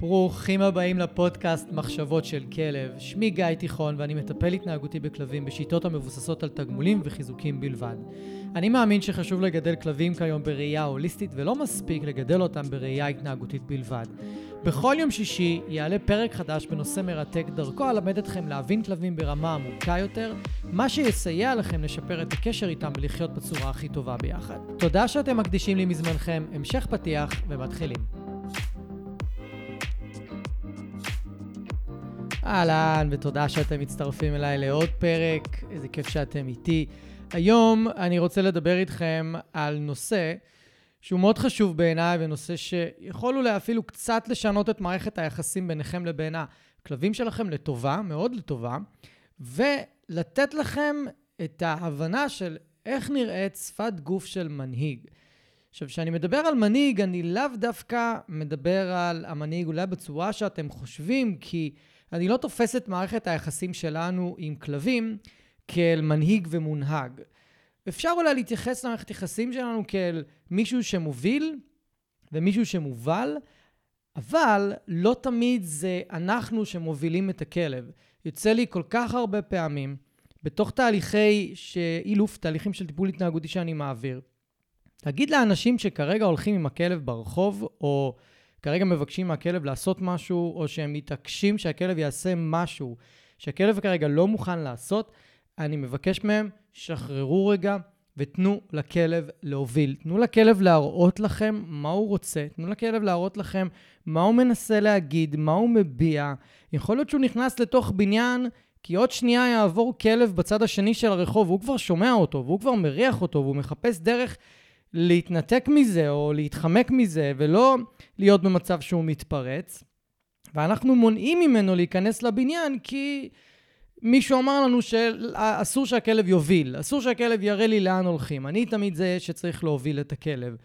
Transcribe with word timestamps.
ברוכים 0.00 0.60
הבאים 0.60 0.98
לפודקאסט 0.98 1.72
מחשבות 1.72 2.24
של 2.24 2.44
כלב. 2.52 2.90
שמי 2.98 3.30
גיא 3.30 3.54
תיכון 3.54 3.94
ואני 3.98 4.14
מטפל 4.14 4.52
התנהגותי 4.52 5.00
בכלבים 5.00 5.44
בשיטות 5.44 5.84
המבוססות 5.84 6.42
על 6.42 6.48
תגמולים 6.48 7.00
וחיזוקים 7.04 7.60
בלבד. 7.60 7.96
אני 8.56 8.68
מאמין 8.68 9.00
שחשוב 9.00 9.40
לגדל 9.40 9.74
כלבים 9.74 10.14
כיום 10.14 10.42
בראייה 10.42 10.84
הוליסטית 10.84 11.30
ולא 11.34 11.54
מספיק 11.54 12.04
לגדל 12.04 12.42
אותם 12.42 12.62
בראייה 12.70 13.06
התנהגותית 13.06 13.62
בלבד. 13.62 14.06
בכל 14.64 14.96
יום 14.98 15.10
שישי 15.10 15.60
יעלה 15.68 15.98
פרק 15.98 16.34
חדש 16.34 16.66
בנושא 16.66 17.00
מרתק, 17.00 17.46
דרכו 17.54 17.90
אלמד 17.90 18.18
אתכם 18.18 18.48
להבין 18.48 18.82
כלבים 18.82 19.16
ברמה 19.16 19.54
עמוקה 19.54 19.98
יותר, 19.98 20.34
מה 20.64 20.88
שיסייע 20.88 21.54
לכם 21.54 21.82
לשפר 21.82 22.22
את 22.22 22.32
הקשר 22.32 22.68
איתם 22.68 22.92
ולחיות 22.96 23.34
בצורה 23.34 23.70
הכי 23.70 23.88
טובה 23.88 24.16
ביחד. 24.16 24.58
תודה 24.78 25.08
שאתם 25.08 25.36
מקדישים 25.36 25.76
לי 25.76 25.84
מזמנכם, 25.84 26.44
המשך 26.52 26.86
פתיח 26.90 27.30
ומתחילים. 27.48 28.05
אהלן, 32.46 33.08
ותודה 33.10 33.48
שאתם 33.48 33.80
מצטרפים 33.80 34.34
אליי 34.34 34.58
לעוד 34.58 34.88
פרק, 34.98 35.48
איזה 35.70 35.88
כיף 35.88 36.08
שאתם 36.08 36.48
איתי. 36.48 36.86
היום 37.32 37.88
אני 37.96 38.18
רוצה 38.18 38.42
לדבר 38.42 38.78
איתכם 38.78 39.32
על 39.52 39.78
נושא 39.78 40.34
שהוא 41.00 41.20
מאוד 41.20 41.38
חשוב 41.38 41.76
בעיניי, 41.76 42.18
ונושא 42.20 42.56
שיכול 42.56 43.36
אולי 43.36 43.56
אפילו 43.56 43.82
קצת 43.82 44.28
לשנות 44.28 44.70
את 44.70 44.80
מערכת 44.80 45.18
היחסים 45.18 45.68
ביניכם 45.68 46.06
לבין 46.06 46.34
הכלבים 46.34 47.14
שלכם 47.14 47.50
לטובה, 47.50 48.00
מאוד 48.04 48.34
לטובה, 48.34 48.78
ולתת 49.40 50.54
לכם 50.54 50.96
את 51.44 51.62
ההבנה 51.62 52.28
של 52.28 52.56
איך 52.86 53.10
נראית 53.10 53.56
שפת 53.56 54.00
גוף 54.02 54.26
של 54.26 54.48
מנהיג. 54.48 55.06
עכשיו, 55.70 55.88
כשאני 55.88 56.10
מדבר 56.10 56.36
על 56.36 56.54
מנהיג, 56.54 57.00
אני 57.00 57.22
לאו 57.22 57.56
דווקא 57.58 58.14
מדבר 58.28 58.92
על 58.92 59.24
המנהיג 59.24 59.66
אולי 59.66 59.86
בצורה 59.86 60.32
שאתם 60.32 60.68
חושבים, 60.68 61.36
כי 61.36 61.74
אני 62.12 62.28
לא 62.28 62.36
תופס 62.36 62.76
את 62.76 62.88
מערכת 62.88 63.26
היחסים 63.26 63.74
שלנו 63.74 64.34
עם 64.38 64.54
כלבים 64.54 65.18
כאל 65.68 66.00
מנהיג 66.00 66.48
ומונהג. 66.50 67.20
אפשר 67.88 68.12
אולי 68.16 68.34
להתייחס 68.34 68.84
למערכת 68.84 69.10
יחסים 69.10 69.52
שלנו 69.52 69.82
כאל 69.88 70.24
מישהו 70.50 70.84
שמוביל 70.84 71.58
ומישהו 72.32 72.66
שמובל, 72.66 73.36
אבל 74.16 74.72
לא 74.88 75.16
תמיד 75.22 75.62
זה 75.64 76.02
אנחנו 76.10 76.64
שמובילים 76.64 77.30
את 77.30 77.42
הכלב. 77.42 77.90
יוצא 78.24 78.52
לי 78.52 78.66
כל 78.70 78.82
כך 78.90 79.14
הרבה 79.14 79.42
פעמים, 79.42 79.96
בתוך 80.42 80.70
תהליכי 80.70 81.54
אילוף, 82.04 82.36
תהליכים 82.36 82.72
של 82.72 82.86
טיפול 82.86 83.08
התנהגותי 83.08 83.48
שאני 83.48 83.72
מעביר, 83.72 84.20
להגיד 85.06 85.30
לאנשים 85.30 85.78
שכרגע 85.78 86.24
הולכים 86.24 86.54
עם 86.54 86.66
הכלב 86.66 87.04
ברחוב, 87.04 87.68
או 87.80 88.16
כרגע 88.62 88.84
מבקשים 88.84 89.28
מהכלב 89.28 89.64
לעשות 89.64 90.00
משהו, 90.00 90.60
או 90.60 90.68
שהם 90.68 90.92
מתעקשים 90.92 91.58
שהכלב 91.58 91.98
יעשה 91.98 92.34
משהו 92.36 92.96
שהכלב 93.38 93.80
כרגע 93.80 94.08
לא 94.08 94.28
מוכן 94.28 94.58
לעשות, 94.58 95.12
אני 95.58 95.76
מבקש 95.76 96.24
מהם, 96.24 96.48
שחררו 96.72 97.46
רגע 97.46 97.76
ותנו 98.16 98.60
לכלב 98.72 99.28
להוביל. 99.42 99.96
תנו 100.02 100.18
לכלב 100.18 100.60
להראות 100.60 101.20
לכם 101.20 101.62
מה 101.66 101.90
הוא 101.90 102.08
רוצה, 102.08 102.46
תנו 102.56 102.66
לכלב 102.66 103.02
להראות 103.02 103.36
לכם 103.36 103.68
מה 104.06 104.22
הוא 104.22 104.34
מנסה 104.34 104.80
להגיד, 104.80 105.36
מה 105.36 105.52
הוא 105.52 105.68
מביע. 105.68 106.34
יכול 106.72 106.96
להיות 106.96 107.10
שהוא 107.10 107.20
נכנס 107.20 107.60
לתוך 107.60 107.92
בניין, 107.96 108.46
כי 108.82 108.94
עוד 108.94 109.10
שנייה 109.10 109.48
יעבור 109.48 109.98
כלב 109.98 110.32
בצד 110.36 110.62
השני 110.62 110.94
של 110.94 111.06
הרחוב, 111.06 111.48
והוא 111.48 111.60
כבר 111.60 111.76
שומע 111.76 112.12
אותו, 112.12 112.42
והוא 112.46 112.60
כבר 112.60 112.72
מריח 112.72 113.22
אותו, 113.22 113.38
והוא 113.38 113.56
מחפש 113.56 113.98
דרך 113.98 114.36
להתנתק 114.92 115.64
מזה 115.68 116.10
או 116.10 116.32
להתחמק 116.32 116.90
מזה, 116.90 117.32
ולא 117.36 117.76
להיות 118.18 118.42
במצב 118.42 118.80
שהוא 118.80 119.04
מתפרץ. 119.04 119.84
ואנחנו 120.54 120.94
מונעים 120.94 121.40
ממנו 121.40 121.74
להיכנס 121.74 122.22
לבניין 122.22 122.78
כי 122.78 123.28
מישהו 124.02 124.38
אמר 124.38 124.62
לנו 124.62 124.82
שאסור 124.82 125.86
שהכלב 125.86 126.28
יוביל, 126.28 126.80
אסור 126.80 127.00
שהכלב 127.00 127.42
יראה 127.42 127.66
לי 127.66 127.80
לאן 127.80 128.06
הולכים. 128.06 128.46
אני 128.46 128.66
תמיד 128.66 128.94
זה 128.94 129.16
שצריך 129.20 129.64
להוביל 129.64 130.00
את 130.00 130.12
הכלב. 130.12 130.56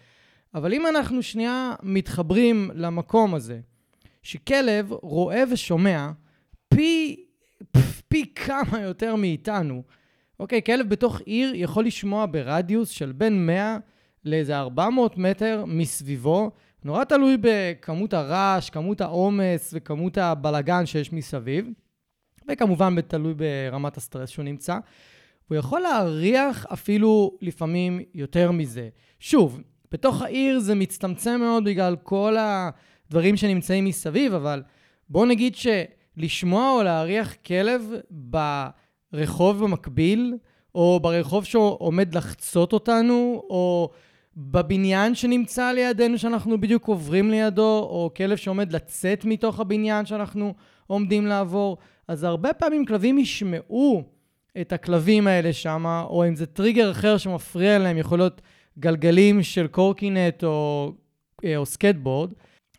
אבל 0.54 0.74
אם 0.74 0.88
אנחנו 0.88 1.24
שנייה 1.24 1.74
מתחברים 1.84 2.72
למקום 2.74 3.36
הזה, 3.36 3.60
שכלב 4.24 4.92
רואה 4.92 5.44
ושומע 5.52 6.10
פי, 6.70 7.24
פי 8.08 8.34
כמה 8.36 8.82
יותר 8.82 9.16
מאיתנו, 9.16 9.84
אוקיי, 10.40 10.62
כלב 10.64 10.90
בתוך 10.90 11.22
עיר 11.26 11.52
יכול 11.56 11.86
לשמוע 11.86 12.26
ברדיוס 12.32 12.90
של 12.90 13.12
בין 13.12 13.46
100 13.46 13.78
לאיזה 14.26 14.60
400 14.60 15.18
מטר 15.18 15.64
מסביבו, 15.68 16.52
נורא 16.84 17.04
תלוי 17.04 17.38
בכמות 17.42 18.14
הרעש, 18.14 18.70
כמות 18.70 19.02
העומס 19.02 19.74
וכמות 19.74 20.18
הבלגן 20.18 20.86
שיש 20.86 21.14
מסביב, 21.14 21.70
וכמובן 22.48 23.02
תלוי 23.02 23.34
ברמת 23.34 23.98
הסטרס 23.98 24.30
שהוא 24.30 24.46
נמצא. 24.46 24.78
הוא 25.48 25.58
יכול 25.58 25.80
להריח 25.80 26.66
אפילו 26.74 27.38
לפעמים 27.42 28.00
יותר 28.14 28.52
מזה. 28.52 28.90
שוב, 29.20 29.62
בתוך 29.92 30.22
העיר 30.22 30.60
זה 30.60 30.76
מצטמצם 30.76 31.40
מאוד 31.40 31.64
בגלל 31.64 31.96
כל 32.04 32.36
הדברים 32.40 33.38
שנמצאים 33.38 33.86
מסביב, 33.86 34.34
אבל 34.34 34.64
בואו 35.10 35.26
נגיד 35.26 35.56
שלשמוע 35.56 36.72
או 36.72 36.84
להריח 36.84 37.34
כלב 37.46 37.94
ברחוב 38.12 39.64
במקביל, 39.64 40.34
או 40.76 41.00
ברחוב 41.02 41.46
שעומד 41.46 42.16
לחצות 42.16 42.74
אותנו, 42.74 43.44
או 43.50 43.90
בבניין 44.38 45.16
שנמצא 45.16 45.72
לידינו 45.72 46.18
שאנחנו 46.18 46.62
בדיוק 46.62 46.88
עוברים 46.88 47.32
לידו, 47.32 47.80
או 47.90 48.12
כלב 48.18 48.38
שעומד 48.38 48.74
לצאת 48.74 49.26
מתוך 49.26 49.60
הבניין 49.60 50.06
שאנחנו 50.06 50.54
עומדים 50.88 51.26
לעבור. 51.26 51.78
אז 52.08 52.24
הרבה 52.24 52.54
פעמים 52.54 52.86
כלבים 52.86 53.18
ישמעו 53.18 54.04
את 54.62 54.74
הכלבים 54.74 55.28
האלה 55.28 55.54
שם, 55.54 56.04
או 56.10 56.28
אם 56.28 56.36
זה 56.36 56.46
טריגר 56.46 56.92
אחר 56.92 57.18
שמפריע 57.18 57.80
להם, 57.80 57.98
יכול 57.98 58.20
להיות 58.20 58.42
גלגלים 58.80 59.44
של 59.44 59.68
קורקינט 59.68 60.44
או, 60.44 60.92
אה, 61.46 61.58
או 61.58 61.66
סקייטבורד, 61.66 62.32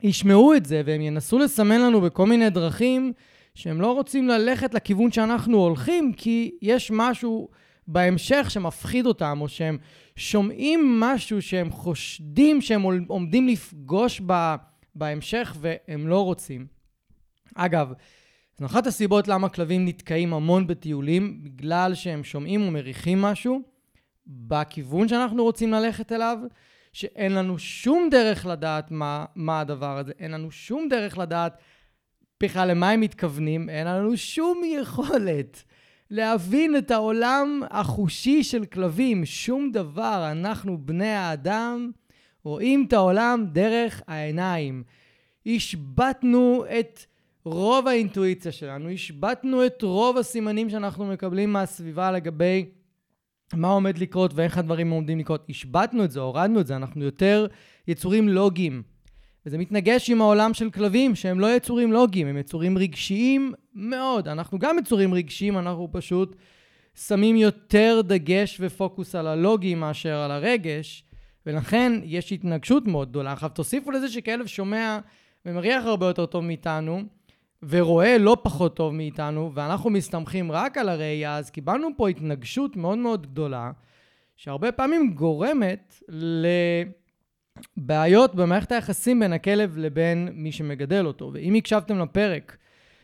ישמעו 0.03 0.55
את 0.55 0.67
זה 0.67 0.83
והם 0.87 1.01
ינסו 1.01 1.39
לסמן 1.39 1.81
לנו 1.81 2.01
בכל 2.01 2.27
מיני 2.27 2.51
דרכים 2.51 3.13
שהם 3.55 3.81
לא 3.81 3.93
רוצים 3.93 4.29
ללכת 4.29 4.75
לכיוון 4.75 5.13
שאנחנו 5.13 5.59
הולכים, 5.59 6.13
כי 6.13 6.51
יש 6.63 6.91
משהו 6.95 7.49
בהמשך 7.87 8.47
שמפחיד 8.51 9.07
אותם, 9.07 9.39
או 9.41 9.49
שהם 9.49 9.79
שומעים 10.17 11.00
משהו 11.00 11.43
שהם 11.43 11.71
חושדים 11.71 12.61
שהם 12.61 12.83
עומדים 13.09 13.49
לפגוש 13.49 14.21
בה, 14.21 14.56
בהמשך 14.95 15.56
והם 15.61 16.09
לא 16.09 16.25
רוצים. 16.25 16.67
אגב, 17.55 17.93
זו 18.59 18.67
אחת 18.67 18.87
הסיבות 18.87 19.28
למה 19.28 19.49
כלבים 19.49 19.84
נתקעים 19.84 20.34
המון 20.34 20.67
בטיולים, 20.67 21.45
בגלל 21.45 21.95
שהם 21.95 22.25
שומעים 22.25 22.62
ומריחים 22.69 23.22
משהו 23.22 23.62
בכיוון 24.27 25.09
שאנחנו 25.09 25.43
רוצים 25.43 25.71
ללכת 25.71 26.12
אליו, 26.12 26.39
שאין 26.93 27.33
לנו 27.33 27.59
שום 27.59 28.09
דרך 28.11 28.47
לדעת 28.47 28.91
מה, 28.91 29.25
מה 29.34 29.61
הדבר 29.61 29.99
הזה, 29.99 30.12
אין 30.19 30.31
לנו 30.31 30.51
שום 30.51 30.89
דרך 30.89 31.19
לדעת 31.19 31.59
בכלל 32.43 32.71
למה 32.71 32.91
הם 32.91 33.01
מתכוונים, 33.01 33.69
אין 33.69 33.87
לנו 33.87 34.17
שום 34.17 34.62
יכולת 34.65 35.65
להבין 36.12 36.77
את 36.77 36.91
העולם 36.91 37.62
החושי 37.71 38.45
של 38.45 38.65
כלבים. 38.65 39.25
שום 39.25 39.71
דבר, 39.73 40.28
אנחנו 40.33 40.78
בני 40.78 41.09
האדם 41.09 41.91
רואים 42.45 42.84
את 42.89 42.93
העולם 42.93 43.47
דרך 43.53 44.03
העיניים. 44.06 44.83
השבתנו 45.47 46.65
את 46.81 47.01
רוב 47.45 47.89
האינטואיציה 47.89 48.53
שלנו, 48.53 48.89
השבתנו 48.89 49.67
את 49.67 49.83
רוב 49.83 50.19
הסימנים 50.19 50.71
שאנחנו 50.71 51.06
מקבלים 51.06 51.53
מהסביבה 51.53 52.12
לגבי 52.12 52.67
מה 53.55 53.69
עומד 53.69 53.99
לקרות 53.99 54.34
ואיך 54.34 54.59
הדברים 54.59 54.91
עומדים 54.91 55.19
לקרות. 55.19 55.47
השבתנו 55.49 56.05
את 56.05 56.11
זה, 56.11 56.21
הורדנו 56.21 56.61
את 56.61 56.67
זה, 56.67 56.77
אנחנו 56.77 57.05
יותר 57.05 57.47
יצורים 57.89 58.28
לוגיים. 58.28 58.83
וזה 59.47 59.58
מתנגש 59.58 60.10
עם 60.10 60.20
העולם 60.20 60.54
של 60.54 60.70
כלבים, 60.70 61.14
שהם 61.14 61.41
לא 61.41 61.56
יצורים 61.56 61.92
לוגיים, 61.92 62.27
הם 62.27 62.36
יצורים 62.36 62.78
רגשיים 62.78 63.53
מאוד. 63.74 64.28
אנחנו 64.28 64.59
גם 64.59 64.78
יצורים 64.78 65.15
רגשיים, 65.15 65.59
אנחנו 65.59 65.89
פשוט 65.92 66.36
שמים 66.94 67.36
יותר 67.36 68.00
דגש 68.04 68.56
ופוקוס 68.60 69.15
על 69.15 69.27
הלוגי 69.27 69.74
מאשר 69.74 70.16
על 70.16 70.30
הרגש, 70.30 71.04
ולכן 71.47 71.92
יש 72.04 72.33
התנגשות 72.33 72.86
מאוד 72.86 73.10
גדולה. 73.10 73.33
עכשיו, 73.33 73.48
תוסיפו 73.48 73.91
לזה 73.91 74.09
שכלב 74.09 74.47
שומע 74.47 74.98
ומריח 75.47 75.84
הרבה 75.84 76.06
יותר 76.06 76.27
טוב 76.27 76.45
מאיתנו, 76.45 77.03
ורואה 77.68 78.18
לא 78.18 78.36
פחות 78.42 78.77
טוב 78.77 78.95
מאיתנו, 78.95 79.50
ואנחנו 79.54 79.91
מסתמכים 79.91 80.53
רק 80.53 80.78
על 80.78 80.88
הראייה, 80.88 81.36
אז 81.36 81.50
קיבלנו 81.50 81.88
פה 81.97 82.09
התנגשות 82.09 82.77
מאוד 82.77 82.98
מאוד 82.98 83.27
גדולה, 83.27 83.71
שהרבה 84.36 84.72
פעמים 84.72 85.15
גורמת 85.15 86.03
ל... 86.09 86.47
בעיות 87.77 88.34
במערכת 88.34 88.72
היחסים 88.72 89.21
בין 89.21 89.33
הכלב 89.33 89.78
לבין 89.78 90.28
מי 90.33 90.53
שמגדל 90.53 91.07
אותו. 91.07 91.31
ואם 91.34 91.54
הקשבתם 91.54 91.99
לפרק 91.99 92.57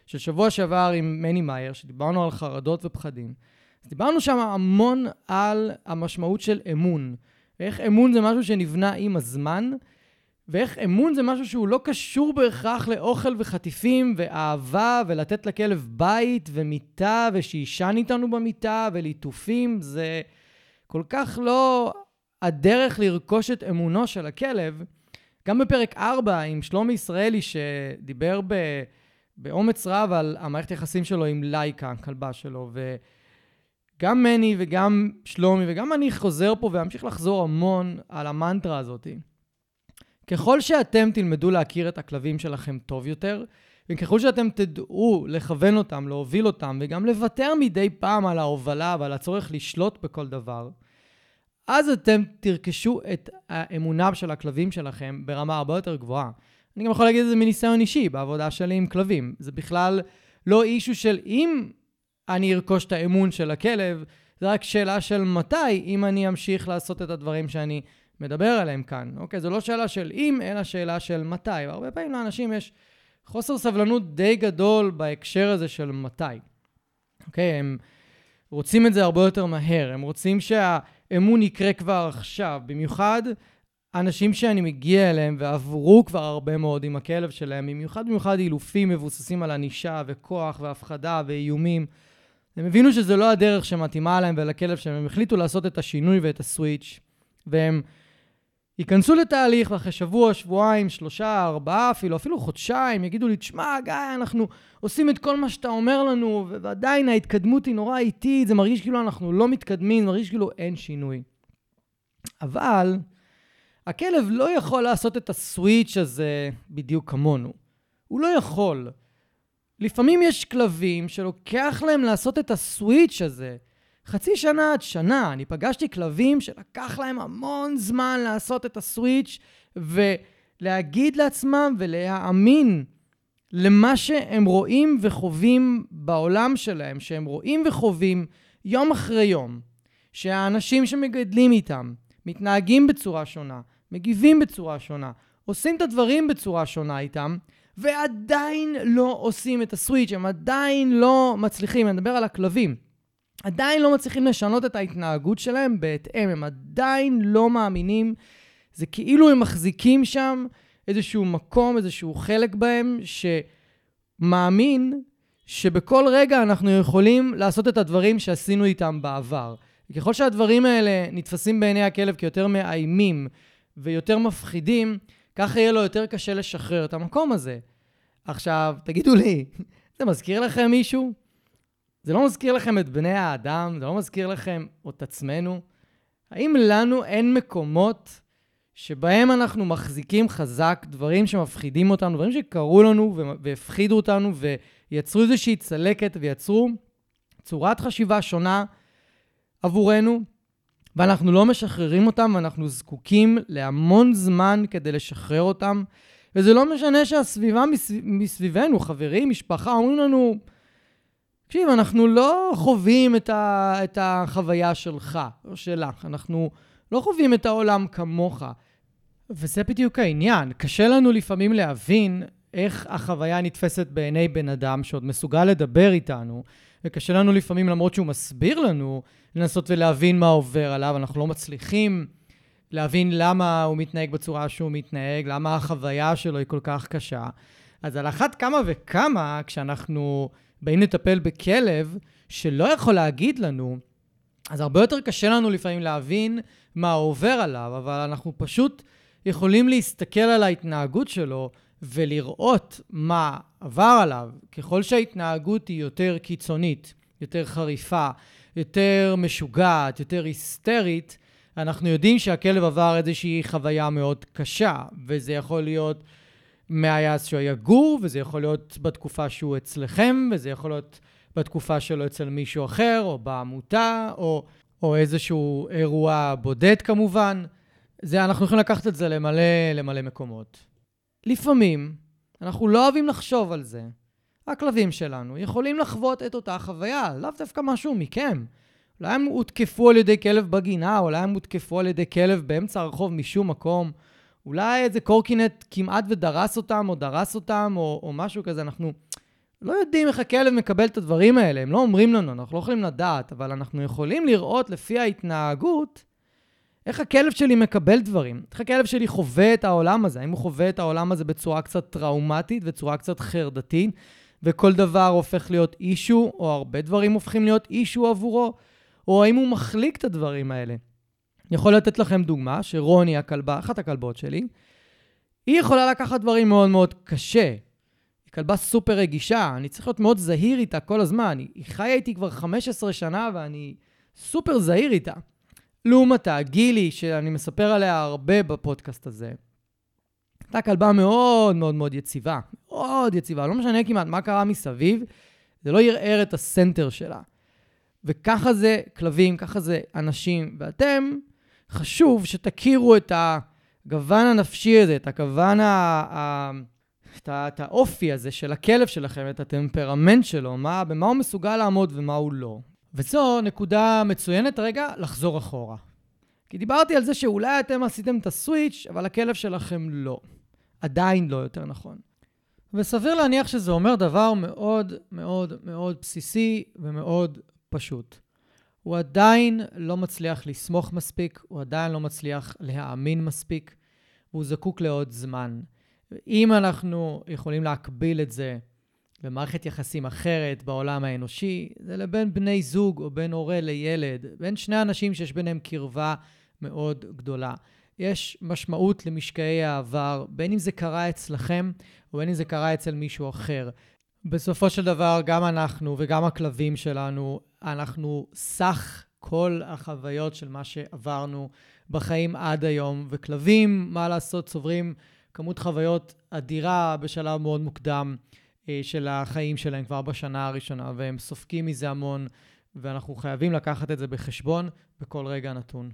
של 0.06 0.19
שבוע 0.19 0.50
שעבר 0.50 0.93
עם 0.97 1.23
מני 1.23 1.41
מאייר, 1.41 1.73
שדיברנו 1.73 2.25
על 2.25 2.31
חרדות 2.31 2.85
ופחדים, 2.85 3.35
אז 3.85 3.89
דיברנו 3.89 4.21
שם 4.21 4.39
המון 4.39 5.06
על 5.29 5.71
המשמעות 5.87 6.41
של 6.41 6.61
אמון. 6.73 7.17
איך 7.61 7.81
אמון 7.81 8.12
זה 8.12 8.21
משהו 8.21 8.45
שנבנה 8.45 8.93
עם 8.93 9.17
הזמן, 9.17 9.71
ואיך 10.49 10.79
אמון 10.79 11.15
זה 11.15 11.23
משהו 11.23 11.47
שהוא 11.47 11.69
לא 11.69 11.81
קשור 11.85 12.33
בהכרח 12.35 12.89
לאוכל 12.89 13.35
וחטיפים 13.39 14.15
ואהבה 14.17 15.03
ולתת 15.06 15.47
לכלב 15.47 15.89
בית 15.91 16.49
ומיטה 16.53 17.29
ושישן 17.33 17.94
איתנו 17.97 18.31
במיטה 18.31 18.89
וליטופים, 18.93 19.81
זה 19.81 20.21
כל 20.87 21.03
כך 21.09 21.39
לא 21.43 21.93
הדרך 22.43 22.99
לרכוש 22.99 23.50
את 23.50 23.64
אמונו 23.64 24.06
של 24.06 24.26
הכלב. 24.26 24.82
גם 25.49 25.58
בפרק 25.58 25.96
4 25.96 26.40
עם 26.40 26.62
שלומי 26.62 26.93
ישראלי 26.93 27.40
שדיבר 27.43 28.40
ב... 28.46 28.55
באומץ 29.37 29.87
רב 29.87 30.12
על 30.12 30.37
המערכת 30.40 30.70
היחסים 30.70 31.05
שלו 31.05 31.25
עם 31.25 31.44
לייקה, 31.44 31.90
הכלבה 31.90 32.32
שלו, 32.32 32.70
וגם 32.73 34.23
מני 34.23 34.56
וגם 34.58 35.11
שלומי 35.25 35.64
וגם 35.69 35.93
אני 35.93 36.11
חוזר 36.11 36.52
פה 36.61 36.70
ואמשיך 36.73 37.05
לחזור 37.05 37.43
המון 37.43 37.99
על 38.08 38.26
המנטרה 38.26 38.79
הזאת. 38.79 39.06
ככל 40.26 40.61
שאתם 40.61 41.11
תלמדו 41.14 41.50
להכיר 41.50 41.88
את 41.88 41.99
הכלבים 41.99 42.38
שלכם 42.38 42.79
טוב 42.79 43.06
יותר, 43.06 43.44
וככל 43.91 44.19
שאתם 44.19 44.50
תדעו 44.50 45.26
לכוון 45.29 45.76
אותם, 45.76 46.08
להוביל 46.08 46.46
אותם, 46.46 46.79
וגם 46.82 47.06
לוותר 47.06 47.55
מדי 47.61 47.91
פעם 47.91 48.26
על 48.26 48.38
ההובלה 48.38 48.96
ועל 49.00 49.12
הצורך 49.12 49.52
לשלוט 49.52 49.99
בכל 50.02 50.29
דבר, 50.29 50.69
אז 51.69 51.88
אתם 51.88 52.23
תרכשו 52.41 53.00
את 53.12 53.31
האמונה 53.49 54.15
של 54.15 54.31
הכלבים 54.31 54.73
שלכם 54.73 55.23
ברמה 55.26 55.56
הרבה 55.56 55.76
יותר 55.76 55.97
גבוהה. 55.97 56.31
אני 56.76 56.85
גם 56.85 56.91
יכול 56.91 57.05
להגיד 57.05 57.23
את 57.23 57.29
זה 57.29 57.37
מניסיון 57.37 57.81
אישי, 57.81 58.09
בעבודה 58.09 58.50
שלי 58.50 58.75
עם 58.75 58.87
כלבים. 58.87 59.35
זה 59.38 59.53
בכלל 59.53 60.00
לא 60.47 60.62
אישו 60.62 60.94
של 60.94 61.19
אם 61.26 61.69
אני 62.29 62.55
ארכוש 62.55 62.85
את 62.85 62.93
האמון 62.93 63.31
של 63.31 63.50
הכלב, 63.50 64.05
זה 64.41 64.50
רק 64.50 64.62
שאלה 64.62 65.00
של 65.00 65.25
מתי, 65.25 65.82
אם 65.87 66.05
אני 66.05 66.29
אמשיך 66.29 66.69
לעשות 66.69 67.03
את 67.03 67.11
הדברים 67.11 67.49
שאני 67.49 67.81
מדבר 68.20 68.47
עליהם 68.47 68.82
כאן. 68.82 69.15
אוקיי? 69.17 69.41
זו 69.41 69.50
לא 69.50 69.61
שאלה 69.61 69.88
של 69.88 70.11
אם, 70.15 70.38
אלא 70.43 70.62
שאלה 70.62 71.00
של 71.00 71.23
מתי. 71.23 71.50
והרבה 71.50 71.91
פעמים 71.91 72.12
לאנשים 72.12 72.53
יש 72.53 72.73
חוסר 73.26 73.59
סבלנות 73.59 74.15
די 74.15 74.37
גדול 74.37 74.91
בהקשר 74.91 75.49
הזה 75.49 75.69
של 75.69 75.93
מתי. 75.93 76.25
אוקיי? 77.26 77.44
הם 77.44 77.79
רוצים 78.50 78.87
את 78.87 78.94
זה 78.94 79.05
הרבה 79.05 79.20
יותר 79.20 79.47
מהר. 79.47 79.93
הם 79.93 80.00
רוצים 80.00 80.41
שהאמון 81.10 81.43
יקרה 81.43 81.72
כבר 81.72 82.10
עכשיו. 82.14 82.60
במיוחד 82.66 83.22
אנשים 83.94 84.34
שאני 84.34 84.60
מגיע 84.60 85.10
אליהם 85.10 85.37
ועברו 85.38 86.05
כבר 86.05 86.25
הרבה 86.25 86.56
מאוד 86.56 86.84
עם 86.84 86.96
הכלב 86.96 87.31
שלהם, 87.31 87.66
במיוחד 87.66 88.06
במיוחד 88.06 88.38
אילופים 88.38 88.88
מבוססים 88.88 89.43
על 89.43 89.50
ענישה 89.50 90.02
וכוח 90.06 90.60
והפחדה 90.60 91.22
ואיומים. 91.26 91.87
הם 92.56 92.66
הבינו 92.66 92.93
שזו 92.93 93.16
לא 93.16 93.31
הדרך 93.31 93.64
שמתאימה 93.64 94.20
להם 94.20 94.34
ולכלב 94.38 94.76
שלהם, 94.76 94.96
הם 94.96 95.06
החליטו 95.06 95.37
לעשות 95.37 95.66
את 95.66 95.78
השינוי 95.78 96.20
ואת 96.20 96.40
הסוויץ', 96.40 97.00
והם 97.46 97.82
ייכנסו 98.79 99.15
לתהליך, 99.15 99.71
ואחרי 99.71 99.93
שבוע, 99.93 100.35
שבועיים, 100.35 100.89
שלושה, 100.89 101.47
ארבעה 101.47 101.91
אפילו, 101.91 102.17
אפילו 102.17 102.39
חודשיים, 102.39 103.05
יגידו 103.05 103.29
לי, 103.29 103.37
תשמע, 103.37 103.77
גיא, 103.85 103.95
אנחנו 104.15 104.49
עושים 104.81 105.11
את 105.11 105.19
כל 105.19 105.41
מה 105.41 105.49
שאתה 105.49 105.69
אומר 105.69 106.03
לנו, 106.05 106.47
ועדיין 106.63 107.09
ההתקדמות 107.09 107.67
היא 107.67 107.75
נורא 107.75 107.99
איטית, 107.99 108.49
זה 108.49 108.55
מרגיש 108.55 108.81
כאילו 108.81 109.01
אנחנו 109.01 109.33
לא 109.33 109.49
מתקדמים, 109.49 110.05
זה 110.05 110.07
מרגיש 110.11 110.29
כאילו 110.29 110.51
אין 110.59 110.77
שינוי. 110.77 111.23
אבל 112.43 112.99
הכלב 113.87 114.25
לא 114.31 114.51
יכול 114.51 114.83
לעשות 114.83 115.17
את 115.17 115.31
הסוויץ' 115.31 115.97
הזה 115.97 116.51
בדיוק 116.71 117.11
כמונו. 117.11 117.53
הוא 118.09 118.21
לא 118.21 118.27
יכול. 118.27 118.91
לפעמים 119.81 120.21
יש 120.23 120.45
כלבים 120.45 121.09
שלוקח 121.09 121.83
להם 121.87 122.03
לעשות 122.03 122.39
את 122.39 122.51
הסוויץ' 122.51 123.23
הזה 123.23 123.57
חצי 124.08 124.37
שנה 124.37 124.72
עד 124.72 124.82
שנה. 124.82 125.32
אני 125.32 125.44
פגשתי 125.44 125.88
כלבים 125.88 126.40
שלקח 126.40 126.99
להם 126.99 127.20
המון 127.20 127.76
זמן 127.76 128.20
לעשות 128.25 128.66
את 128.66 128.76
הסוויץ' 128.76 129.38
ולהגיד 129.76 131.16
לעצמם 131.16 131.75
ולהאמין 131.78 132.84
למה 133.52 133.96
שהם 133.96 134.44
רואים 134.44 134.99
וחווים 135.00 135.84
בעולם 135.90 136.56
שלהם, 136.56 137.00
שהם 137.00 137.25
רואים 137.25 137.62
וחווים 137.66 138.26
יום 138.64 138.90
אחרי 138.90 139.25
יום, 139.25 139.60
שהאנשים 140.12 140.87
שמגדלים 140.87 141.52
איתם 141.52 141.93
מתנהגים 142.26 142.87
בצורה 142.87 143.26
שונה, 143.26 143.60
מגיבים 143.93 144.38
בצורה 144.38 144.78
שונה, 144.78 145.12
עושים 145.44 145.76
את 145.76 145.82
הדברים 145.82 146.28
בצורה 146.28 146.66
שונה 146.66 146.99
איתם, 146.99 147.37
ועדיין 147.76 148.76
לא 148.84 149.19
עושים 149.20 149.62
את 149.62 149.72
הסוויץ', 149.72 150.12
הם 150.12 150.26
עדיין 150.26 151.00
לא 151.00 151.37
מצליחים, 151.38 151.87
אני 151.87 151.96
מדבר 151.96 152.10
על 152.10 152.25
הכלבים, 152.25 152.88
עדיין 153.44 153.82
לא 153.82 153.94
מצליחים 153.94 154.26
לשנות 154.26 154.64
את 154.64 154.76
ההתנהגות 154.76 155.38
שלהם 155.38 155.81
בהתאם, 155.81 156.29
הם 156.29 156.44
עדיין 156.44 157.20
לא 157.25 157.50
מאמינים, 157.50 158.14
זה 158.75 158.87
כאילו 158.87 159.31
הם 159.31 159.40
מחזיקים 159.40 160.05
שם 160.05 160.46
איזשהו 160.88 161.25
מקום, 161.25 161.76
איזשהו 161.76 162.14
חלק 162.14 162.55
בהם, 162.55 162.99
שמאמין 164.20 165.02
שבכל 165.46 166.05
רגע 166.12 166.43
אנחנו 166.43 166.70
יכולים 166.70 167.35
לעשות 167.35 167.69
את 167.69 167.79
הדברים 167.79 168.19
שעשינו 168.19 168.64
איתם 168.64 169.02
בעבר. 169.02 169.55
ככל 169.96 170.12
שהדברים 170.12 170.67
האלה 170.67 171.11
נתפסים 171.12 171.61
בעיני 171.61 171.82
הכלב 171.82 172.14
כיותר 172.17 172.46
מאיימים, 172.46 173.29
ויותר 173.76 174.19
מפחידים, 174.19 174.99
ככה 175.37 175.61
יהיה 175.61 175.73
לו 175.73 175.81
יותר 175.81 176.06
קשה 176.06 176.34
לשחרר 176.34 176.84
את 176.84 176.94
המקום 176.94 177.32
הזה. 177.32 177.58
עכשיו, 178.25 178.76
תגידו 178.84 179.14
לי, 179.14 179.44
זה 179.99 180.05
מזכיר 180.05 180.41
לכם 180.41 180.70
מישהו? 180.70 181.12
זה 182.03 182.12
לא 182.12 182.25
מזכיר 182.25 182.53
לכם 182.53 182.79
את 182.79 182.89
בני 182.89 183.12
האדם? 183.12 183.77
זה 183.79 183.87
לא 183.87 183.95
מזכיר 183.95 184.27
לכם 184.27 184.67
את 184.89 185.03
עצמנו? 185.03 185.61
האם 186.31 186.55
לנו 186.59 187.05
אין 187.05 187.35
מקומות 187.35 188.21
שבהם 188.75 189.31
אנחנו 189.31 189.65
מחזיקים 189.65 190.29
חזק 190.29 190.87
דברים 190.89 191.27
שמפחידים 191.27 191.91
אותנו, 191.91 192.15
דברים 192.17 192.33
שקרו 192.33 192.83
לנו 192.83 193.17
והפחידו 193.43 193.97
אותנו 193.97 194.33
ויצרו 194.91 195.23
איזושהי 195.23 195.56
צלקת 195.56 196.17
ויצרו 196.21 196.69
צורת 197.43 197.81
חשיבה 197.81 198.23
שונה 198.23 198.65
עבורנו? 199.62 200.21
ואנחנו 200.97 201.33
לא 201.33 201.47
משחררים 201.47 202.06
אותם, 202.06 202.33
ואנחנו 202.35 202.69
זקוקים 202.69 203.39
להמון 203.49 204.15
זמן 204.15 204.65
כדי 204.71 204.93
לשחרר 204.93 205.43
אותם. 205.43 205.85
וזה 206.37 206.55
לא 206.55 206.75
משנה 206.75 207.05
שהסביבה 207.05 207.67
מסביב, 207.67 208.05
מסביבנו, 208.05 208.79
חברים, 208.79 209.31
משפחה, 209.31 209.73
אומרים 209.73 209.99
לנו, 209.99 210.35
תקשיב, 211.49 211.69
אנחנו 211.69 212.06
לא 212.06 212.53
חווים 212.55 213.17
את, 213.17 213.29
ה, 213.29 213.75
את 213.85 213.99
החוויה 214.00 214.75
שלך 214.75 215.19
או 215.45 215.56
שלך, 215.56 216.05
אנחנו 216.05 216.50
לא 216.93 217.00
חווים 217.00 217.35
את 217.35 217.47
העולם 217.47 217.87
כמוך. 217.87 218.43
וזה 219.31 219.65
בדיוק 219.65 219.99
העניין. 219.99 220.53
קשה 220.53 220.89
לנו 220.89 221.12
לפעמים 221.12 221.53
להבין 221.53 222.23
איך 222.55 222.87
החוויה 222.91 223.41
נתפסת 223.41 223.87
בעיני 223.87 224.29
בן 224.29 224.49
אדם 224.49 224.84
שעוד 224.84 225.05
מסוגל 225.05 225.44
לדבר 225.44 225.93
איתנו, 225.93 226.44
וקשה 226.84 227.13
לנו 227.13 227.32
לפעמים, 227.32 227.69
למרות 227.69 227.94
שהוא 227.94 228.06
מסביר 228.06 228.61
לנו, 228.61 229.03
לנסות 229.34 229.70
ולהבין 229.70 230.19
מה 230.19 230.29
עובר 230.29 230.72
עליו. 230.72 230.96
אנחנו 230.96 231.20
לא 231.20 231.27
מצליחים 231.27 232.06
להבין 232.70 233.19
למה 233.19 233.63
הוא 233.63 233.77
מתנהג 233.77 234.11
בצורה 234.11 234.49
שהוא 234.49 234.72
מתנהג, 234.72 235.29
למה 235.29 235.55
החוויה 235.55 236.17
שלו 236.17 236.39
היא 236.39 236.46
כל 236.46 236.61
כך 236.63 236.87
קשה. 236.87 237.27
אז 237.82 237.97
על 237.97 238.08
אחת 238.08 238.35
כמה 238.35 238.58
וכמה, 238.67 239.41
כשאנחנו 239.47 240.29
באים 240.63 240.81
לטפל 240.81 241.19
בכלב 241.19 241.97
שלא 242.29 242.65
יכול 242.65 242.94
להגיד 242.94 243.39
לנו, 243.39 243.79
אז 244.51 244.61
הרבה 244.61 244.81
יותר 244.81 245.01
קשה 245.01 245.29
לנו 245.29 245.51
לפעמים 245.51 245.81
להבין 245.81 246.41
מה 246.75 246.93
עובר 246.93 247.29
עליו, 247.29 247.73
אבל 247.77 248.01
אנחנו 248.01 248.32
פשוט 248.37 248.82
יכולים 249.27 249.69
להסתכל 249.69 250.20
על 250.20 250.43
ההתנהגות 250.43 251.08
שלו 251.08 251.51
ולראות 251.82 252.81
מה 252.91 253.37
עבר 253.61 253.99
עליו. 254.03 254.31
ככל 254.53 254.82
שההתנהגות 254.82 255.69
היא 255.69 255.81
יותר 255.81 256.19
קיצונית, 256.19 256.94
יותר 257.20 257.44
חריפה, 257.44 258.08
יותר 258.56 259.15
משוגעת, 259.19 260.01
יותר 260.01 260.25
היסטרית, 260.25 261.19
אנחנו 261.56 261.89
יודעים 261.89 262.19
שהכלב 262.19 262.65
עבר 262.65 262.97
איזושהי 262.97 263.43
חוויה 263.47 263.91
מאוד 263.91 264.25
קשה, 264.32 264.82
וזה 265.06 265.32
יכול 265.32 265.63
להיות 265.63 266.05
מהיעש 266.69 267.29
שהוא 267.29 267.41
היה 267.41 267.55
גור, 267.55 267.98
וזה 268.03 268.19
יכול 268.19 268.41
להיות 268.41 268.79
בתקופה 268.82 269.29
שהוא 269.29 269.56
אצלכם, 269.56 270.31
וזה 270.32 270.51
יכול 270.51 270.70
להיות 270.70 271.01
בתקופה 271.37 271.81
שלו 271.81 272.06
אצל 272.06 272.29
מישהו 272.29 272.65
אחר, 272.65 273.01
או 273.05 273.19
בעמותה, 273.19 274.13
או, 274.19 274.44
או 274.82 274.96
איזשהו 274.96 275.69
אירוע 275.69 276.34
בודד 276.43 276.82
כמובן. 276.82 277.44
זה, 278.03 278.25
אנחנו 278.25 278.44
יכולים 278.44 278.60
לקחת 278.60 278.87
את 278.87 278.94
זה 278.94 279.08
למלא, 279.08 279.72
למלא 279.75 280.03
מקומות. 280.03 280.65
לפעמים, 281.27 281.94
אנחנו 282.43 282.69
לא 282.69 282.84
אוהבים 282.84 283.06
לחשוב 283.06 283.53
על 283.53 283.63
זה, 283.63 283.82
הכלבים 284.46 284.93
שלנו 284.93 285.39
יכולים 285.39 285.79
לחוות 285.79 286.22
את 286.22 286.34
אותה 286.34 286.58
חוויה, 286.58 287.15
לאו 287.19 287.31
דווקא 287.39 287.60
משהו 287.65 287.94
מכם. 287.94 288.44
אולי 289.01 289.15
הם 289.15 289.25
הותקפו 289.25 289.91
על 289.91 289.96
ידי 289.96 290.20
כלב 290.20 290.51
בגינה, 290.51 290.98
אולי 290.98 291.19
הם 291.19 291.34
הותקפו 291.34 291.81
על 291.81 291.87
ידי 291.87 292.10
כלב 292.10 292.41
באמצע 292.46 292.81
הרחוב 292.81 293.13
משום 293.13 293.51
מקום. 293.51 293.93
אולי 294.48 294.84
איזה 294.84 295.00
קורקינט 295.00 295.64
כמעט 295.70 296.05
ודרס 296.08 296.56
אותם, 296.56 296.88
או 296.88 296.94
דרס 296.94 297.34
אותם, 297.34 297.72
או, 297.76 298.00
או 298.02 298.12
משהו 298.12 298.43
כזה. 298.43 298.60
אנחנו 298.60 298.93
לא 299.62 299.72
יודעים 299.72 300.08
איך 300.08 300.19
הכלב 300.19 300.52
מקבל 300.52 300.84
את 300.84 300.96
הדברים 300.96 301.38
האלה, 301.38 301.60
הם 301.60 301.72
לא 301.72 301.78
אומרים 301.78 302.14
לנו, 302.14 302.32
אנחנו 302.32 302.56
לא 302.56 302.62
יכולים 302.62 302.82
לדעת, 302.82 303.32
אבל 303.32 303.52
אנחנו 303.52 303.82
יכולים 303.82 304.26
לראות 304.26 304.70
לפי 304.70 304.98
ההתנהגות 304.98 306.05
איך 306.86 307.00
הכלב 307.00 307.32
שלי 307.32 307.55
מקבל 307.55 308.00
דברים? 308.00 308.43
איך 308.52 308.60
הכלב 308.60 308.84
שלי 308.84 309.08
חווה 309.08 309.55
את 309.55 309.64
העולם 309.64 310.05
הזה? 310.05 310.20
האם 310.20 310.31
הוא 310.31 310.38
חווה 310.38 310.69
את 310.69 310.78
העולם 310.78 311.12
הזה 311.12 311.24
בצורה 311.24 311.62
קצת 311.62 311.90
טראומטית, 311.90 312.64
בצורה 312.64 312.96
קצת 312.96 313.20
חרדתית, 313.20 313.90
וכל 314.43 314.72
דבר 314.72 315.06
הופך 315.06 315.50
להיות 315.50 315.76
אישו, 315.81 316.32
או 316.38 316.50
הרבה 316.50 316.81
דברים 316.81 317.12
הופכים 317.12 317.44
להיות 317.44 317.69
אישו 317.70 318.06
עבורו? 318.06 318.55
או 319.08 319.24
האם 319.24 319.36
הוא 319.36 319.48
מחליק 319.48 319.96
את 319.96 320.05
הדברים 320.05 320.50
האלה? 320.50 320.76
אני 321.50 321.55
יכול 321.55 321.76
לתת 321.76 321.98
לכם 321.98 322.22
דוגמה, 322.22 322.62
שרוני 322.62 323.17
הכלבה, 323.17 323.58
אחת 323.58 323.78
הכלבות 323.78 324.17
שלי, 324.17 324.46
היא 325.46 325.60
יכולה 325.60 325.90
לקחת 325.90 326.20
דברים 326.20 326.48
מאוד 326.48 326.69
מאוד 326.69 326.94
קשה. 327.05 327.50
היא 328.24 328.32
כלבה 328.34 328.56
סופר 328.56 328.93
רגישה, 328.93 329.55
אני 329.56 329.69
צריך 329.69 329.86
להיות 329.86 330.00
מאוד 330.00 330.19
זהיר 330.19 330.58
איתה 330.58 330.81
כל 330.81 331.00
הזמן. 331.00 331.38
היא, 331.38 331.64
חיה 331.64 331.94
איתי 331.94 332.14
כבר 332.14 332.31
15 332.31 332.93
שנה 332.93 333.31
ואני 333.34 333.74
סופר 334.17 334.58
זהיר 334.58 334.93
איתה. 334.93 335.12
לעומתה, 335.84 336.43
גילי, 336.43 336.90
שאני 336.90 337.31
מספר 337.31 337.70
עליה 337.70 338.00
הרבה 338.00 338.43
בפודקאסט 338.43 339.06
הזה, 339.06 339.32
הייתה 340.44 340.62
כלבה 340.62 340.93
מאוד 340.93 341.56
מאוד 341.56 341.74
מאוד 341.74 341.94
יציבה. 341.94 342.40
מאוד 342.69 343.14
יציבה. 343.14 343.46
לא 343.46 343.55
משנה 343.55 343.84
כמעט 343.84 344.06
מה 344.06 344.20
קרה 344.20 344.44
מסביב, 344.44 345.02
זה 345.62 345.72
לא 345.72 345.81
ערער 345.81 346.22
את 346.22 346.34
הסנטר 346.34 346.90
שלה. 346.90 347.20
וככה 348.05 348.52
זה 348.52 348.81
כלבים, 348.96 349.36
ככה 349.36 349.60
זה 349.60 349.81
אנשים. 349.94 350.56
ואתם, 350.60 351.10
חשוב 351.70 352.27
שתכירו 352.27 352.96
את 352.96 353.13
הגוון 353.15 354.27
הנפשי 354.27 354.81
הזה, 354.81 354.96
את 354.96 355.06
הגוון 355.06 355.60
ה... 355.60 356.51
את, 357.17 357.29
את 357.29 357.60
האופי 357.60 358.13
הזה 358.13 358.31
של 358.31 358.53
הכלב 358.53 358.87
שלכם, 358.87 359.27
את 359.31 359.41
הטמפרמנט 359.41 360.25
שלו, 360.25 360.56
מה, 360.56 360.84
במה 360.84 361.06
הוא 361.06 361.17
מסוגל 361.17 361.56
לעמוד 361.56 361.93
ומה 361.94 362.15
הוא 362.15 362.32
לא. 362.32 362.60
וזו 362.94 363.41
נקודה 363.41 364.03
מצוינת 364.05 364.58
רגע 364.58 364.89
לחזור 364.96 365.39
אחורה. 365.39 365.77
כי 366.51 366.58
דיברתי 366.58 366.96
על 366.96 367.05
זה 367.05 367.15
שאולי 367.15 367.60
אתם 367.60 367.82
עשיתם 367.82 368.19
את 368.19 368.27
הסוויץ', 368.27 368.87
אבל 368.91 369.06
הכלב 369.06 369.34
שלכם 369.34 369.89
לא. 369.91 370.20
עדיין 370.81 371.29
לא 371.29 371.37
יותר 371.37 371.65
נכון. 371.65 371.98
וסביר 372.75 373.15
להניח 373.15 373.46
שזה 373.46 373.72
אומר 373.72 373.94
דבר 373.94 374.34
מאוד 374.34 374.93
מאוד 375.13 375.53
מאוד 375.65 375.96
בסיסי 376.01 376.65
ומאוד 376.77 377.39
פשוט. 377.70 378.19
הוא 378.82 378.97
עדיין 378.97 379.61
לא 379.77 379.97
מצליח 379.97 380.47
לסמוך 380.47 380.93
מספיק, 380.93 381.41
הוא 381.49 381.61
עדיין 381.61 381.93
לא 381.93 382.01
מצליח 382.01 382.56
להאמין 382.61 383.25
מספיק, 383.25 383.75
והוא 384.32 384.44
זקוק 384.44 384.81
לעוד 384.81 385.11
זמן. 385.11 385.61
אם 386.27 386.53
אנחנו 386.53 387.23
יכולים 387.29 387.65
להקביל 387.65 388.20
את 388.20 388.31
זה 388.31 388.58
במערכת 389.23 389.67
יחסים 389.67 390.06
אחרת 390.06 390.63
בעולם 390.63 391.05
האנושי, 391.05 391.69
זה 391.81 391.97
לבין 391.97 392.35
בני 392.35 392.63
זוג 392.63 393.03
או 393.03 393.11
בין 393.11 393.32
הורה 393.32 393.61
לילד, 393.61 394.27
בין 394.39 394.56
שני 394.56 394.82
אנשים 394.82 395.15
שיש 395.15 395.32
ביניהם 395.32 395.58
קרבה 395.58 396.15
מאוד 396.63 397.05
גדולה. 397.17 397.55
יש 397.99 398.39
משמעות 398.43 399.06
למשקעי 399.06 399.65
העבר, 399.65 400.27
בין 400.29 400.53
אם 400.53 400.58
זה 400.58 400.73
קרה 400.73 401.08
אצלכם 401.08 401.73
או 402.13 402.19
בין 402.19 402.29
אם 402.29 402.35
זה 402.35 402.44
קרה 402.44 402.75
אצל 402.75 402.94
מישהו 402.94 403.29
אחר. 403.29 403.70
בסופו 404.31 404.70
של 404.70 404.85
דבר, 404.85 405.20
גם 405.27 405.44
אנחנו 405.44 405.97
וגם 405.99 406.25
הכלבים 406.25 406.77
שלנו, 406.77 407.41
אנחנו 407.63 408.27
סך 408.35 409.05
כל 409.19 409.61
החוויות 409.65 410.35
של 410.35 410.49
מה 410.49 410.65
שעברנו 410.65 411.49
בחיים 411.91 412.37
עד 412.37 412.65
היום, 412.65 413.08
וכלבים, 413.11 413.89
מה 413.91 414.08
לעשות, 414.08 414.47
צוברים 414.47 414.94
כמות 415.35 415.58
חוויות 415.58 416.15
אדירה 416.31 416.97
בשלב 416.97 417.41
מאוד 417.41 417.61
מוקדם 417.61 418.17
אה, 418.69 418.81
של 418.82 419.08
החיים 419.08 419.56
שלהם, 419.56 419.85
כבר 419.85 420.03
בשנה 420.03 420.47
הראשונה, 420.47 420.93
והם 420.97 421.19
סופגים 421.19 421.67
מזה 421.67 421.91
המון, 421.91 422.27
ואנחנו 422.77 423.15
חייבים 423.15 423.53
לקחת 423.53 423.91
את 423.91 423.99
זה 423.99 424.06
בחשבון 424.06 424.69
בכל 425.01 425.27
רגע 425.27 425.53
נתון. 425.53 425.91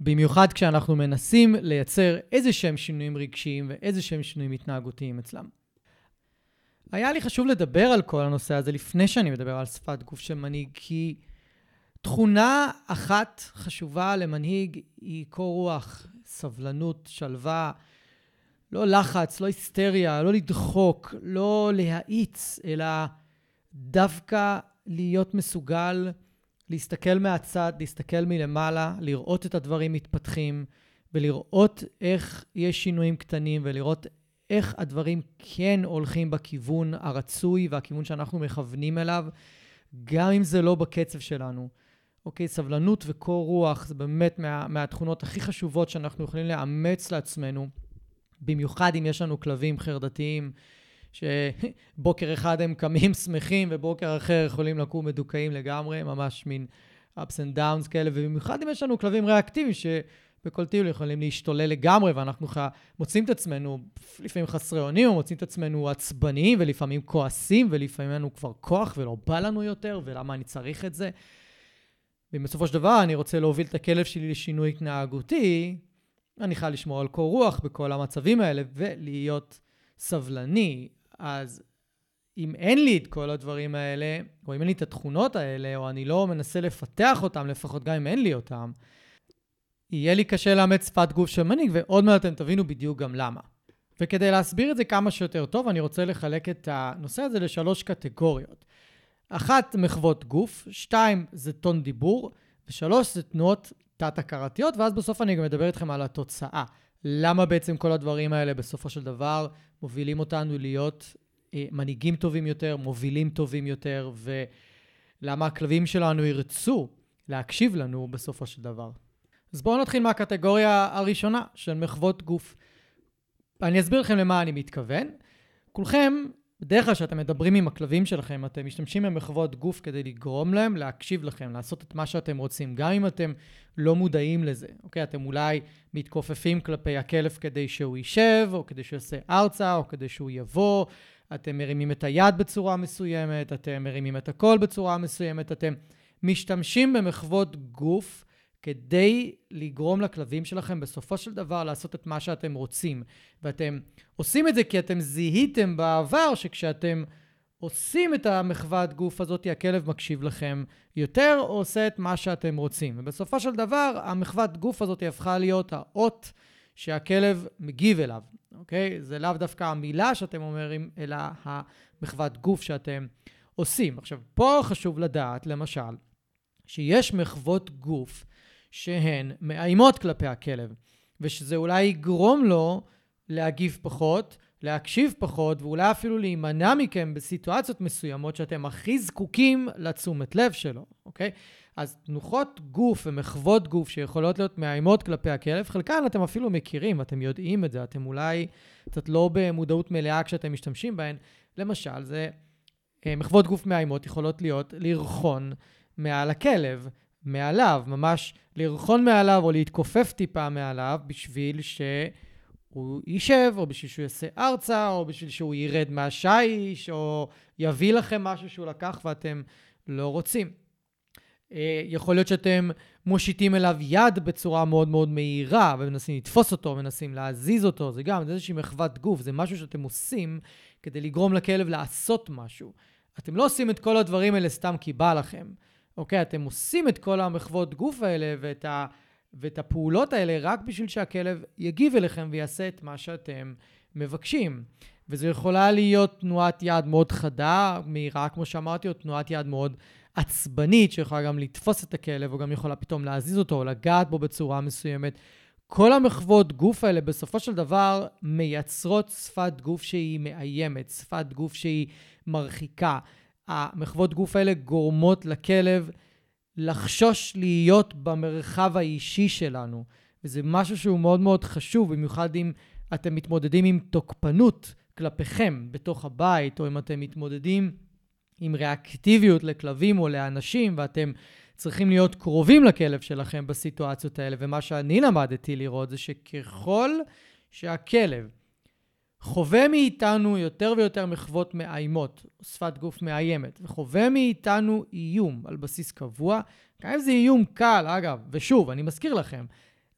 במיוחד 0.00 0.52
כשאנחנו 0.52 0.96
מנסים 0.96 1.54
לייצר 1.62 2.16
איזה 2.32 2.52
שהם 2.52 2.76
שינויים 2.76 3.16
רגשיים 3.16 3.66
ואיזה 3.68 4.02
שהם 4.02 4.22
שינויים 4.22 4.52
התנהגותיים 4.52 5.18
אצלם. 5.18 5.57
היה 6.92 7.12
לי 7.12 7.20
חשוב 7.20 7.46
לדבר 7.46 7.86
על 7.86 8.02
כל 8.02 8.22
הנושא 8.22 8.54
הזה 8.54 8.72
לפני 8.72 9.08
שאני 9.08 9.30
מדבר 9.30 9.54
על 9.56 9.66
שפת 9.66 10.02
גוף 10.02 10.20
של 10.20 10.34
מנהיג, 10.34 10.68
כי 10.74 11.14
תכונה 12.00 12.70
אחת 12.86 13.42
חשובה 13.54 14.16
למנהיג 14.16 14.80
היא 15.00 15.26
קור 15.28 15.54
רוח, 15.54 16.06
סבלנות, 16.26 17.08
שלווה, 17.12 17.72
לא 18.72 18.84
לחץ, 18.86 19.40
לא 19.40 19.46
היסטריה, 19.46 20.22
לא 20.22 20.32
לדחוק, 20.32 21.14
לא 21.22 21.70
להאיץ, 21.74 22.58
אלא 22.64 22.84
דווקא 23.74 24.58
להיות 24.86 25.34
מסוגל 25.34 26.10
להסתכל 26.70 27.18
מהצד, 27.18 27.72
להסתכל 27.78 28.24
מלמעלה, 28.24 28.94
לראות 29.00 29.46
את 29.46 29.54
הדברים 29.54 29.92
מתפתחים, 29.92 30.64
ולראות 31.14 31.84
איך 32.00 32.44
יש 32.54 32.82
שינויים 32.82 33.16
קטנים, 33.16 33.62
ולראות 33.64 34.06
איך 34.50 34.74
הדברים 34.78 35.20
כן 35.38 35.80
הולכים 35.84 36.30
בכיוון 36.30 36.94
הרצוי 36.94 37.68
והכיוון 37.70 38.04
שאנחנו 38.04 38.38
מכוונים 38.38 38.98
אליו, 38.98 39.26
גם 40.04 40.30
אם 40.30 40.44
זה 40.44 40.62
לא 40.62 40.74
בקצב 40.74 41.18
שלנו. 41.18 41.68
אוקיי, 42.26 42.48
סבלנות 42.48 43.04
וקור 43.06 43.46
רוח 43.46 43.86
זה 43.86 43.94
באמת 43.94 44.38
מה, 44.38 44.68
מהתכונות 44.68 45.22
הכי 45.22 45.40
חשובות 45.40 45.88
שאנחנו 45.88 46.24
יכולים 46.24 46.46
לאמץ 46.46 47.12
לעצמנו, 47.12 47.68
במיוחד 48.40 48.96
אם 48.96 49.06
יש 49.06 49.22
לנו 49.22 49.40
כלבים 49.40 49.78
חרדתיים, 49.78 50.52
שבוקר 51.12 52.32
אחד 52.32 52.60
הם 52.60 52.74
קמים 52.74 53.14
שמחים 53.24 53.68
ובוקר 53.70 54.16
אחר 54.16 54.44
יכולים 54.46 54.78
לקום 54.78 55.06
מדוכאים 55.06 55.52
לגמרי, 55.52 56.02
ממש 56.02 56.46
מין 56.46 56.66
ups 57.18 57.22
and 57.22 57.56
downs 57.56 57.88
כאלה, 57.88 58.10
ובמיוחד 58.14 58.62
אם 58.62 58.68
יש 58.68 58.82
לנו 58.82 58.98
כלבים 58.98 59.26
ריאקטיביים 59.26 59.74
שבכל 60.42 60.66
טיול 60.66 60.86
יכולים 60.86 61.20
להשתולל 61.20 61.66
לגמרי, 61.66 62.12
ואנחנו 62.12 62.46
מוצאים 62.98 63.24
את 63.24 63.30
עצמנו 63.30 63.78
לפעמים 64.20 64.46
חסרי 64.46 64.80
אונים, 64.80 65.08
מוצאים 65.08 65.36
את 65.36 65.42
עצמנו 65.42 65.88
עצבניים 65.88 66.58
ולפעמים 66.60 67.02
כועסים, 67.02 67.68
ולפעמים 67.70 68.10
אין 68.10 68.20
לנו 68.20 68.34
כבר 68.34 68.52
כוח 68.60 68.94
ולא 68.96 69.16
בא 69.26 69.40
לנו 69.40 69.62
יותר, 69.62 70.00
ולמה 70.04 70.34
אני 70.34 70.44
צריך 70.44 70.84
את 70.84 70.94
זה. 70.94 71.10
ובסופו 72.32 72.66
של 72.66 72.74
דבר 72.74 73.02
אני 73.02 73.14
רוצה 73.14 73.40
להוביל 73.40 73.66
את 73.66 73.74
הכלב 73.74 74.04
שלי 74.04 74.30
לשינוי 74.30 74.68
התנהגותי, 74.68 75.76
אני 76.40 76.54
חייב 76.54 76.72
לשמור 76.72 77.00
על 77.00 77.08
קור 77.08 77.30
רוח 77.30 77.60
בכל 77.60 77.92
המצבים 77.92 78.40
האלה 78.40 78.62
ולהיות 78.74 79.60
סבלני. 79.98 80.88
אז 81.18 81.62
אם 82.38 82.54
אין 82.54 82.84
לי 82.84 82.96
את 82.96 83.06
כל 83.06 83.30
הדברים 83.30 83.74
האלה, 83.74 84.18
או 84.46 84.54
אם 84.54 84.60
אין 84.60 84.66
לי 84.66 84.72
את 84.72 84.82
התכונות 84.82 85.36
האלה, 85.36 85.76
או 85.76 85.90
אני 85.90 86.04
לא 86.04 86.26
מנסה 86.26 86.60
לפתח 86.60 87.22
אותם, 87.22 87.46
לפחות 87.46 87.84
גם 87.84 87.94
אם 87.94 88.06
אין 88.06 88.22
לי 88.22 88.34
אותם, 88.34 88.72
יהיה 89.90 90.14
לי 90.14 90.24
קשה 90.24 90.54
לאמץ 90.54 90.86
שפת 90.86 91.12
גוף 91.12 91.30
של 91.30 91.42
מנהיג, 91.42 91.70
ועוד 91.74 92.04
מעט 92.04 92.20
אתם 92.20 92.34
תבינו 92.34 92.66
בדיוק 92.66 92.98
גם 92.98 93.14
למה. 93.14 93.40
וכדי 94.00 94.30
להסביר 94.30 94.70
את 94.70 94.76
זה 94.76 94.84
כמה 94.84 95.10
שיותר 95.10 95.46
טוב, 95.46 95.68
אני 95.68 95.80
רוצה 95.80 96.04
לחלק 96.04 96.48
את 96.48 96.68
הנושא 96.72 97.22
הזה 97.22 97.40
לשלוש 97.40 97.82
קטגוריות. 97.82 98.64
אחת, 99.28 99.76
מחוות 99.78 100.24
גוף, 100.24 100.68
שתיים, 100.70 101.26
זה 101.32 101.52
טון 101.52 101.82
דיבור, 101.82 102.30
ושלוש, 102.68 103.14
זה 103.14 103.22
תנועות 103.22 103.72
תת-הכרתיות, 103.96 104.76
ואז 104.76 104.92
בסוף 104.92 105.22
אני 105.22 105.34
גם 105.34 105.44
אדבר 105.44 105.66
איתכם 105.66 105.90
על 105.90 106.02
התוצאה. 106.02 106.64
למה 107.04 107.46
בעצם 107.46 107.76
כל 107.76 107.92
הדברים 107.92 108.32
האלה 108.32 108.54
בסופו 108.54 108.88
של 108.90 109.02
דבר 109.02 109.48
מובילים 109.82 110.18
אותנו 110.18 110.58
להיות 110.58 111.16
אה, 111.54 111.66
מנהיגים 111.70 112.16
טובים 112.16 112.46
יותר, 112.46 112.76
מובילים 112.76 113.30
טובים 113.30 113.66
יותר, 113.66 114.12
ולמה 115.22 115.46
הכלבים 115.46 115.86
שלנו 115.86 116.24
ירצו 116.24 116.88
להקשיב 117.28 117.76
לנו 117.76 118.08
בסופו 118.10 118.46
של 118.46 118.62
דבר. 118.62 118.90
אז 119.52 119.62
בואו 119.62 119.80
נתחיל 119.80 120.02
מהקטגוריה 120.02 120.88
הראשונה 120.92 121.42
של 121.54 121.74
מחוות 121.74 122.22
גוף. 122.22 122.56
אני 123.62 123.80
אסביר 123.80 124.00
לכם 124.00 124.16
למה 124.16 124.42
אני 124.42 124.52
מתכוון. 124.52 125.08
כולכם 125.72 126.12
בדרך 126.60 126.84
כלל 126.84 126.94
כשאתם 126.94 127.16
מדברים 127.16 127.54
עם 127.54 127.68
הכלבים 127.68 128.06
שלכם, 128.06 128.44
אתם 128.44 128.66
משתמשים 128.66 129.02
במחוות 129.02 129.56
גוף 129.56 129.80
כדי 129.80 130.02
לגרום 130.02 130.54
להם 130.54 130.76
להקשיב 130.76 131.24
לכם, 131.24 131.52
לעשות 131.52 131.82
את 131.82 131.94
מה 131.94 132.06
שאתם 132.06 132.38
רוצים, 132.38 132.74
גם 132.74 132.92
אם 132.92 133.06
אתם 133.06 133.32
לא 133.76 133.96
מודעים 133.96 134.44
לזה, 134.44 134.66
אוקיי? 134.84 135.02
אתם 135.02 135.26
אולי 135.26 135.60
מתכופפים 135.94 136.60
כלפי 136.60 136.96
הכלב 136.96 137.38
כדי 137.40 137.68
שהוא 137.68 137.96
יישב, 137.96 138.48
או 138.52 138.66
כדי 138.66 138.84
שהוא 138.84 138.96
יעשה 138.96 139.16
ארצה, 139.30 139.76
או 139.76 139.88
כדי 139.88 140.08
שהוא 140.08 140.30
יבוא, 140.30 140.86
אתם 141.34 141.58
מרימים 141.58 141.90
את 141.90 142.04
היד 142.04 142.38
בצורה 142.38 142.76
מסוימת, 142.76 143.52
אתם 143.52 143.84
מרימים 143.84 144.16
את 144.16 144.28
הקול 144.28 144.58
בצורה 144.58 144.98
מסוימת, 144.98 145.52
אתם 145.52 145.74
משתמשים 146.22 146.92
במחוות 146.92 147.72
גוף 147.72 148.24
כדי 148.62 149.34
לגרום 149.50 150.00
לכלבים 150.00 150.44
שלכם 150.44 150.80
בסופו 150.80 151.16
של 151.16 151.34
דבר 151.34 151.64
לעשות 151.64 151.94
את 151.94 152.06
מה 152.06 152.20
שאתם 152.20 152.54
רוצים. 152.54 153.02
ואתם 153.42 153.78
עושים 154.16 154.48
את 154.48 154.54
זה 154.54 154.64
כי 154.64 154.78
אתם 154.78 155.00
זיהיתם 155.00 155.76
בעבר 155.76 156.34
שכשאתם 156.34 157.04
עושים 157.60 158.14
את 158.14 158.26
המחוות 158.26 158.94
גוף 158.94 159.20
הזאת, 159.20 159.46
הכלב 159.46 159.90
מקשיב 159.90 160.22
לכם 160.22 160.64
יותר, 160.96 161.36
או 161.38 161.46
עושה 161.46 161.86
את 161.86 161.98
מה 161.98 162.16
שאתם 162.16 162.56
רוצים. 162.56 162.94
ובסופו 162.98 163.40
של 163.40 163.54
דבר, 163.54 164.00
המחוות 164.04 164.56
גוף 164.56 164.82
הזאת 164.82 165.02
הפכה 165.02 165.38
להיות 165.38 165.72
האות 165.72 166.32
שהכלב 166.74 167.46
מגיב 167.60 168.00
אליו, 168.00 168.22
אוקיי? 168.54 169.02
זה 169.02 169.18
לאו 169.18 169.32
דווקא 169.32 169.64
המילה 169.64 170.14
שאתם 170.14 170.42
אומרים, 170.42 170.90
אלא 170.98 171.16
המחוות 171.44 172.38
גוף 172.38 172.62
שאתם 172.62 173.06
עושים. 173.54 173.98
עכשיו, 173.98 174.18
פה 174.34 174.60
חשוב 174.62 174.98
לדעת, 174.98 175.46
למשל, 175.46 175.96
שיש 176.66 177.14
מחוות 177.14 177.70
גוף 177.70 178.24
שהן 178.70 179.32
מאיימות 179.40 179.98
כלפי 179.98 180.26
הכלב, 180.26 180.74
ושזה 181.20 181.56
אולי 181.56 181.82
יגרום 181.82 182.44
לו 182.44 182.82
להגיב 183.28 183.78
פחות, 183.82 184.36
להקשיב 184.62 185.14
פחות, 185.18 185.62
ואולי 185.62 185.90
אפילו 185.90 186.18
להימנע 186.18 186.74
מכם 186.74 187.14
בסיטואציות 187.14 187.80
מסוימות 187.80 188.36
שאתם 188.36 188.66
הכי 188.66 188.98
זקוקים 188.98 189.68
לתשומת 189.76 190.34
לב 190.34 190.52
שלו, 190.52 190.86
אוקיי? 191.06 191.30
אז 191.76 191.96
תנוחות 191.96 192.60
גוף 192.70 193.06
ומחוות 193.06 193.68
גוף 193.68 193.88
שיכולות 193.88 194.38
להיות 194.38 194.58
מאיימות 194.58 195.02
כלפי 195.02 195.30
הכלב, 195.30 195.68
חלקן 195.68 196.02
אתם 196.06 196.22
אפילו 196.22 196.50
מכירים, 196.50 197.00
אתם 197.00 197.22
יודעים 197.22 197.64
את 197.64 197.72
זה, 197.72 197.84
אתם 197.84 198.06
אולי 198.06 198.46
קצת 198.90 199.08
לא 199.08 199.30
במודעות 199.32 199.90
מלאה 199.90 200.22
כשאתם 200.22 200.52
משתמשים 200.52 200.96
בהן. 200.96 201.16
למשל, 201.58 202.02
זה 202.02 202.28
אה, 203.06 203.16
מחוות 203.16 203.46
גוף 203.46 203.66
מאיימות 203.66 204.06
יכולות 204.06 204.42
להיות 204.42 204.74
לרחון 204.78 205.52
מעל 205.96 206.30
הכלב, 206.30 206.88
מעליו, 207.28 207.82
ממש 207.86 208.34
לרחון 208.56 209.04
מעליו 209.04 209.40
או 209.44 209.52
להתכופף 209.52 210.12
טיפה 210.12 210.48
מעליו 210.48 211.00
בשביל 211.06 211.60
שהוא 211.60 213.02
יישב, 213.06 213.54
או 213.56 213.66
בשביל 213.66 213.90
שהוא 213.90 214.02
יעשה 214.02 214.26
ארצה, 214.38 214.88
או 214.88 215.04
בשביל 215.04 215.30
שהוא 215.30 215.54
ירד 215.54 215.90
מהשיש, 215.90 216.90
או 216.90 217.28
יביא 217.58 217.92
לכם 217.92 218.24
משהו 218.24 218.50
שהוא 218.50 218.66
לקח 218.66 219.00
ואתם 219.04 219.42
לא 219.86 220.08
רוצים. 220.08 220.50
אה, 221.52 221.82
יכול 221.84 222.14
להיות 222.14 222.28
שאתם 222.28 222.70
מושיטים 223.06 223.54
אליו 223.54 223.76
יד 223.80 224.18
בצורה 224.24 224.64
מאוד 224.64 224.88
מאוד 224.88 225.08
מהירה, 225.08 225.76
ומנסים 225.78 226.16
לתפוס 226.16 226.52
אותו, 226.52 226.76
מנסים 226.76 227.14
להזיז 227.14 227.64
אותו, 227.64 227.92
זה 227.92 228.02
גם, 228.02 228.24
זה 228.24 228.32
איזושהי 228.32 228.54
מחוות 228.54 228.98
גוף, 228.98 229.20
זה 229.20 229.32
משהו 229.32 229.56
שאתם 229.56 229.82
עושים 229.82 230.40
כדי 230.82 231.00
לגרום 231.00 231.32
לכלב 231.32 231.68
לעשות 231.68 232.30
משהו. 232.30 232.72
אתם 233.18 233.36
לא 233.36 233.44
עושים 233.44 233.70
את 233.70 233.78
כל 233.78 233.96
הדברים 233.96 234.34
האלה 234.34 234.48
סתם 234.48 234.74
כי 234.80 234.92
בא 234.92 235.14
לכם, 235.14 235.46
אוקיי? 235.98 236.22
אתם 236.22 236.42
עושים 236.42 236.88
את 236.88 236.98
כל 236.98 237.20
המחוות 237.20 237.74
גוף 237.74 238.02
האלה 238.02 238.34
ואת, 238.40 238.64
ה, 238.64 238.86
ואת 239.34 239.58
הפעולות 239.58 240.12
האלה 240.12 240.38
רק 240.40 240.60
בשביל 240.60 240.88
שהכלב 240.88 241.42
יגיב 241.58 241.96
אליכם 241.96 242.28
ויעשה 242.30 242.68
את 242.68 242.82
מה 242.82 242.98
שאתם 242.98 243.54
מבקשים. 243.94 244.62
וזו 245.08 245.26
יכולה 245.26 245.70
להיות 245.70 246.20
תנועת 246.20 246.58
יד 246.62 246.86
מאוד 246.86 247.12
חדה, 247.12 247.80
מהירה, 247.86 248.28
כמו 248.28 248.44
שאמרתי, 248.44 248.88
או 248.88 248.92
תנועת 248.92 249.30
יד 249.30 249.46
מאוד 249.46 249.76
עצבנית, 250.14 250.92
שיכולה 250.92 251.22
גם 251.22 251.38
לתפוס 251.38 251.84
את 251.84 251.94
הכלב, 251.94 252.32
או 252.32 252.38
גם 252.38 252.52
יכולה 252.52 252.76
פתאום 252.76 253.04
להזיז 253.04 253.38
אותו, 253.38 253.54
או 253.54 253.64
לגעת 253.64 254.10
בו 254.10 254.18
בצורה 254.18 254.60
מסוימת. 254.60 255.18
כל 255.66 255.92
המחוות 255.92 256.52
גוף 256.52 256.84
האלה 256.84 257.00
בסופו 257.00 257.40
של 257.40 257.54
דבר 257.54 258.06
מייצרות 258.22 259.08
שפת 259.08 259.60
גוף 259.60 259.82
שהיא 259.82 260.20
מאיימת, 260.20 260.90
שפת 260.90 261.32
גוף 261.32 261.54
שהיא 261.54 261.86
מרחיקה. 262.26 262.98
המחוות 263.48 264.14
גוף 264.14 264.36
האלה 264.36 264.54
גורמות 264.54 265.26
לכלב 265.26 265.90
לחשוש 266.56 267.32
להיות 267.36 267.94
במרחב 267.94 268.76
האישי 268.76 269.28
שלנו, 269.28 269.84
וזה 270.24 270.40
משהו 270.44 270.78
שהוא 270.78 271.00
מאוד 271.00 271.20
מאוד 271.20 271.44
חשוב, 271.44 271.92
במיוחד 271.92 272.34
אם 272.34 272.52
אתם 272.94 273.14
מתמודדים 273.14 273.64
עם 273.64 273.78
תוקפנות 273.90 274.74
כלפיכם 274.98 275.68
בתוך 275.70 276.04
הבית, 276.04 276.60
או 276.60 276.66
אם 276.66 276.78
אתם 276.78 277.00
מתמודדים 277.00 277.70
עם 278.40 278.54
ריאקטיביות 278.54 279.44
לכלבים 279.44 279.98
או 279.98 280.08
לאנשים, 280.08 280.74
ואתם 280.78 281.12
צריכים 281.56 281.88
להיות 281.90 282.14
קרובים 282.14 282.64
לכלב 282.64 283.00
שלכם 283.00 283.46
בסיטואציות 283.46 284.18
האלה. 284.18 284.36
ומה 284.38 284.60
שאני 284.60 285.00
למדתי 285.00 285.56
לראות 285.56 285.90
זה 285.90 285.98
שככל 285.98 286.90
שהכלב 287.50 288.30
חווה 289.20 289.68
מאיתנו 289.68 290.38
יותר 290.38 290.74
ויותר 290.76 291.06
מחוות 291.06 291.54
מאיימות, 291.54 292.26
שפת 292.42 292.78
גוף 292.78 293.02
מאיימת, 293.02 293.58
וחווה 293.62 294.10
מאיתנו 294.10 294.84
איום 294.92 295.42
על 295.46 295.56
בסיס 295.56 295.92
קבוע, 295.92 296.40
גם 296.82 296.92
אם 296.92 296.98
זה 296.98 297.10
איום 297.10 297.44
קל, 297.44 297.86
אגב, 297.88 298.18
ושוב, 298.30 298.70
אני 298.70 298.82
מזכיר 298.82 299.14
לכם, 299.14 299.46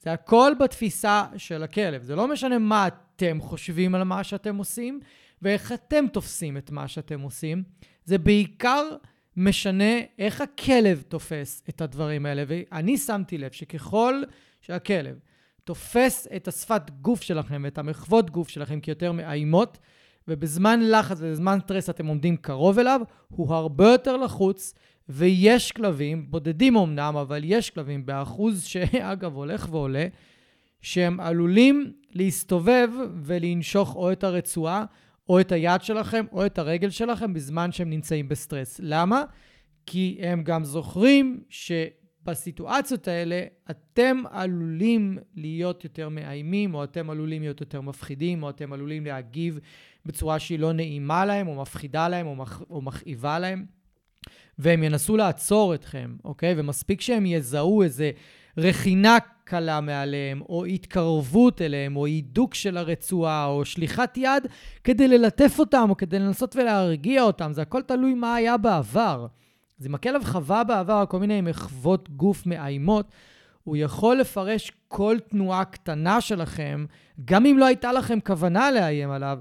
זה 0.03 0.13
הכל 0.13 0.53
בתפיסה 0.61 1.25
של 1.37 1.63
הכלב. 1.63 2.03
זה 2.03 2.17
לא 2.17 2.29
משנה 2.29 2.59
מה 2.59 2.87
אתם 2.87 3.41
חושבים 3.41 3.95
על 3.95 4.03
מה 4.03 4.25
שאתם 4.25 4.57
עושים, 4.57 5.01
ואיך 5.43 5.73
אתם 5.73 6.05
תופסים 6.13 6.57
את 6.57 6.71
מה 6.71 6.89
שאתם 6.89 7.21
עושים. 7.21 7.63
זה 8.05 8.19
בעיקר 8.19 8.83
משנה 9.37 10.01
איך 10.19 10.41
הכלב 10.41 11.03
תופס 11.09 11.63
את 11.69 11.81
הדברים 11.81 12.27
האלה. 12.27 12.45
ואני 12.47 12.97
שמתי 12.97 13.39
לב 13.39 13.53
שככל 13.53 14.23
שהכלב 14.61 15.19
תופס 15.65 16.29
את 16.37 16.49
השפת 16.49 16.91
גוף 17.01 17.23
שלכם 17.23 17.63
ואת 17.65 17.79
המחוות 17.79 18.31
גוף 18.31 18.49
שלכם 18.49 18.81
כיותר 18.81 19.13
מאיימות, 19.13 19.79
ובזמן 20.29 20.81
לחץ 20.83 21.19
ובזמן 21.21 21.59
סטרס 21.61 21.91
אתם 21.91 22.07
עומדים 22.07 22.37
קרוב 22.37 22.79
אליו, 22.79 23.01
הוא 23.29 23.55
הרבה 23.55 23.91
יותר 23.93 24.17
לחוץ, 24.17 24.75
ויש 25.09 25.73
כלבים, 25.73 26.31
בודדים 26.31 26.77
אמנם, 26.77 27.17
אבל 27.17 27.41
יש 27.45 27.71
כלבים 27.71 28.07
באחוז 28.07 28.65
שאגב 28.65 29.35
הולך 29.41 29.69
ועולה, 29.71 30.07
שהם 30.83 31.21
עלולים 31.21 31.93
להסתובב 32.11 32.89
ולנשוך 33.23 33.97
או 33.97 34.13
את 34.13 34.25
הרצועה 34.25 34.85
או 35.29 35.41
את 35.41 35.53
היד 35.53 35.83
שלכם 35.83 36.25
או 36.33 36.47
את 36.47 36.59
הרגל 36.59 36.91
שלכם 36.91 37.35
בזמן 37.35 37.73
שהם 37.73 37.91
נמצאים 37.91 38.29
בסטרס. 38.29 38.81
למה? 38.83 39.23
כי 39.87 40.19
הם 40.23 40.43
גם 40.43 40.65
זוכרים 40.65 41.41
שבסיטואציות 42.25 43.09
האלה 43.09 43.43
אתם 43.71 44.23
עלולים 44.31 45.19
להיות 45.35 45.85
יותר 45.85 46.09
מאיימים, 46.09 46.75
או 46.75 46.85
אתם 46.85 47.11
עלולים 47.11 47.43
להיות 47.43 47.61
יותר 47.61 47.81
מפחידים, 47.81 48.43
או 48.43 48.51
אתם 48.51 48.73
עלולים 48.73 49.07
להגיב 49.07 49.59
בצורה 50.07 50.39
שהיא 50.39 50.59
לא 50.59 50.73
נעימה 50.73 51.25
להם, 51.25 51.49
או 51.49 51.63
מפחידה 51.63 52.09
להם, 52.09 52.27
או, 52.27 52.37
מכ... 52.37 52.63
או 52.71 52.83
מכאיבה 52.83 53.39
להם. 53.39 53.67
והם 54.59 54.83
ינסו 54.83 55.17
לעצור 55.17 55.75
אתכם, 55.75 56.17
אוקיי? 56.25 56.55
ומספיק 56.57 57.01
שהם 57.01 57.27
יזהו 57.27 57.83
איזה 57.83 58.11
רכינה 58.57 59.19
קלה 59.45 59.81
מעליהם, 59.81 60.41
או 60.49 60.65
התקרבות 60.65 61.63
אליהם, 61.63 61.97
או 61.97 62.07
הידוק 62.07 62.55
של 62.55 62.77
הרצועה, 62.77 63.47
או 63.47 63.65
שליחת 63.65 64.17
יד 64.17 64.47
כדי 64.85 65.09
ללטף 65.09 65.59
אותם, 65.59 65.87
או 65.91 65.97
כדי 65.97 66.19
לנסות 66.19 66.57
ולהרגיע 66.57 67.23
אותם. 67.23 67.53
זה 67.53 67.63
הכל 67.63 67.83
תלוי 67.83 68.15
מה 68.15 68.35
היה 68.35 68.57
בעבר. 68.57 69.27
אז 69.81 69.87
אם 69.87 69.95
הכלב 69.95 70.25
חווה 70.25 70.65
בעבר 70.65 71.05
כל 71.09 71.19
מיני 71.19 71.41
מחוות 71.41 72.11
גוף 72.11 72.47
מאיימות, 72.47 73.13
הוא 73.65 73.77
יכול 73.77 74.17
לפרש 74.17 74.73
כל 74.89 75.17
תנועה 75.29 75.65
קטנה 75.65 76.21
שלכם, 76.21 76.87
גם 77.25 77.47
אם 77.47 77.59
לא 77.59 77.67
הייתה 77.67 77.93
לכם 77.93 78.19
כוונה 78.21 78.71
לאיים 78.71 79.11
עליו, 79.11 79.39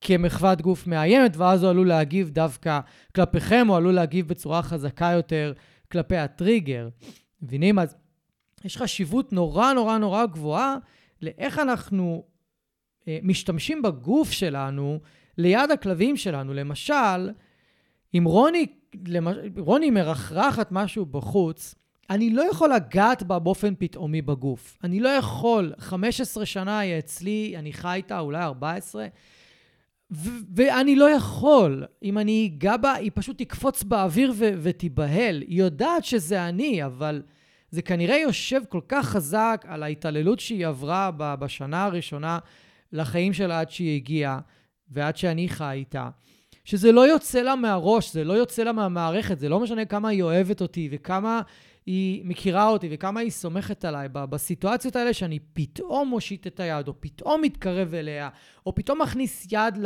כמחוות 0.00 0.62
גוף 0.62 0.86
מאיימת, 0.86 1.36
ואז 1.36 1.62
הוא 1.62 1.70
עלול 1.70 1.88
להגיב 1.88 2.30
דווקא 2.30 2.80
כלפיכם, 3.14 3.66
או 3.70 3.76
עלול 3.76 3.94
להגיב 3.94 4.28
בצורה 4.28 4.62
חזקה 4.62 5.06
יותר 5.06 5.52
כלפי 5.92 6.16
הטריגר. 6.16 6.88
מבינים? 7.42 7.78
אז 7.78 7.96
יש 8.64 8.76
חשיבות 8.76 9.32
נורא 9.32 9.72
נורא 9.72 9.98
נורא 9.98 10.26
גבוהה 10.26 10.76
לאיך 11.22 11.58
אנחנו 11.58 12.24
אה, 13.08 13.18
משתמשים 13.22 13.82
בגוף 13.82 14.30
שלנו 14.30 15.00
ליד 15.38 15.70
הכלבים 15.70 16.16
שלנו. 16.16 16.54
למשל, 16.54 17.30
אם 18.14 18.24
רוני, 18.24 18.66
למש... 19.06 19.36
רוני 19.58 19.90
מרחרחת 19.90 20.68
משהו 20.72 21.06
בחוץ, 21.06 21.74
אני 22.10 22.30
לא 22.30 22.42
יכול 22.50 22.72
לגעת 22.74 23.22
בה 23.22 23.38
באופן 23.38 23.74
פתאומי 23.78 24.22
בגוף. 24.22 24.78
אני 24.84 25.00
לא 25.00 25.08
יכול, 25.08 25.72
15 25.78 26.46
שנה 26.46 26.78
היא 26.78 26.98
אצלי, 26.98 27.54
אני 27.58 27.72
חי 27.72 27.96
איתה, 27.96 28.18
אולי 28.18 28.42
14, 28.42 29.06
ו- 30.10 30.28
ואני 30.56 30.96
לא 30.96 31.10
יכול. 31.10 31.84
אם 32.02 32.18
אני 32.18 32.50
אגע 32.54 32.76
בה, 32.76 32.92
היא 32.92 33.10
פשוט 33.14 33.38
תקפוץ 33.38 33.82
באוויר 33.82 34.32
ו- 34.36 34.52
ותיבהל. 34.62 35.44
היא 35.48 35.58
יודעת 35.58 36.04
שזה 36.04 36.48
אני, 36.48 36.84
אבל... 36.84 37.22
זה 37.70 37.82
כנראה 37.82 38.16
יושב 38.16 38.60
כל 38.68 38.80
כך 38.88 39.06
חזק 39.06 39.64
על 39.68 39.82
ההתעללות 39.82 40.40
שהיא 40.40 40.66
עברה 40.66 41.10
בשנה 41.16 41.84
הראשונה 41.84 42.38
לחיים 42.92 43.32
שלה 43.32 43.60
עד 43.60 43.70
שהיא 43.70 43.96
הגיעה 43.96 44.38
ועד 44.88 45.16
שאני 45.16 45.48
חי 45.48 45.76
איתה, 45.76 46.08
שזה 46.64 46.92
לא 46.92 47.08
יוצא 47.08 47.42
לה 47.42 47.56
מהראש, 47.56 48.12
זה 48.12 48.24
לא 48.24 48.32
יוצא 48.32 48.62
לה 48.62 48.72
מהמערכת, 48.72 49.38
זה 49.38 49.48
לא 49.48 49.60
משנה 49.60 49.84
כמה 49.84 50.08
היא 50.08 50.22
אוהבת 50.22 50.60
אותי 50.60 50.88
וכמה 50.92 51.42
היא 51.86 52.22
מכירה 52.24 52.68
אותי 52.68 52.88
וכמה 52.90 53.20
היא 53.20 53.30
סומכת 53.30 53.84
עליי 53.84 54.08
בסיטואציות 54.12 54.96
האלה 54.96 55.12
שאני 55.12 55.38
פתאום 55.52 56.08
מושיט 56.08 56.46
את 56.46 56.60
היד, 56.60 56.88
או 56.88 57.00
פתאום 57.00 57.42
מתקרב 57.42 57.94
אליה, 57.94 58.28
או 58.66 58.74
פתאום 58.74 59.02
מכניס 59.02 59.46
יד 59.52 59.78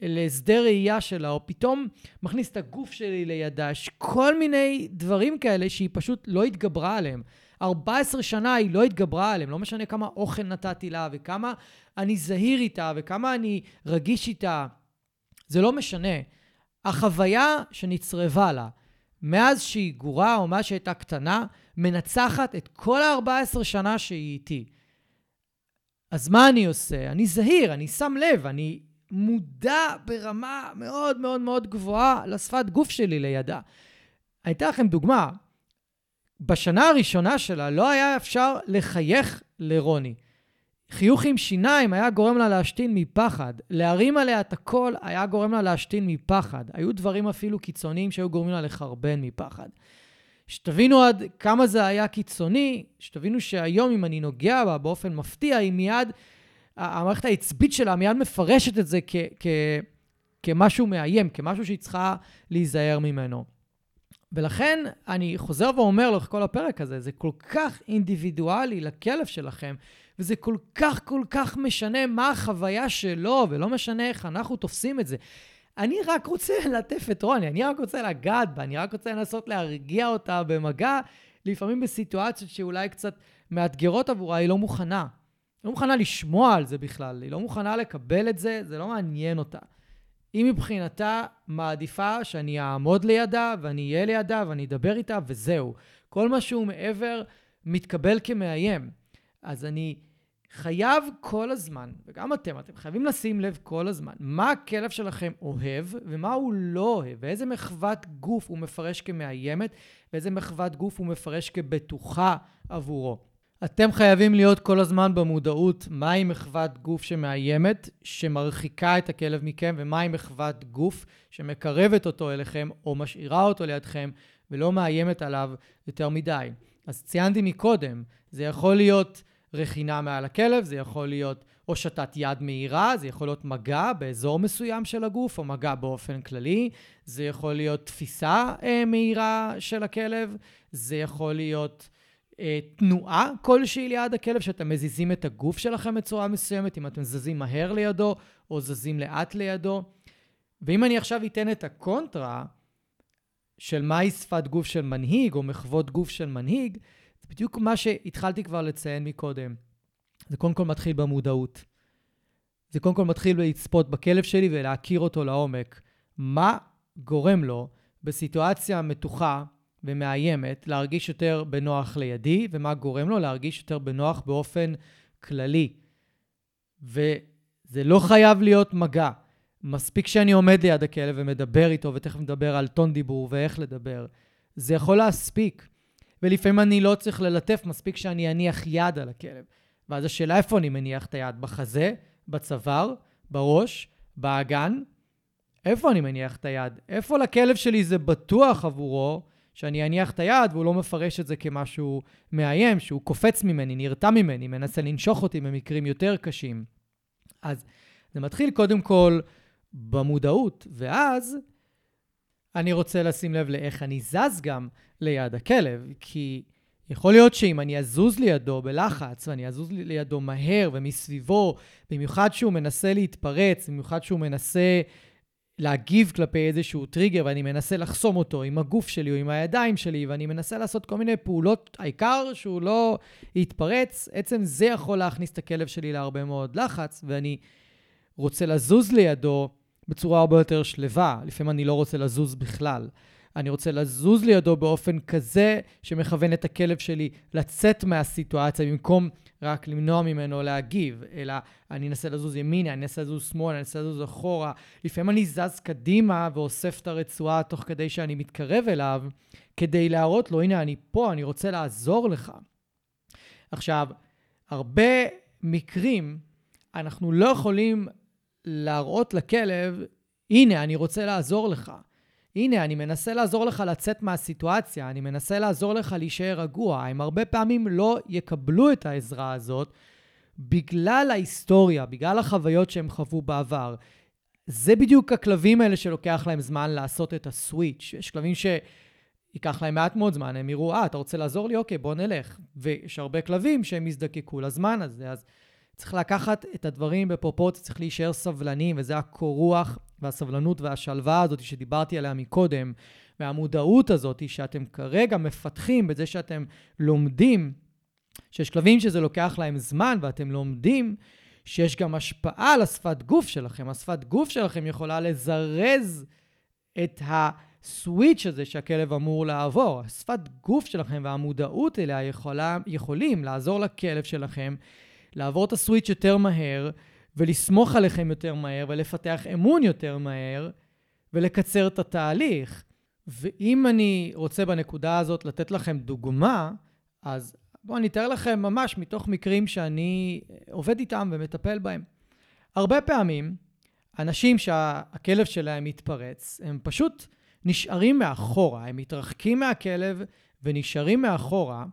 להסדר 0.00 0.62
ראייה 0.62 1.00
שלה, 1.00 1.30
או 1.30 1.46
פתאום 1.46 1.86
מכניס 2.22 2.50
את 2.50 2.56
הגוף 2.56 2.92
שלי 2.92 3.24
לידה, 3.24 3.70
יש 3.70 3.90
כל 3.98 4.38
מיני 4.38 4.88
דברים 4.92 5.38
כאלה 5.38 5.68
שהיא 5.70 5.88
פשוט 5.92 6.24
לא 6.26 6.44
התגברה 6.44 6.96
עליהם. 6.96 7.22
14 7.62 8.22
שנה 8.22 8.54
היא 8.54 8.70
לא 8.70 8.82
התגברה 8.82 9.32
עליהם, 9.32 9.50
לא 9.50 9.58
משנה 9.58 9.86
כמה 9.86 10.06
אוכל 10.16 10.42
נתתי 10.42 10.90
לה, 10.90 11.08
וכמה 11.12 11.52
אני 11.98 12.16
זהיר 12.16 12.60
איתה, 12.60 12.92
וכמה 12.96 13.34
אני 13.34 13.60
רגיש 13.86 14.28
איתה, 14.28 14.66
זה 15.46 15.60
לא 15.60 15.72
משנה. 15.72 16.18
החוויה 16.84 17.56
שנצרבה 17.70 18.52
לה, 18.52 18.68
מאז 19.22 19.62
שהיא 19.62 19.94
גורה 19.94 20.36
או 20.36 20.48
מאז 20.48 20.64
שהייתה 20.64 20.94
קטנה, 20.94 21.46
מנצחת 21.76 22.54
את 22.54 22.68
כל 22.68 23.02
ה-14 23.02 23.64
שנה 23.64 23.98
שהיא 23.98 24.32
איתי. 24.32 24.64
אז 26.10 26.28
מה 26.28 26.48
אני 26.48 26.66
עושה? 26.66 27.12
אני 27.12 27.26
זהיר, 27.26 27.74
אני 27.74 27.88
שם 27.88 28.14
לב, 28.20 28.46
אני 28.46 28.80
מודע 29.10 29.96
ברמה 30.04 30.70
מאוד 30.76 31.20
מאוד 31.20 31.40
מאוד 31.40 31.66
גבוהה 31.66 32.26
לשפת 32.26 32.70
גוף 32.70 32.90
שלי 32.90 33.18
לידה. 33.18 33.60
אני 34.44 34.52
אתן 34.54 34.68
לכם 34.68 34.88
דוגמה. 34.88 35.30
בשנה 36.40 36.88
הראשונה 36.88 37.38
שלה 37.38 37.70
לא 37.70 37.88
היה 37.88 38.16
אפשר 38.16 38.58
לחייך 38.66 39.42
לרוני. 39.58 40.14
חיוך 40.90 41.24
עם 41.24 41.36
שיניים 41.36 41.92
היה 41.92 42.10
גורם 42.10 42.38
לה 42.38 42.48
להשתין 42.48 42.94
מפחד. 42.94 43.54
להרים 43.70 44.16
עליה 44.16 44.40
את 44.40 44.52
הכל 44.52 44.92
היה 45.02 45.26
גורם 45.26 45.52
לה 45.52 45.62
להשתין 45.62 46.06
מפחד. 46.06 46.64
היו 46.72 46.92
דברים 46.94 47.28
אפילו 47.28 47.58
קיצוניים 47.58 48.10
שהיו 48.10 48.30
גורמים 48.30 48.52
לה 48.52 48.60
לחרבן 48.60 49.20
מפחד. 49.20 49.68
שתבינו 50.46 51.02
עד 51.02 51.22
כמה 51.38 51.66
זה 51.66 51.86
היה 51.86 52.08
קיצוני, 52.08 52.84
שתבינו 52.98 53.40
שהיום 53.40 53.92
אם 53.92 54.04
אני 54.04 54.20
נוגע 54.20 54.64
בה 54.64 54.78
באופן 54.78 55.14
מפתיע, 55.14 55.56
היא 55.56 55.72
מיד, 55.72 56.08
המערכת 56.76 57.24
העצבית 57.24 57.72
שלה 57.72 57.96
מיד 57.96 58.16
מפרשת 58.16 58.78
את 58.78 58.86
זה 58.86 58.98
כ- 59.06 59.16
כ- 59.40 59.46
כמשהו 60.42 60.86
מאיים, 60.86 61.28
כמשהו 61.28 61.66
שהיא 61.66 61.78
צריכה 61.78 62.16
להיזהר 62.50 62.98
ממנו. 62.98 63.44
ולכן 64.32 64.84
אני 65.08 65.38
חוזר 65.38 65.70
ואומר 65.76 66.10
לאורך 66.10 66.28
כל 66.30 66.42
הפרק 66.42 66.80
הזה, 66.80 67.00
זה 67.00 67.12
כל 67.12 67.30
כך 67.48 67.82
אינדיבידואלי 67.88 68.80
לכלב 68.80 69.26
שלכם, 69.26 69.74
וזה 70.18 70.36
כל 70.36 70.56
כך 70.74 71.00
כל 71.04 71.22
כך 71.30 71.56
משנה 71.56 72.06
מה 72.06 72.30
החוויה 72.30 72.88
שלו, 72.88 73.46
ולא 73.50 73.68
משנה 73.68 74.08
איך 74.08 74.26
אנחנו 74.26 74.56
תופסים 74.56 75.00
את 75.00 75.06
זה. 75.06 75.16
אני 75.78 75.96
רק 76.06 76.26
רוצה 76.26 76.54
ללטף 76.66 77.10
את 77.10 77.22
רוני, 77.22 77.48
אני 77.48 77.62
רק 77.62 77.78
רוצה 77.78 78.02
לגעת 78.02 78.54
בה, 78.54 78.62
אני 78.62 78.76
רק 78.76 78.92
רוצה 78.92 79.12
לנסות 79.12 79.48
להרגיע 79.48 80.08
אותה 80.08 80.42
במגע, 80.42 81.00
לפעמים 81.46 81.80
בסיטואציות 81.80 82.50
שאולי 82.50 82.88
קצת 82.88 83.18
מאתגרות 83.50 84.08
עבורה, 84.08 84.36
היא 84.36 84.48
לא 84.48 84.58
מוכנה. 84.58 85.00
היא 85.00 85.64
לא 85.64 85.70
מוכנה 85.70 85.96
לשמוע 85.96 86.54
על 86.54 86.66
זה 86.66 86.78
בכלל, 86.78 87.22
היא 87.22 87.30
לא 87.30 87.40
מוכנה 87.40 87.76
לקבל 87.76 88.28
את 88.28 88.38
זה, 88.38 88.60
זה 88.62 88.78
לא 88.78 88.88
מעניין 88.88 89.38
אותה. 89.38 89.58
היא 90.32 90.44
מבחינתה 90.44 91.24
מעדיפה 91.46 92.24
שאני 92.24 92.60
אעמוד 92.60 93.04
לידה, 93.04 93.54
ואני 93.60 93.92
אהיה 93.92 94.06
לידה, 94.06 94.44
ואני 94.48 94.64
אדבר 94.64 94.96
איתה, 94.96 95.18
וזהו. 95.26 95.74
כל 96.08 96.28
מה 96.28 96.40
שהוא 96.40 96.66
מעבר 96.66 97.22
מתקבל 97.64 98.18
כמאיים. 98.24 98.90
אז 99.46 99.64
אני 99.64 99.94
חייב 100.52 101.04
כל 101.20 101.50
הזמן, 101.50 101.92
וגם 102.06 102.32
אתם, 102.32 102.58
אתם 102.58 102.76
חייבים 102.76 103.04
לשים 103.04 103.40
לב 103.40 103.58
כל 103.62 103.88
הזמן, 103.88 104.12
מה 104.20 104.50
הכלב 104.50 104.90
שלכם 104.90 105.32
אוהב 105.42 105.86
ומה 106.04 106.34
הוא 106.34 106.52
לא 106.54 106.94
אוהב, 106.94 107.18
ואיזה 107.20 107.46
מחוות 107.46 108.06
גוף 108.20 108.48
הוא 108.48 108.58
מפרש 108.58 109.00
כמאיימת, 109.00 109.74
ואיזה 110.12 110.30
מחוות 110.30 110.76
גוף 110.76 110.98
הוא 110.98 111.06
מפרש 111.06 111.50
כבטוחה 111.50 112.36
עבורו. 112.68 113.18
אתם 113.64 113.92
חייבים 113.92 114.34
להיות 114.34 114.60
כל 114.60 114.80
הזמן 114.80 115.14
במודעות 115.14 115.88
מהי 115.90 116.24
מחוות 116.24 116.78
גוף 116.78 117.02
שמאיימת, 117.02 117.90
שמרחיקה 118.02 118.98
את 118.98 119.08
הכלב 119.08 119.44
מכם, 119.44 119.74
ומהי 119.78 120.08
מחוות 120.08 120.64
גוף 120.64 121.06
שמקרבת 121.30 122.06
אותו 122.06 122.30
אליכם, 122.30 122.68
או 122.86 122.94
משאירה 122.94 123.42
אותו 123.42 123.66
לידכם, 123.66 124.10
ולא 124.50 124.72
מאיימת 124.72 125.22
עליו 125.22 125.50
יותר 125.86 126.08
מדי. 126.08 126.50
אז 126.86 127.02
ציינתי 127.02 127.42
מקודם, 127.42 128.02
זה 128.30 128.44
יכול 128.44 128.74
להיות 128.74 129.22
רכינה 129.54 130.00
מעל 130.00 130.24
הכלב, 130.24 130.64
זה 130.64 130.76
יכול 130.76 131.08
להיות 131.08 131.44
הושטת 131.64 132.12
יד 132.16 132.42
מהירה, 132.42 132.96
זה 132.96 133.06
יכול 133.06 133.28
להיות 133.28 133.44
מגע 133.44 133.92
באזור 133.92 134.38
מסוים 134.38 134.84
של 134.84 135.04
הגוף, 135.04 135.38
או 135.38 135.44
מגע 135.44 135.74
באופן 135.74 136.20
כללי, 136.20 136.70
זה 137.04 137.24
יכול 137.24 137.54
להיות 137.54 137.86
תפיסה 137.86 138.54
אה, 138.62 138.84
מהירה 138.84 139.54
של 139.58 139.82
הכלב, 139.82 140.36
זה 140.72 140.96
יכול 140.96 141.34
להיות 141.34 141.88
אה, 142.40 142.58
תנועה 142.76 143.30
כלשהי 143.42 143.88
ליד 143.88 144.14
הכלב, 144.14 144.40
שאתם 144.40 144.68
מזיזים 144.68 145.12
את 145.12 145.24
הגוף 145.24 145.58
שלכם 145.58 145.94
בצורה 145.94 146.28
מסוימת, 146.28 146.78
אם 146.78 146.86
אתם 146.86 147.04
זזים 147.04 147.38
מהר 147.38 147.72
לידו, 147.72 148.16
או 148.50 148.60
זזים 148.60 149.00
לאט 149.00 149.34
לידו. 149.34 149.82
ואם 150.62 150.84
אני 150.84 150.98
עכשיו 150.98 151.20
אתן 151.26 151.50
את 151.50 151.64
הקונטרה 151.64 152.44
של 153.58 153.82
מהי 153.82 154.10
שפת 154.10 154.48
גוף 154.48 154.66
של 154.66 154.82
מנהיג, 154.82 155.34
או 155.34 155.42
מחוות 155.42 155.90
גוף 155.90 156.10
של 156.10 156.26
מנהיג, 156.26 156.78
זה 157.26 157.34
בדיוק 157.34 157.58
מה 157.58 157.76
שהתחלתי 157.76 158.44
כבר 158.44 158.62
לציין 158.62 159.04
מקודם. 159.04 159.54
זה 160.28 160.36
קודם 160.36 160.54
כל 160.54 160.64
מתחיל 160.64 160.92
במודעות. 160.92 161.64
זה 162.68 162.80
קודם 162.80 162.94
כל 162.94 163.04
מתחיל 163.04 163.40
לצפות 163.40 163.90
בכלב 163.90 164.22
שלי 164.22 164.48
ולהכיר 164.52 165.00
אותו 165.00 165.24
לעומק. 165.24 165.80
מה 166.18 166.58
גורם 166.96 167.44
לו 167.44 167.68
בסיטואציה 168.02 168.82
מתוחה 168.82 169.44
ומאיימת 169.84 170.66
להרגיש 170.68 171.08
יותר 171.08 171.44
בנוח 171.44 171.96
לידי, 171.96 172.48
ומה 172.50 172.74
גורם 172.74 173.08
לו 173.08 173.18
להרגיש 173.18 173.60
יותר 173.60 173.78
בנוח 173.78 174.22
באופן 174.26 174.72
כללי. 175.24 175.72
וזה 176.82 177.84
לא 177.84 177.98
חייב 177.98 178.42
להיות 178.42 178.74
מגע. 178.74 179.10
מספיק 179.62 180.06
שאני 180.06 180.32
עומד 180.32 180.62
ליד 180.62 180.82
הכלב 180.82 181.14
ומדבר 181.18 181.70
איתו, 181.70 181.94
ותכף 181.94 182.20
נדבר 182.20 182.56
על 182.56 182.68
טון 182.68 182.92
דיבור 182.92 183.28
ואיך 183.30 183.58
לדבר. 183.58 184.06
זה 184.56 184.74
יכול 184.74 184.96
להספיק. 184.96 185.68
ולפעמים 186.22 186.60
אני 186.60 186.80
לא 186.80 186.94
צריך 186.94 187.20
ללטף, 187.20 187.62
מספיק 187.66 187.96
שאני 187.96 188.30
אניח 188.30 188.62
יד 188.66 188.98
על 188.98 189.08
הכלב. 189.08 189.44
ואז 189.88 190.04
השאלה 190.04 190.36
איפה 190.36 190.58
אני 190.58 190.68
מניח 190.68 191.06
את 191.06 191.14
היד? 191.14 191.40
בחזה? 191.40 191.94
בצוואר? 192.28 192.94
בראש? 193.30 193.88
באגן? 194.16 194.82
איפה 195.64 195.90
אני 195.90 196.00
מניח 196.00 196.36
את 196.36 196.44
היד? 196.44 196.72
איפה 196.88 197.18
לכלב 197.18 197.56
שלי 197.56 197.84
זה 197.84 197.98
בטוח 197.98 198.64
עבורו 198.64 199.22
שאני 199.54 199.86
אניח 199.86 200.10
את 200.10 200.20
היד 200.20 200.50
והוא 200.52 200.64
לא 200.64 200.74
מפרש 200.74 201.20
את 201.20 201.26
זה 201.26 201.36
כמשהו 201.36 202.02
מאיים, 202.32 202.80
שהוא 202.80 203.00
קופץ 203.04 203.44
ממני, 203.44 203.76
נרתע 203.76 204.10
ממני, 204.10 204.48
מנסה 204.48 204.82
לנשוך 204.82 205.22
אותי 205.22 205.40
במקרים 205.40 205.86
יותר 205.86 206.16
קשים. 206.16 206.64
אז 207.42 207.64
זה 208.12 208.20
מתחיל 208.20 208.50
קודם 208.50 208.80
כל 208.80 209.20
במודעות, 209.72 210.66
ואז 210.70 211.36
אני 212.56 212.72
רוצה 212.72 213.02
לשים 213.02 213.34
לב 213.34 213.48
לאיך 213.48 213.82
אני 213.82 214.00
זז 214.00 214.40
גם 214.42 214.68
ליד 215.00 215.34
הכלב, 215.34 215.86
כי 216.00 216.42
יכול 216.90 217.12
להיות 217.12 217.34
שאם 217.34 217.60
אני 217.60 217.78
אזוז 217.78 218.18
לידו 218.18 218.62
בלחץ, 218.62 219.28
ואני 219.28 219.46
אזוז 219.46 219.68
לידו 219.72 220.20
מהר 220.20 220.70
ומסביבו, 220.72 221.56
במיוחד 221.90 222.32
שהוא 222.32 222.52
מנסה 222.52 222.94
להתפרץ, 222.94 223.68
במיוחד 223.68 224.02
שהוא 224.02 224.20
מנסה 224.20 224.80
להגיב 225.58 226.12
כלפי 226.16 226.38
איזשהו 226.38 226.86
טריגר, 226.86 227.22
ואני 227.26 227.42
מנסה 227.42 227.76
לחסום 227.76 228.16
אותו 228.16 228.42
עם 228.42 228.58
הגוף 228.58 228.88
שלי 228.88 229.10
או 229.10 229.16
עם 229.16 229.28
הידיים 229.28 229.76
שלי, 229.76 230.06
ואני 230.06 230.26
מנסה 230.26 230.58
לעשות 230.58 230.86
כל 230.86 230.96
מיני 230.98 231.16
פעולות, 231.16 231.76
העיקר 231.78 232.30
שהוא 232.34 232.62
לא 232.62 232.98
יתפרץ, 233.34 234.08
עצם 234.12 234.44
זה 234.44 234.66
יכול 234.66 234.98
להכניס 234.98 235.30
את 235.30 235.38
הכלב 235.38 235.66
שלי 235.66 235.92
להרבה 235.92 236.24
מאוד 236.24 236.56
לחץ, 236.56 237.04
ואני 237.06 237.36
רוצה 238.16 238.46
לזוז 238.46 238.92
לידו 238.92 239.48
בצורה 239.88 240.20
הרבה 240.20 240.40
יותר 240.40 240.62
שלווה. 240.62 241.20
לפעמים 241.26 241.50
אני 241.50 241.64
לא 241.64 241.74
רוצה 241.74 241.98
לזוז 241.98 242.34
בכלל. 242.34 242.88
אני 243.36 243.50
רוצה 243.50 243.72
לזוז 243.72 244.24
לידו 244.24 244.56
באופן 244.56 244.98
כזה 244.98 245.60
שמכוון 245.82 246.32
את 246.32 246.44
הכלב 246.44 246.78
שלי 246.78 247.10
לצאת 247.34 247.84
מהסיטואציה 247.84 248.66
במקום 248.66 249.08
רק 249.42 249.68
למנוע 249.68 250.02
ממנו 250.02 250.42
להגיב, 250.42 251.02
אלא 251.12 251.34
אני 251.70 251.88
אנסה 251.88 252.08
לזוז 252.08 252.36
ימינה, 252.36 252.72
אני 252.72 252.82
אנסה 252.82 253.02
לזוז 253.02 253.28
שמאלה, 253.28 253.50
אני 253.50 253.58
אנסה 253.58 253.80
לזוז 253.80 254.04
אחורה. 254.04 254.52
לפעמים 254.84 255.10
אני 255.10 255.26
זז 255.26 255.60
קדימה 255.60 256.28
ואוסף 256.34 256.80
את 256.80 256.86
הרצועה 256.86 257.42
תוך 257.42 257.60
כדי 257.60 257.88
שאני 257.88 258.14
מתקרב 258.14 258.64
אליו, 258.68 259.02
כדי 259.56 259.88
להראות 259.88 260.30
לו, 260.30 260.42
הנה, 260.42 260.62
אני 260.62 260.76
פה, 260.90 261.12
אני 261.12 261.22
רוצה 261.22 261.50
לעזור 261.50 262.08
לך. 262.08 262.32
עכשיו, 263.50 263.88
הרבה 264.50 265.04
מקרים 265.42 266.18
אנחנו 266.74 267.12
לא 267.12 267.26
יכולים 267.26 267.88
להראות 268.46 269.14
לכלב, 269.14 269.82
הנה, 270.30 270.62
אני 270.62 270.76
רוצה 270.76 271.06
לעזור 271.06 271.48
לך. 271.48 271.72
הנה, 272.36 272.64
אני 272.64 272.74
מנסה 272.74 273.14
לעזור 273.14 273.44
לך 273.44 273.62
לצאת 273.66 274.02
מהסיטואציה, 274.02 274.90
אני 274.90 275.00
מנסה 275.00 275.38
לעזור 275.38 275.74
לך 275.74 275.94
להישאר 275.98 276.40
רגוע. 276.40 276.84
הם 276.84 277.00
הרבה 277.00 277.24
פעמים 277.24 277.68
לא 277.68 277.98
יקבלו 278.08 278.72
את 278.72 278.86
העזרה 278.86 279.32
הזאת 279.32 279.72
בגלל 280.38 281.08
ההיסטוריה, 281.10 281.86
בגלל 281.86 282.18
החוויות 282.18 282.70
שהם 282.70 282.90
חוו 282.90 283.22
בעבר. 283.22 283.74
זה 284.46 284.76
בדיוק 284.76 285.12
הכלבים 285.12 285.60
האלה 285.60 285.76
שלוקח 285.76 286.24
להם 286.26 286.40
זמן 286.40 286.70
לעשות 286.70 287.14
את 287.14 287.26
הסוויץ'. 287.26 287.94
יש 287.98 288.10
כלבים 288.10 288.32
שייקח 288.34 289.62
להם 289.62 289.74
מעט 289.74 289.96
מאוד 289.96 290.14
זמן, 290.14 290.36
הם 290.36 290.50
יראו, 290.50 290.74
אה, 290.74 290.86
אתה 290.86 290.98
רוצה 290.98 291.16
לעזור 291.16 291.48
לי? 291.48 291.56
אוקיי, 291.56 291.78
בוא 291.78 291.94
נלך. 291.94 292.38
ויש 292.56 292.98
הרבה 292.98 293.20
כלבים 293.20 293.64
שהם 293.64 293.86
יזדקקו 293.86 294.40
לזמן 294.40 294.82
הזה, 294.82 295.10
אז 295.10 295.24
צריך 295.76 295.94
לקחת 295.94 296.44
את 296.54 296.64
הדברים 296.64 297.08
בפרופורציה, 297.08 297.62
צריך 297.62 297.80
להישאר 297.80 298.12
סבלניים, 298.12 298.76
וזה 298.78 298.98
הקור 298.98 299.36
רוח 299.36 299.78
והסבלנות 299.98 300.60
והשלווה 300.60 301.22
הזאת 301.22 301.40
שדיברתי 301.40 301.98
עליה 301.98 302.14
מקודם, 302.14 302.72
והמודעות 303.20 303.90
הזאת 303.90 304.28
שאתם 304.28 304.64
כרגע 304.72 305.16
מפתחים 305.16 305.86
בזה 305.86 306.06
שאתם 306.06 306.44
לומדים, 306.78 307.52
שיש 308.30 308.50
כלבים 308.50 308.80
שזה 308.80 309.00
לוקח 309.00 309.34
להם 309.38 309.58
זמן, 309.58 309.98
ואתם 310.00 310.30
לומדים 310.30 310.96
שיש 311.44 311.76
גם 311.76 311.94
השפעה 311.94 312.54
על 312.54 312.62
השפת 312.62 313.02
גוף 313.02 313.28
שלכם. 313.28 313.68
השפת 313.68 314.04
גוף 314.04 314.30
שלכם 314.30 314.66
יכולה 314.66 315.00
לזרז 315.00 316.06
את 316.84 317.02
הסוויץ' 317.04 318.26
הזה 318.26 318.44
שהכלב 318.44 318.92
אמור 318.92 319.26
לעבור. 319.26 319.80
השפת 319.80 320.20
גוף 320.42 320.66
שלכם 320.66 321.02
והמודעות 321.04 321.78
אליה 321.78 322.02
יכולה, 322.02 322.58
יכולים 322.66 323.24
לעזור 323.24 323.60
לכלב 323.60 324.04
שלכם 324.04 324.54
לעבור 325.16 325.44
את 325.44 325.52
הסוויץ' 325.52 325.88
יותר 325.88 326.16
מהר, 326.16 326.70
ולסמוך 327.16 327.76
עליכם 327.76 328.10
יותר 328.10 328.34
מהר, 328.34 328.66
ולפתח 328.68 329.26
אמון 329.34 329.62
יותר 329.62 329.98
מהר, 329.98 330.50
ולקצר 331.12 331.66
את 331.66 331.78
התהליך. 331.78 332.64
ואם 333.06 333.66
אני 333.66 334.12
רוצה 334.14 334.44
בנקודה 334.44 334.98
הזאת 334.98 335.24
לתת 335.24 335.50
לכם 335.50 335.78
דוגמה, 335.78 336.52
אז 337.02 337.36
בואו 337.64 337.78
אני 337.78 337.86
אתאר 337.86 338.08
לכם 338.08 338.42
ממש 338.42 338.78
מתוך 338.78 339.08
מקרים 339.08 339.46
שאני 339.46 340.20
עובד 340.50 340.78
איתם 340.78 341.10
ומטפל 341.12 341.58
בהם. 341.58 341.82
הרבה 342.56 342.80
פעמים, 342.80 343.36
אנשים 343.98 344.38
שהכלב 344.38 345.24
שלהם 345.24 345.64
מתפרץ, 345.64 346.40
הם 346.44 346.58
פשוט 346.62 347.06
נשארים 347.44 347.98
מאחורה, 347.98 348.66
הם 348.66 348.76
מתרחקים 348.76 349.40
מהכלב 349.40 350.02
ונשארים 350.42 351.02
מאחורה, 351.02 351.64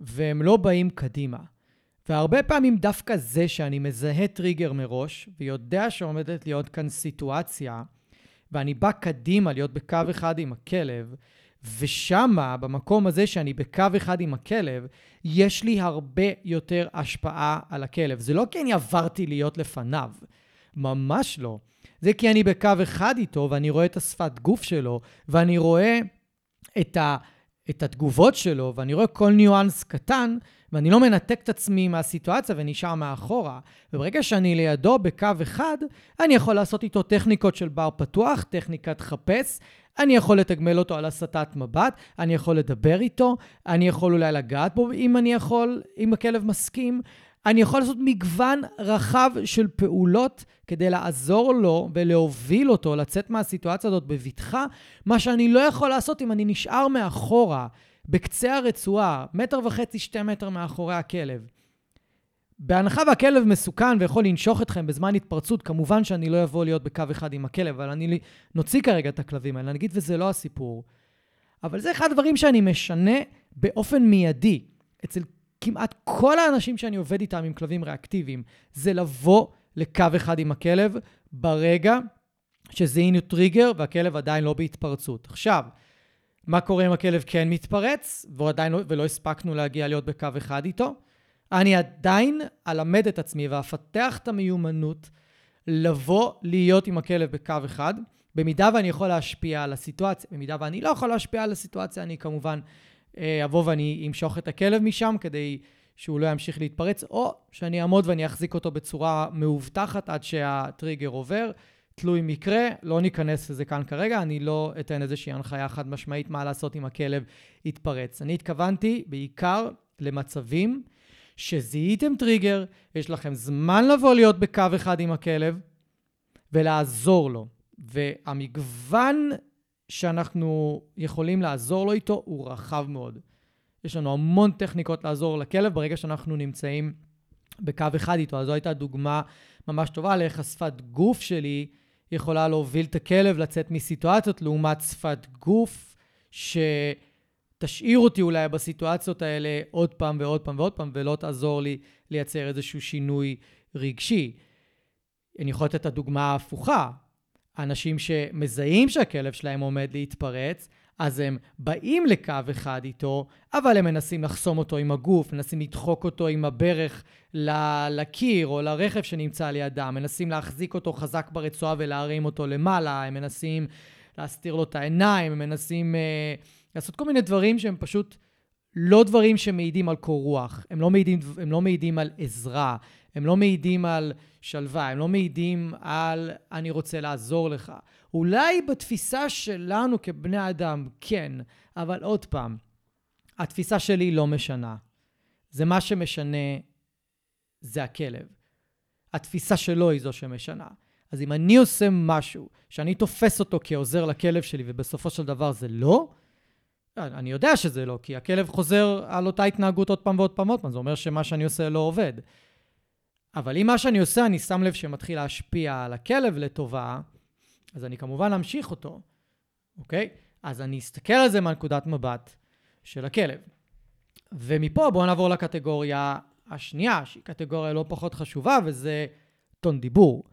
והם 0.00 0.42
לא 0.42 0.56
באים 0.56 0.90
קדימה. 0.90 1.38
והרבה 2.08 2.42
פעמים 2.42 2.76
דווקא 2.76 3.16
זה 3.16 3.48
שאני 3.48 3.78
מזהה 3.78 4.28
טריגר 4.28 4.72
מראש, 4.72 5.28
ויודע 5.40 5.90
שעומדת 5.90 6.46
להיות 6.46 6.68
כאן 6.68 6.88
סיטואציה, 6.88 7.82
ואני 8.52 8.74
בא 8.74 8.92
קדימה 8.92 9.52
להיות 9.52 9.72
בקו 9.72 9.96
אחד 10.10 10.38
עם 10.38 10.52
הכלב, 10.52 11.14
ושמה, 11.78 12.56
במקום 12.56 13.06
הזה 13.06 13.26
שאני 13.26 13.52
בקו 13.52 13.84
אחד 13.96 14.20
עם 14.20 14.34
הכלב, 14.34 14.86
יש 15.24 15.64
לי 15.64 15.80
הרבה 15.80 16.22
יותר 16.44 16.88
השפעה 16.94 17.60
על 17.70 17.82
הכלב. 17.82 18.20
זה 18.20 18.34
לא 18.34 18.46
כי 18.50 18.60
אני 18.60 18.72
עברתי 18.72 19.26
להיות 19.26 19.58
לפניו, 19.58 20.10
ממש 20.76 21.38
לא. 21.38 21.58
זה 22.00 22.12
כי 22.12 22.30
אני 22.30 22.42
בקו 22.42 22.72
אחד 22.82 23.14
איתו, 23.18 23.48
ואני 23.50 23.70
רואה 23.70 23.84
את 23.84 23.96
השפת 23.96 24.38
גוף 24.38 24.62
שלו, 24.62 25.00
ואני 25.28 25.58
רואה 25.58 25.98
את, 26.80 26.96
ה, 26.96 27.16
את 27.70 27.82
התגובות 27.82 28.34
שלו, 28.34 28.72
ואני 28.76 28.94
רואה 28.94 29.06
כל 29.06 29.32
ניואנס 29.32 29.84
קטן, 29.84 30.38
ואני 30.72 30.90
לא 30.90 31.00
מנתק 31.00 31.40
את 31.42 31.48
עצמי 31.48 31.88
מהסיטואציה 31.88 32.54
ונשאר 32.58 32.94
מאחורה. 32.94 33.60
וברגע 33.92 34.22
שאני 34.22 34.54
לידו 34.54 34.98
בקו 34.98 35.28
אחד, 35.42 35.76
אני 36.20 36.34
יכול 36.34 36.54
לעשות 36.54 36.82
איתו 36.82 37.02
טכניקות 37.02 37.56
של 37.56 37.68
בר 37.68 37.88
פתוח, 37.96 38.42
טכניקת 38.42 39.00
חפש, 39.00 39.58
אני 39.98 40.16
יכול 40.16 40.38
לתגמל 40.38 40.78
אותו 40.78 40.94
על 40.94 41.04
הסטת 41.04 41.56
מבט, 41.56 41.94
אני 42.18 42.34
יכול 42.34 42.58
לדבר 42.58 43.00
איתו, 43.00 43.36
אני 43.66 43.88
יכול 43.88 44.12
אולי 44.12 44.32
לגעת 44.32 44.74
בו 44.74 44.92
אם 44.92 45.16
אני 45.16 45.32
יכול, 45.32 45.82
אם 45.98 46.12
הכלב 46.12 46.44
מסכים. 46.44 47.02
אני 47.46 47.60
יכול 47.60 47.80
לעשות 47.80 47.96
מגוון 48.00 48.62
רחב 48.78 49.30
של 49.44 49.68
פעולות 49.68 50.44
כדי 50.66 50.90
לעזור 50.90 51.54
לו 51.54 51.90
ולהוביל 51.94 52.70
אותו 52.70 52.96
לצאת 52.96 53.30
מהסיטואציה 53.30 53.88
הזאת 53.88 54.06
בבטחה, 54.06 54.66
מה 55.06 55.18
שאני 55.18 55.48
לא 55.48 55.60
יכול 55.60 55.88
לעשות 55.88 56.22
אם 56.22 56.32
אני 56.32 56.44
נשאר 56.44 56.88
מאחורה, 56.88 57.66
בקצה 58.08 58.56
הרצועה, 58.56 59.26
מטר 59.34 59.58
וחצי, 59.64 59.98
שתי 59.98 60.22
מטר 60.22 60.50
מאחורי 60.50 60.94
הכלב. 60.94 61.48
בהנחה 62.58 63.02
והכלב 63.06 63.44
מסוכן 63.44 63.96
ויכול 64.00 64.24
לנשוך 64.24 64.62
אתכם 64.62 64.86
בזמן 64.86 65.14
התפרצות, 65.14 65.62
כמובן 65.62 66.04
שאני 66.04 66.28
לא 66.28 66.42
אבוא 66.42 66.64
להיות 66.64 66.82
בקו 66.82 67.04
אחד 67.10 67.32
עם 67.32 67.44
הכלב, 67.44 67.74
אבל 67.80 67.90
אני 67.90 68.18
נוציא 68.54 68.82
כרגע 68.82 69.08
את 69.08 69.18
הכלבים 69.18 69.56
האלה, 69.56 69.72
נגיד 69.72 69.90
וזה 69.94 70.16
לא 70.16 70.28
הסיפור. 70.28 70.84
אבל 71.62 71.80
זה 71.80 71.90
אחד 71.90 72.10
הדברים 72.10 72.36
שאני 72.36 72.60
משנה 72.60 73.16
באופן 73.56 74.02
מיידי 74.02 74.64
אצל 75.04 75.22
כמעט 75.60 75.94
כל 76.04 76.38
האנשים 76.38 76.78
שאני 76.78 76.96
עובד 76.96 77.20
איתם 77.20 77.44
עם 77.44 77.52
כלבים 77.52 77.84
ריאקטיביים, 77.84 78.42
זה 78.72 78.92
לבוא 78.92 79.46
לקו 79.76 80.04
אחד 80.16 80.38
עם 80.38 80.52
הכלב 80.52 80.96
ברגע 81.32 81.98
שזיהינו 82.70 83.20
טריגר 83.20 83.72
והכלב 83.76 84.16
עדיין 84.16 84.44
לא 84.44 84.54
בהתפרצות. 84.54 85.26
עכשיו, 85.30 85.64
מה 86.46 86.60
קורה 86.60 86.86
אם 86.86 86.92
הכלב 86.92 87.24
כן 87.26 87.48
מתפרץ 87.48 88.26
ועדיין 88.36 88.72
לא, 88.72 88.80
ולא 88.88 89.04
הספקנו 89.04 89.54
להגיע 89.54 89.88
להיות 89.88 90.04
בקו 90.04 90.28
אחד 90.36 90.64
איתו? 90.64 90.94
אני 91.52 91.76
עדיין 91.76 92.40
אלמד 92.68 93.08
את 93.08 93.18
עצמי 93.18 93.48
ואפתח 93.48 94.18
את 94.22 94.28
המיומנות 94.28 95.10
לבוא 95.66 96.32
להיות 96.42 96.86
עם 96.86 96.98
הכלב 96.98 97.30
בקו 97.30 97.54
אחד, 97.64 97.94
במידה 98.34 98.70
ואני 98.74 98.88
יכול 98.88 99.08
להשפיע 99.08 99.62
על 99.62 99.72
הסיטואציה. 99.72 100.30
במידה 100.32 100.56
ואני 100.60 100.80
לא 100.80 100.88
יכול 100.88 101.08
להשפיע 101.08 101.42
על 101.42 101.52
הסיטואציה, 101.52 102.02
אני 102.02 102.18
כמובן 102.18 102.60
אה, 103.18 103.44
אבוא 103.44 103.62
ואני 103.66 104.04
אמשוך 104.08 104.38
את 104.38 104.48
הכלב 104.48 104.82
משם 104.82 105.16
כדי 105.20 105.58
שהוא 105.96 106.20
לא 106.20 106.26
ימשיך 106.26 106.60
להתפרץ, 106.60 107.04
או 107.04 107.34
שאני 107.52 107.80
אעמוד 107.80 108.06
ואני 108.06 108.26
אחזיק 108.26 108.54
אותו 108.54 108.70
בצורה 108.70 109.28
מאובטחת 109.32 110.08
עד 110.08 110.22
שהטריגר 110.22 111.08
עובר. 111.08 111.50
תלוי 112.00 112.20
מקרה, 112.22 112.68
לא 112.82 113.00
ניכנס 113.00 113.50
לזה 113.50 113.64
כאן 113.64 113.82
כרגע, 113.86 114.22
אני 114.22 114.40
לא 114.40 114.72
אתן 114.80 115.02
איזושהי 115.02 115.32
הנחיה 115.32 115.68
חד 115.68 115.88
משמעית 115.88 116.30
מה 116.30 116.44
לעשות 116.44 116.76
אם 116.76 116.84
הכלב 116.84 117.24
יתפרץ. 117.64 118.22
אני 118.22 118.34
התכוונתי 118.34 119.04
בעיקר 119.06 119.68
למצבים 120.00 120.82
שזיהיתם 121.36 122.12
טריגר, 122.18 122.64
יש 122.94 123.10
לכם 123.10 123.34
זמן 123.34 123.88
לבוא 123.88 124.14
להיות 124.14 124.38
בקו 124.38 124.62
אחד 124.74 125.00
עם 125.00 125.12
הכלב 125.12 125.60
ולעזור 126.52 127.30
לו. 127.30 127.46
והמגוון 127.78 129.30
שאנחנו 129.88 130.82
יכולים 130.96 131.42
לעזור 131.42 131.86
לו 131.86 131.92
איתו 131.92 132.22
הוא 132.24 132.50
רחב 132.50 132.86
מאוד. 132.88 133.18
יש 133.84 133.96
לנו 133.96 134.12
המון 134.12 134.50
טכניקות 134.50 135.04
לעזור 135.04 135.38
לכלב 135.38 135.74
ברגע 135.74 135.96
שאנחנו 135.96 136.36
נמצאים 136.36 136.94
בקו 137.60 137.86
אחד 137.96 138.18
איתו. 138.18 138.36
אז 138.36 138.46
זו 138.46 138.52
הייתה 138.52 138.72
דוגמה 138.72 139.22
ממש 139.68 139.90
טובה 139.90 140.16
לאיך 140.16 140.38
השפת 140.38 140.80
גוף 140.80 141.20
שלי 141.20 141.66
יכולה 142.12 142.48
להוביל 142.48 142.86
את 142.86 142.94
הכלב 142.94 143.38
לצאת 143.38 143.70
מסיטואציות, 143.70 144.42
לעומת 144.42 144.80
שפת 144.80 145.26
גוף 145.38 145.96
שתשאיר 146.30 147.98
אותי 147.98 148.22
אולי 148.22 148.48
בסיטואציות 148.48 149.22
האלה 149.22 149.60
עוד 149.70 149.94
פעם 149.94 150.16
ועוד 150.20 150.40
פעם 150.40 150.58
ועוד 150.58 150.72
פעם, 150.72 150.90
ולא 150.94 151.16
תעזור 151.16 151.62
לי 151.62 151.78
לייצר 152.10 152.48
איזשהו 152.48 152.80
שינוי 152.80 153.36
רגשי. 153.74 154.36
אני 155.38 155.50
יכול 155.50 155.64
לתת 155.64 155.74
את 155.74 155.86
הדוגמה 155.86 156.32
ההפוכה. 156.32 156.90
אנשים 157.58 157.98
שמזהים 157.98 158.88
שהכלב 158.88 159.32
שלהם 159.32 159.60
עומד 159.60 159.88
להתפרץ, 159.92 160.68
אז 160.98 161.20
הם 161.20 161.38
באים 161.58 162.06
לקו 162.06 162.32
אחד 162.50 162.84
איתו, 162.84 163.26
אבל 163.54 163.76
הם 163.76 163.84
מנסים 163.84 164.24
לחסום 164.24 164.58
אותו 164.58 164.76
עם 164.76 164.90
הגוף, 164.90 165.32
מנסים 165.32 165.60
לדחוק 165.60 166.04
אותו 166.04 166.26
עם 166.26 166.44
הברך 166.44 167.04
לקיר 167.90 168.46
או 168.46 168.62
לרכב 168.62 169.02
שנמצא 169.02 169.50
לידם, 169.50 169.92
מנסים 169.94 170.30
להחזיק 170.30 170.74
אותו 170.74 170.92
חזק 170.92 171.30
ברצועה 171.32 171.74
ולהרים 171.78 172.24
אותו 172.24 172.46
למעלה, 172.46 173.04
הם 173.04 173.14
מנסים 173.14 173.66
להסתיר 174.18 174.54
לו 174.54 174.62
את 174.62 174.76
העיניים, 174.76 175.32
הם 175.32 175.38
מנסים 175.38 175.94
אה, 175.94 176.34
לעשות 176.74 176.96
כל 176.96 177.04
מיני 177.04 177.20
דברים 177.20 177.58
שהם 177.58 177.76
פשוט 177.78 178.16
לא 178.76 179.04
דברים 179.04 179.36
שמעידים 179.36 179.88
על 179.88 179.96
קור 179.96 180.22
רוח, 180.22 180.66
הם 180.70 180.80
לא 180.80 180.90
מעידים, 180.90 181.18
הם 181.38 181.50
לא 181.50 181.60
מעידים 181.60 181.98
על 181.98 182.10
עזרה, 182.18 182.76
הם 183.16 183.26
לא 183.26 183.36
מעידים 183.36 183.84
על 183.84 184.12
שלווה, 184.40 184.88
הם 184.90 184.98
לא 184.98 185.08
מעידים 185.08 185.74
על 185.80 186.30
אני 186.52 186.70
רוצה 186.70 187.00
לעזור 187.00 187.50
לך. 187.50 187.72
אולי 188.14 188.62
בתפיסה 188.62 189.28
שלנו 189.28 190.02
כבני 190.02 190.50
אדם, 190.50 190.88
כן, 191.00 191.32
אבל 191.76 192.02
עוד 192.02 192.26
פעם, 192.26 192.56
התפיסה 193.38 193.78
שלי 193.78 194.10
לא 194.10 194.26
משנה. 194.26 194.76
זה 195.50 195.64
מה 195.64 195.80
שמשנה, 195.80 196.36
זה 197.60 197.84
הכלב. 197.84 198.26
התפיסה 199.14 199.56
שלו 199.56 199.90
היא 199.90 200.00
זו 200.00 200.12
שמשנה. 200.12 200.66
אז 201.12 201.22
אם 201.22 201.32
אני 201.32 201.56
עושה 201.56 201.88
משהו 201.90 202.48
שאני 202.68 202.94
תופס 202.94 203.40
אותו 203.40 203.60
כעוזר 203.64 204.04
לכלב 204.04 204.42
שלי 204.42 204.62
ובסופו 204.66 205.10
של 205.10 205.22
דבר 205.22 205.52
זה 205.52 205.68
לא, 205.68 206.08
אני 206.96 207.30
יודע 207.30 207.56
שזה 207.56 207.86
לא, 207.86 207.98
כי 208.02 208.16
הכלב 208.16 208.48
חוזר 208.48 209.04
על 209.08 209.26
אותה 209.26 209.44
התנהגות 209.44 209.90
עוד 209.90 209.98
פעם 209.98 210.18
ועוד 210.18 210.30
פעם 210.30 210.48
ועוד 210.48 210.60
פעם, 210.60 210.72
זה 210.72 210.78
אומר 210.78 210.94
שמה 210.94 211.24
שאני 211.24 211.44
עושה 211.44 211.68
לא 211.68 211.78
עובד. 211.78 212.12
אבל 213.36 213.56
אם 213.56 213.66
מה 213.66 213.78
שאני 213.78 213.98
עושה, 213.98 214.26
אני 214.26 214.38
שם 214.38 214.62
לב 214.62 214.72
שמתחיל 214.72 215.16
להשפיע 215.16 215.84
על 215.84 215.92
הכלב 215.92 216.36
לטובה, 216.36 217.00
אז 217.74 217.84
אני 217.84 217.96
כמובן 217.96 218.32
אמשיך 218.32 218.70
אותו, 218.70 219.00
אוקיי? 219.78 220.08
אז 220.42 220.60
אני 220.60 220.78
אסתכל 220.78 221.12
על 221.12 221.28
זה 221.28 221.40
מהנקודת 221.40 221.86
מבט 221.86 222.34
של 222.84 223.04
הכלב. 223.04 223.40
ומפה 224.32 224.90
בואו 224.90 225.06
נעבור 225.06 225.28
לקטגוריה 225.28 226.18
השנייה, 226.50 227.06
שהיא 227.06 227.22
קטגוריה 227.22 227.72
לא 227.72 227.84
פחות 227.88 228.14
חשובה, 228.14 228.58
וזה 228.64 229.06
טון 229.60 229.80
דיבור. 229.80 230.24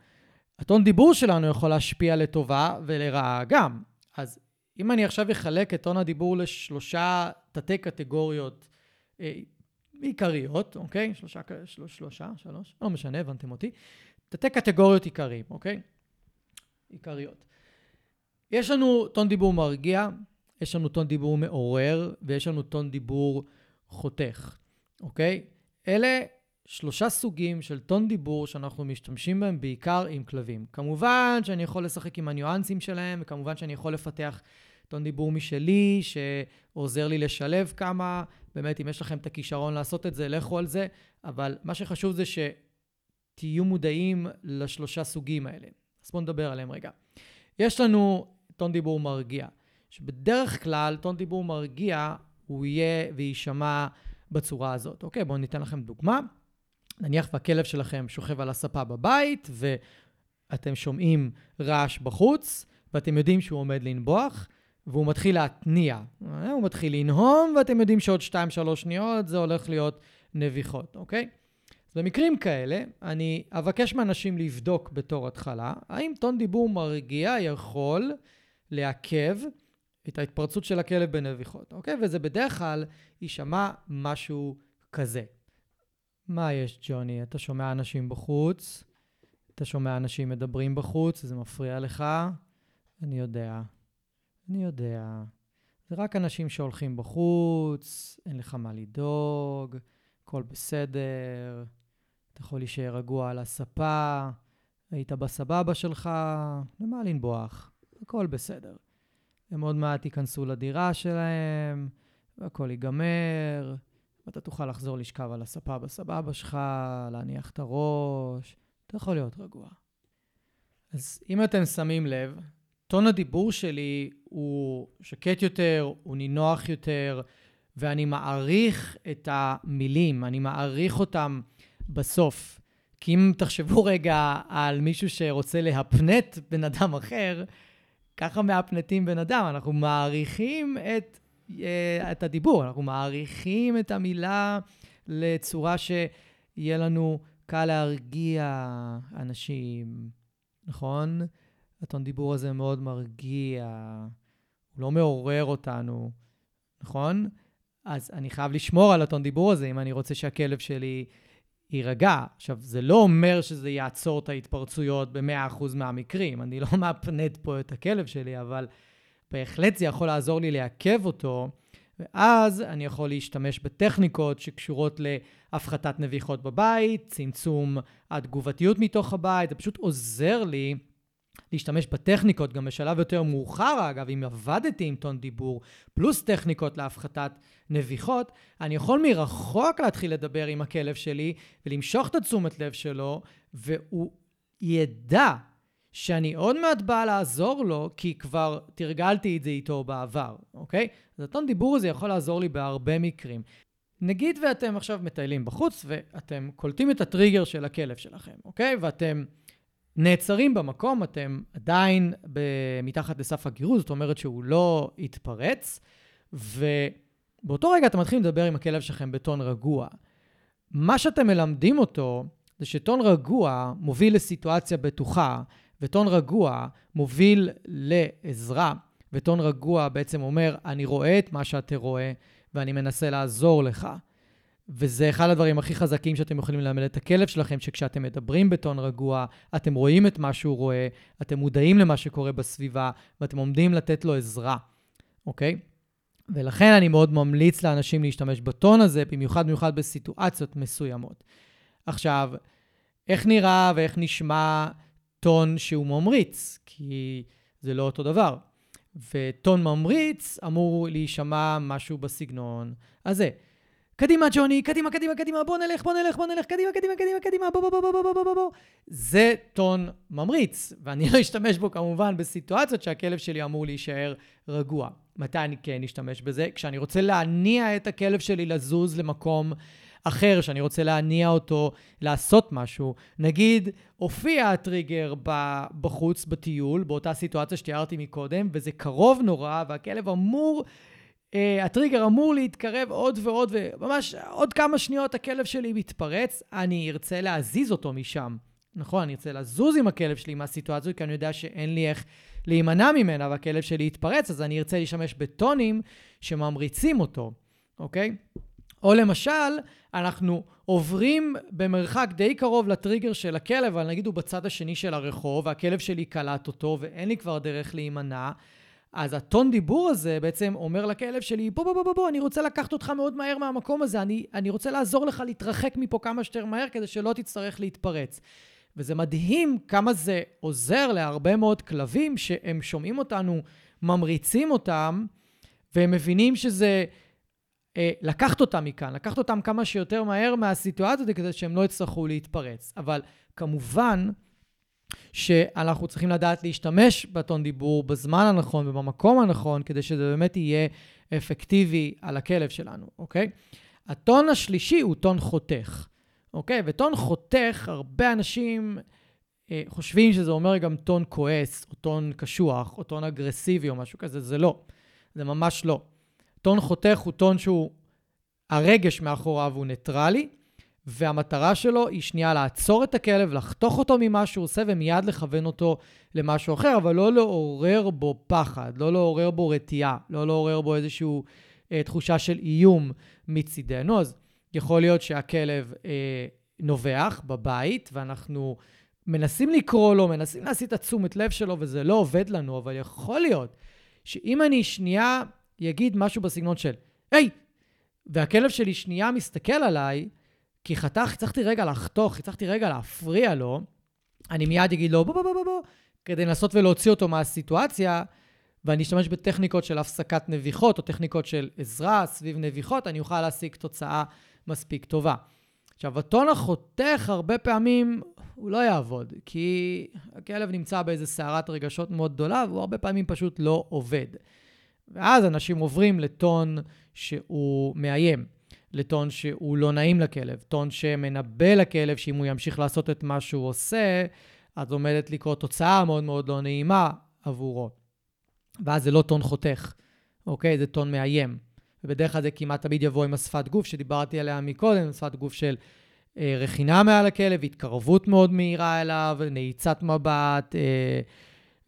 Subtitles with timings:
[0.59, 3.81] הטון דיבור שלנו יכול להשפיע לטובה ולרעה גם.
[4.17, 4.39] אז
[4.79, 8.67] אם אני עכשיו אחלק את טון הדיבור לשלושה תתי קטגוריות
[9.21, 9.33] אה,
[10.01, 11.13] עיקריות, אוקיי?
[11.13, 13.71] שלושה, שלוש, שלושה, שלוש, לא משנה, הבנתם אותי.
[14.29, 15.81] תתי קטגוריות עיקריים, אוקיי?
[16.89, 17.45] עיקריות.
[18.51, 20.09] יש לנו טון דיבור מרגיע,
[20.61, 23.43] יש לנו טון דיבור מעורר, ויש לנו טון דיבור
[23.87, 24.57] חותך,
[25.01, 25.43] אוקיי?
[25.87, 26.19] אלה
[26.65, 30.65] שלושה סוגים של טון דיבור שאנחנו משתמשים בהם בעיקר עם כלבים.
[30.73, 34.41] כמובן שאני יכול לשחק עם הניואנסים שלהם, וכמובן שאני יכול לפתח
[34.87, 38.23] טון דיבור משלי, שעוזר לי לשלב כמה.
[38.55, 40.87] באמת, אם יש לכם את הכישרון לעשות את זה, לכו על זה.
[41.23, 45.67] אבל מה שחשוב זה שתהיו מודעים לשלושה סוגים האלה.
[46.05, 46.89] אז בואו נדבר עליהם רגע.
[47.59, 49.47] יש לנו טון דיבור מרגיע,
[49.89, 52.15] שבדרך כלל טון דיבור מרגיע,
[52.47, 53.87] הוא יהיה ויישמע
[54.31, 55.03] בצורה הזאת.
[55.03, 56.19] אוקיי, בואו ניתן לכם דוגמה.
[57.01, 63.83] נניח והכלב שלכם שוכב על הספה בבית, ואתם שומעים רעש בחוץ, ואתם יודעים שהוא עומד
[63.83, 64.47] לנבוח,
[64.87, 66.01] והוא מתחיל להתניע.
[66.51, 69.99] הוא מתחיל לנהום, ואתם יודעים שעוד 2-3 שניות זה הולך להיות
[70.33, 71.29] נביחות, אוקיי?
[71.87, 78.11] אז במקרים כאלה, אני אבקש מאנשים לבדוק בתור התחלה, האם טון דיבור מרגיע יכול
[78.71, 79.37] לעכב
[80.07, 81.95] את ההתפרצות של הכלב בנביחות, אוקיי?
[82.01, 82.85] וזה בדרך כלל
[83.21, 84.57] יישמע משהו
[84.91, 85.23] כזה.
[86.27, 87.23] מה יש, ג'וני?
[87.23, 88.83] אתה שומע אנשים בחוץ?
[89.55, 91.21] אתה שומע אנשים מדברים בחוץ?
[91.21, 92.03] זה מפריע לך?
[93.03, 93.61] אני יודע.
[94.49, 95.23] אני יודע.
[95.89, 99.77] זה רק אנשים שהולכים בחוץ, אין לך מה לדאוג,
[100.23, 101.65] הכל בסדר,
[102.33, 104.29] אתה יכול להישאר רגוע על הספה,
[104.91, 106.09] היית בסבבה שלך,
[106.79, 107.71] למה לנבוח?
[108.01, 108.75] הכל בסדר.
[109.51, 111.89] הם עוד מעט ייכנסו לדירה שלהם,
[112.37, 113.75] והכל ייגמר,
[114.25, 116.57] ואתה תוכל לחזור לשכב על הספה בסבבה שלך,
[117.11, 119.67] להניח את הראש, אתה יכול להיות רגוע.
[120.93, 122.39] אז אם אתם שמים לב,
[122.87, 127.21] טון הדיבור שלי הוא שקט יותר, הוא נינוח יותר,
[127.77, 131.41] ואני מעריך את המילים, אני מעריך אותם
[131.89, 132.59] בסוף.
[132.99, 137.43] כי אם תחשבו רגע על מישהו שרוצה להפנט בן אדם אחר,
[138.17, 141.19] ככה מהפנטים בן אדם, אנחנו מעריכים את,
[141.59, 144.59] אה, את הדיבור, אנחנו מעריכים את המילה
[145.07, 148.67] לצורה שיהיה לנו קל להרגיע
[149.15, 150.09] אנשים,
[150.67, 151.21] נכון?
[151.83, 153.65] הטון דיבור הזה מאוד מרגיע,
[154.75, 156.11] הוא לא מעורר אותנו,
[156.83, 157.29] נכון?
[157.85, 161.05] אז אני חייב לשמור על הטון דיבור הזה אם אני רוצה שהכלב שלי
[161.69, 162.25] יירגע.
[162.35, 166.41] עכשיו, זה לא אומר שזה יעצור את ההתפרצויות ב-100% מהמקרים.
[166.41, 168.67] אני לא מאפנט פה את הכלב שלי, אבל
[169.31, 171.49] בהחלט זה יכול לעזור לי לעכב אותו,
[171.99, 177.77] ואז אני יכול להשתמש בטכניקות שקשורות להפחתת נביחות בבית, צמצום
[178.11, 180.75] התגובתיות מתוך הבית, זה פשוט עוזר לי
[181.53, 185.61] להשתמש בטכניקות, גם בשלב יותר מאוחר, אגב, אם עבדתי עם טון דיבור,
[185.93, 187.31] פלוס טכניקות להפחתת
[187.69, 191.33] נביחות, אני יכול מרחוק להתחיל לדבר עם הכלב שלי
[191.65, 193.21] ולמשוך את התשומת לב שלו,
[193.53, 194.11] והוא
[194.61, 195.33] ידע
[195.91, 200.87] שאני עוד מעט בא לעזור לו, כי כבר תרגלתי את זה איתו בעבר, אוקיי?
[201.17, 203.41] אז הטון דיבור הזה יכול לעזור לי בהרבה מקרים.
[204.01, 208.75] נגיד ואתם עכשיו מטיילים בחוץ, ואתם קולטים את הטריגר של הכלב שלכם, אוקיי?
[208.81, 209.23] ואתם...
[209.95, 212.13] נעצרים במקום, אתם עדיין
[212.83, 215.79] מתחת לסף הגירוז, זאת אומרת שהוא לא יתפרץ,
[216.33, 219.87] ובאותו רגע אתם מתחילים לדבר עם הכלב שלכם בטון רגוע.
[220.71, 222.25] מה שאתם מלמדים אותו
[222.59, 225.41] זה שטון רגוע מוביל לסיטואציה בטוחה,
[225.81, 228.73] וטון רגוע מוביל לעזרה,
[229.13, 232.11] וטון רגוע בעצם אומר, אני רואה את מה שאתה רואה,
[232.53, 233.87] ואני מנסה לעזור לך.
[234.75, 239.25] וזה אחד הדברים הכי חזקים שאתם יכולים ללמד את הכלב שלכם, שכשאתם מדברים בטון רגוע,
[239.55, 240.87] אתם רואים את מה שהוא רואה,
[241.21, 244.57] אתם מודעים למה שקורה בסביבה, ואתם עומדים לתת לו עזרה,
[245.27, 245.59] אוקיי?
[246.29, 251.23] ולכן אני מאוד ממליץ לאנשים להשתמש בטון הזה, במיוחד במיוחד בסיטואציות מסוימות.
[251.85, 252.31] עכשיו,
[253.07, 254.67] איך נראה ואיך נשמע
[255.19, 256.59] טון שהוא ממריץ?
[256.65, 257.23] כי
[257.61, 258.37] זה לא אותו דבר.
[259.13, 262.73] וטון ממריץ אמור להישמע משהו בסגנון
[263.05, 263.29] הזה.
[263.95, 267.49] קדימה, ג'וני, קדימה, קדימה, קדימה, בוא נלך, בוא נלך, בוא נלך, קדימה, קדימה, קדימה, קדימה,
[267.53, 268.51] בוא, בוא, בוא, בוא, בוא, בוא, בוא.
[268.87, 274.13] זה טון ממריץ, ואני לא אשתמש בו כמובן בסיטואציות שהכלב שלי אמור להישאר
[274.47, 274.89] רגוע.
[275.17, 276.47] מתי אני כן אשתמש בזה?
[276.55, 279.53] כשאני רוצה להניע את הכלב שלי לזוז למקום
[280.03, 282.95] אחר, שאני רוצה להניע אותו לעשות משהו.
[283.19, 285.13] נגיד, הופיע הטריגר
[285.81, 290.63] בחוץ, בטיול, באותה סיטואציה שתיארתי מקודם, וזה קרוב נורא, והכלב אמור...
[291.33, 297.21] Uh, הטריגר אמור להתקרב עוד ועוד, וממש עוד כמה שניות הכלב שלי מתפרץ, אני ארצה
[297.21, 298.37] להזיז אותו משם.
[298.75, 302.05] נכון, אני ארצה לזוז עם הכלב שלי מהסיטואציה, כי אני יודע שאין לי איך
[302.47, 305.81] להימנע ממנה, והכלב שלי יתפרץ, אז אני ארצה להשתמש בטונים
[306.21, 307.31] שממריצים אותו,
[307.79, 308.15] אוקיי?
[308.83, 309.31] או למשל,
[309.93, 315.45] אנחנו עוברים במרחק די קרוב לטריגר של הכלב, אבל נגיד הוא בצד השני של הרחוב,
[315.45, 318.31] והכלב שלי קלט אותו, ואין לי כבר דרך להימנע.
[318.93, 322.41] אז הטון דיבור הזה בעצם אומר לכלב שלי, בוא, בוא, בוא, בוא, בוא, אני רוצה
[322.41, 326.45] לקחת אותך מאוד מהר מהמקום הזה, אני, אני רוצה לעזור לך להתרחק מפה כמה שיותר
[326.45, 328.19] מהר כדי שלא תצטרך להתפרץ.
[328.77, 333.41] וזה מדהים כמה זה עוזר להרבה מאוד כלבים שהם שומעים אותנו,
[333.81, 335.05] ממריצים אותם,
[335.75, 336.85] והם מבינים שזה
[337.77, 342.73] אה, לקחת אותם מכאן, לקחת אותם כמה שיותר מהר מהסיטואציה כדי שהם לא יצטרכו להתפרץ.
[342.77, 343.01] אבל
[343.35, 344.09] כמובן,
[345.13, 350.67] שאנחנו צריכים לדעת להשתמש בטון דיבור בזמן הנכון ובמקום הנכון, כדי שזה באמת יהיה
[351.17, 353.29] אפקטיבי על הכלב שלנו, אוקיי?
[353.87, 355.85] הטון השלישי הוא טון חותך,
[356.33, 356.61] אוקיי?
[356.65, 358.77] וטון חותך, הרבה אנשים
[359.51, 363.99] אה, חושבים שזה אומר גם טון כועס, או טון קשוח, או טון אגרסיבי או משהו
[363.99, 364.59] כזה, זה לא.
[365.15, 365.81] זה ממש לא.
[366.41, 367.71] טון חותך הוא טון שהוא,
[368.49, 370.29] הרגש מאחוריו הוא ניטרלי,
[370.87, 375.77] והמטרה שלו היא שנייה לעצור את הכלב, לחתוך אותו ממה שהוא עושה ומיד לכוון אותו
[376.15, 381.07] למשהו אחר, אבל לא לעורר בו פחד, לא לעורר בו רתיעה, לא לעורר בו איזושהי
[381.71, 382.91] אה, תחושה של איום
[383.27, 383.99] מצידנו.
[383.99, 384.15] אז
[384.53, 386.27] יכול להיות שהכלב אה,
[386.59, 388.57] נובח בבית, ואנחנו
[389.07, 393.19] מנסים לקרוא לו, מנסים להסיט את התשומת לב שלו, וזה לא עובד לנו, אבל יכול
[393.19, 393.55] להיות
[394.03, 395.23] שאם אני שנייה
[395.63, 396.71] אגיד משהו בסגנון של,
[397.11, 397.29] היי!
[398.05, 400.09] והכלב שלי שנייה מסתכל עליי,
[400.63, 403.61] כי חתך, הצלחתי רגע לחתוך, הצלחתי רגע להפריע לו,
[404.31, 405.61] אני מיד אגיד לו, בוא, בוא, בוא, בוא, בוא,
[406.05, 408.03] כדי לנסות ולהוציא אותו מהסיטואציה,
[408.65, 413.55] ואני אשתמש בטכניקות של הפסקת נביחות, או טכניקות של עזרה סביב נביחות, אני אוכל להשיג
[413.55, 414.03] תוצאה
[414.47, 415.15] מספיק טובה.
[415.75, 418.01] עכשיו, הטון החותך הרבה פעמים
[418.35, 423.39] הוא לא יעבוד, כי הכלב נמצא באיזו סערת רגשות מאוד גדולה, והוא הרבה פעמים פשוט
[423.39, 424.07] לא עובד.
[424.87, 426.57] ואז אנשים עוברים לטון
[426.93, 428.25] שהוא מאיים.
[428.73, 433.47] לטון שהוא לא נעים לכלב, טון שמנבא לכלב שאם הוא ימשיך לעשות את מה שהוא
[433.47, 434.05] עושה,
[434.55, 436.89] אז עומדת לקרות תוצאה מאוד מאוד לא נעימה
[437.23, 437.69] עבורו.
[438.65, 439.73] ואז זה לא טון חותך,
[440.27, 440.57] אוקיי?
[440.57, 441.37] זה טון מאיים.
[441.83, 445.55] ובדרך כלל זה כמעט תמיד יבוא עם השפת גוף שדיברתי עליה מקודם, שפת גוף של
[446.17, 451.01] אה, רכינה מעל הכלב, התקרבות מאוד מהירה אליו, נעיצת מבט, אה,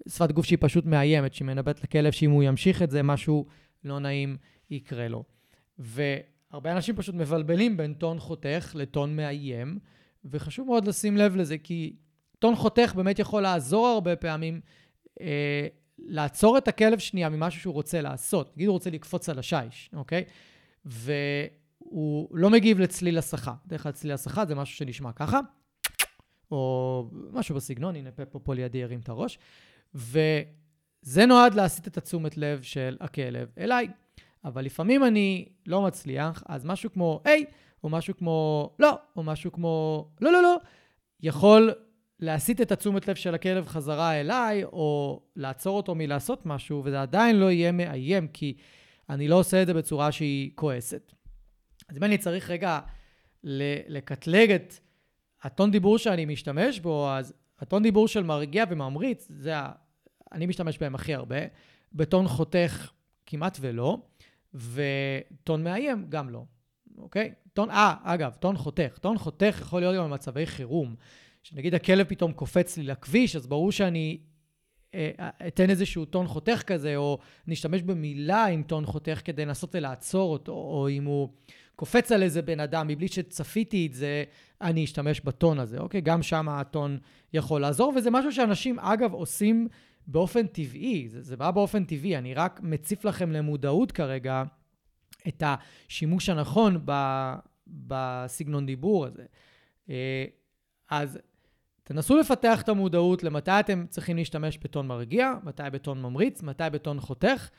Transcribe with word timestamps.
שפת 0.10 0.32
גוף 0.32 0.46
שהיא 0.46 0.58
פשוט 0.62 0.86
מאיימת, 0.86 1.34
שהיא 1.34 1.46
מנבאת 1.46 1.84
לכלב 1.84 2.12
שאם 2.12 2.32
הוא 2.32 2.44
ימשיך 2.44 2.82
את 2.82 2.92
זה, 2.92 3.04
משהו 3.04 3.46
לא 3.84 4.00
נעים 4.00 4.38
יקרה 4.70 5.08
לו. 5.08 5.24
ו... 5.80 6.02
הרבה 6.56 6.72
אנשים 6.72 6.96
פשוט 6.96 7.16
מבלבלים 7.16 7.78
בין 7.78 7.94
טון 7.94 8.20
חותך 8.20 8.72
לטון 8.76 9.16
מאיים, 9.16 9.80
וחשוב 10.26 10.68
מאוד 10.68 10.88
לשים 10.88 11.18
לב 11.18 11.36
לזה, 11.36 11.58
כי 11.58 11.96
טון 12.40 12.56
חותך 12.56 12.94
באמת 12.96 13.20
יכול 13.20 13.42
לעזור 13.42 13.88
הרבה 13.88 14.16
פעמים 14.16 14.62
אה, 15.22 15.68
לעצור 16.00 16.58
את 16.58 16.68
הכלב 16.68 17.00
שנייה 17.00 17.30
ממשהו 17.30 17.62
שהוא 17.62 17.74
רוצה 17.74 18.02
לעשות. 18.02 18.56
נגיד 18.56 18.68
הוא 18.68 18.74
רוצה 18.74 18.90
לקפוץ 18.90 19.30
על 19.30 19.40
השיש, 19.40 19.90
אוקיי? 19.94 20.24
והוא 20.86 22.28
לא 22.32 22.50
מגיב 22.50 22.80
לצליל 22.80 23.18
הסחה. 23.18 23.54
דרך 23.68 23.84
כלל 23.84 23.92
צליל 23.92 24.14
הסחה 24.14 24.46
זה 24.46 24.56
משהו 24.56 24.78
שנשמע 24.78 25.12
ככה, 25.12 25.40
או 26.52 27.10
משהו 27.32 27.56
בסגנון, 27.56 27.96
הנה 27.96 28.12
פפו 28.12 28.44
פה 28.44 28.54
לידי 28.54 28.78
ירים 28.78 29.00
את 29.00 29.10
הראש, 29.10 29.40
וזה 29.96 31.26
נועד 31.28 31.54
להסיט 31.54 31.88
את 31.88 31.98
התשומת 31.98 32.38
לב 32.38 32.62
של 32.62 32.98
הכלב 33.00 33.52
אליי. 33.58 33.88
אבל 34.46 34.66
לפעמים 34.66 35.04
אני 35.04 35.46
לא 35.66 35.82
מצליח, 35.82 36.44
אז 36.48 36.66
משהו 36.66 36.94
כמו 36.94 37.22
היי, 37.26 37.46
או 37.84 37.90
משהו 37.90 38.18
כמו 38.18 38.70
לא, 38.80 38.98
או 39.16 39.24
משהו 39.24 39.52
כמו 39.52 40.08
לא, 40.22 40.32
לא, 40.32 40.44
לא, 40.44 40.56
יכול 41.22 41.74
להסיט 42.20 42.62
את 42.62 42.72
התשומת 42.72 43.08
לב 43.08 43.16
של 43.16 43.36
הכלב 43.36 43.68
חזרה 43.68 44.20
אליי, 44.20 44.64
או 44.64 45.22
לעצור 45.36 45.78
אותו 45.78 45.96
מלעשות 45.96 46.46
משהו, 46.46 46.82
וזה 46.86 47.02
עדיין 47.02 47.36
לא 47.36 47.52
יהיה 47.52 47.72
מאיים, 47.72 48.28
כי 48.28 48.58
אני 49.10 49.28
לא 49.28 49.36
עושה 49.36 49.62
את 49.62 49.68
זה 49.68 49.74
בצורה 49.74 50.12
שהיא 50.12 50.52
כועסת. 50.56 51.14
אז 51.90 51.98
אם 51.98 52.04
אני 52.04 52.18
צריך 52.18 52.50
רגע 52.50 52.80
לקטלג 53.88 54.52
את 54.52 54.74
הטון 55.44 55.72
דיבור 55.72 55.98
שאני 55.98 56.26
משתמש 56.26 56.80
בו, 56.80 57.10
אז 57.10 57.34
הטון 57.60 57.84
דיבור 57.84 58.08
של 58.08 58.24
מרגיע 58.24 58.64
וממריץ, 58.70 59.28
זה 59.30 59.58
ה... 59.58 59.72
אני 60.32 60.46
משתמש 60.46 60.78
בהם 60.78 60.96
הכי 60.96 61.14
הרבה. 61.14 61.38
בטון 61.94 62.28
חותך 62.28 62.92
כמעט 63.26 63.58
ולא. 63.62 63.98
וטון 64.56 65.64
מאיים, 65.64 66.06
גם 66.10 66.30
לא, 66.30 66.44
אוקיי? 66.98 67.34
טון, 67.54 67.70
אה, 67.70 67.96
אגב, 68.04 68.34
טון 68.40 68.58
חותך. 68.58 68.98
טון 69.02 69.18
חותך 69.18 69.58
יכול 69.62 69.82
להיות 69.82 69.96
גם 69.96 70.04
במצבי 70.10 70.46
חירום. 70.46 70.96
שנגיד 71.44 71.76
הכלב 71.76 72.06
פתאום 72.10 72.34
קופץ 72.34 72.78
לי 72.78 72.84
לכביש, 72.84 73.36
אז 73.36 73.48
ברור 73.48 73.72
שאני 73.72 74.18
אה, 74.96 75.30
אתן 75.48 75.70
איזשהו 75.70 76.06
טון 76.06 76.28
חותך 76.28 76.64
כזה, 76.68 76.96
או 76.96 77.20
נשתמש 77.48 77.82
במילה 77.82 78.46
עם 78.46 78.64
טון 78.64 78.86
חותך 78.86 79.22
כדי 79.26 79.46
לנסות 79.46 79.76
ולעצור 79.76 80.34
אותו, 80.34 80.52
או 80.52 80.90
אם 80.90 81.06
הוא 81.06 81.30
קופץ 81.76 82.12
על 82.12 82.24
איזה 82.24 82.42
בן 82.42 82.60
אדם 82.60 82.88
מבלי 82.88 83.08
שצפיתי 83.08 83.88
את 83.88 83.94
זה, 83.94 84.24
אני 84.62 84.84
אשתמש 84.84 85.22
בטון 85.22 85.60
הזה, 85.60 85.80
אוקיי? 85.80 86.02
גם 86.02 86.24
שם 86.24 86.50
הטון 86.50 86.98
יכול 87.34 87.62
לעזור, 87.62 87.94
וזה 87.96 88.12
משהו 88.12 88.32
שאנשים, 88.32 88.80
אגב, 88.80 89.14
עושים 89.14 89.68
באופן 90.08 90.48
טבעי, 90.48 91.10
זה, 91.10 91.22
זה 91.22 91.38
בא 91.38 91.52
באופן 91.52 91.84
טבעי, 91.84 92.18
אני 92.18 92.34
רק 92.34 92.60
מציף 92.64 93.06
לכם 93.06 93.32
למודעות 93.32 93.92
כרגע 93.92 94.44
את 95.28 95.44
השימוש 95.46 96.30
הנכון 96.30 96.82
ב, 96.86 96.92
בסגנון 97.68 98.66
דיבור 98.66 99.06
הזה. 99.06 99.26
אה, 99.90 100.26
אז 100.90 101.20
תנסו 101.84 102.18
לפתח 102.18 102.62
את 102.62 102.70
המודעות 102.70 103.24
למתי 103.24 103.52
אתם 103.52 103.86
צריכים 103.90 104.18
להשתמש 104.18 104.58
בטון 104.58 104.88
מרגיע, 104.88 105.34
מתי 105.44 105.64
בטון 105.72 106.02
ממריץ, 106.02 106.42
מתי 106.42 106.64
בטון 106.72 107.00
חותך, 107.00 107.50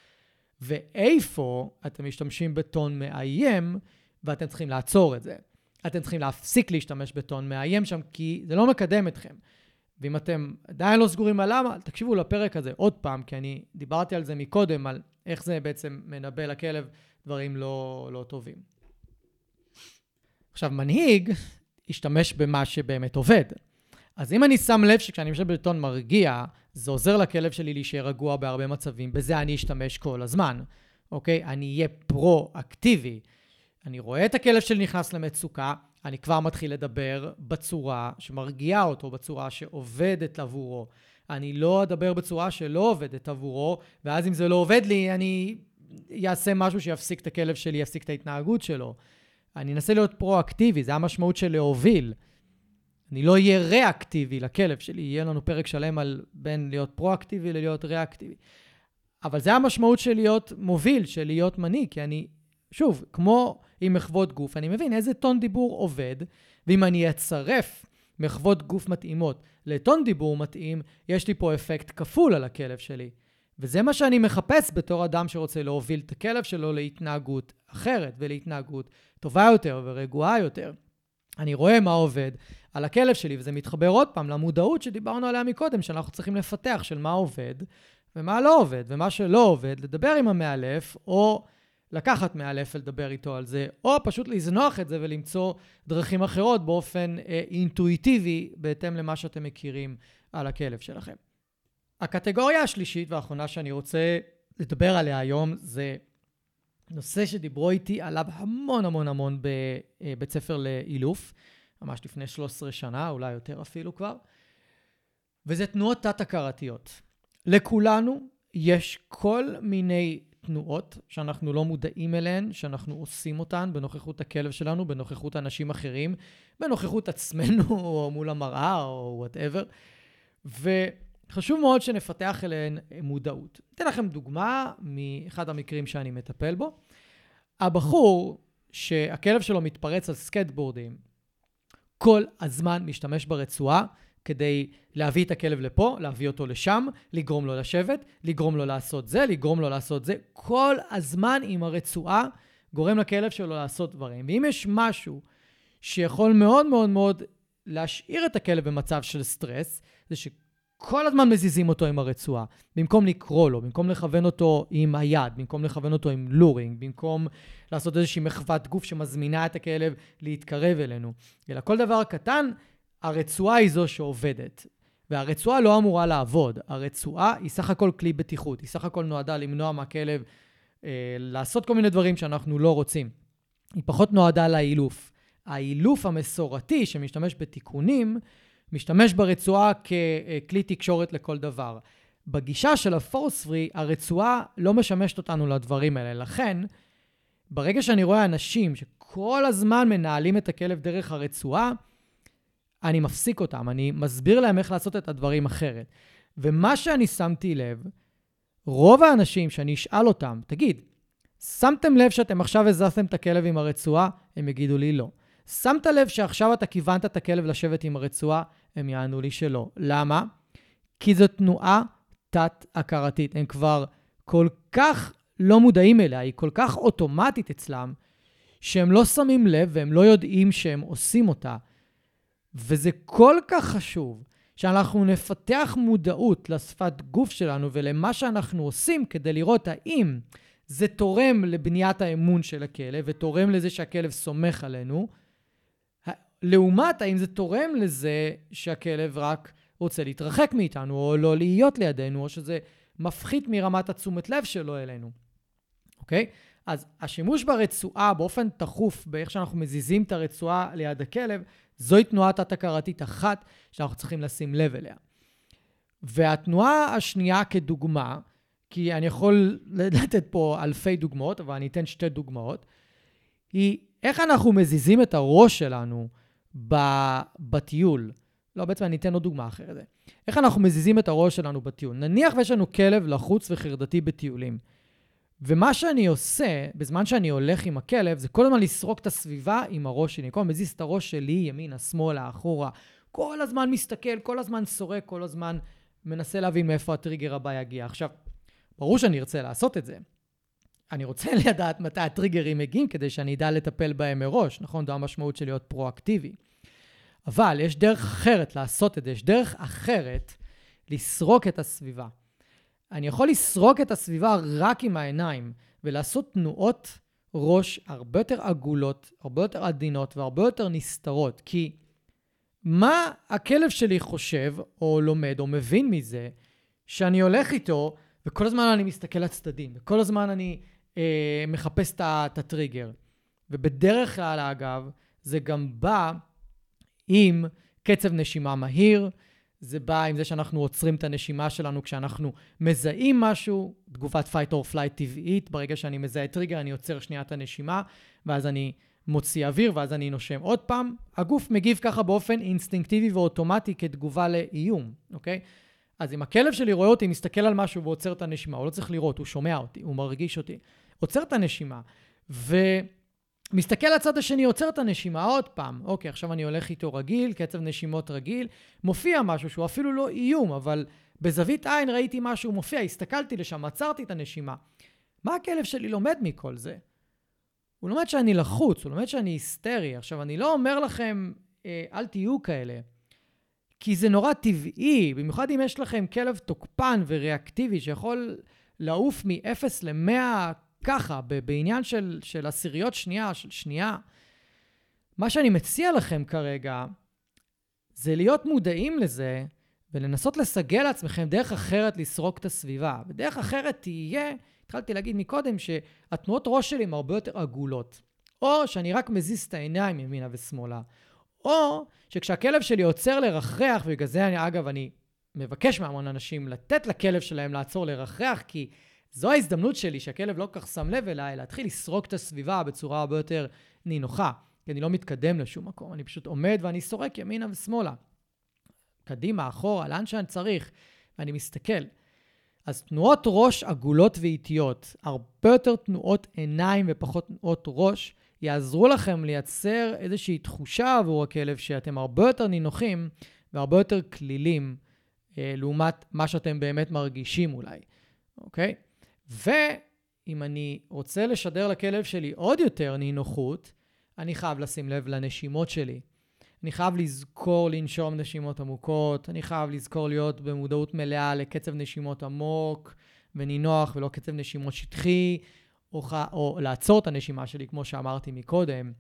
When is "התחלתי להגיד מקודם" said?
404.64-405.58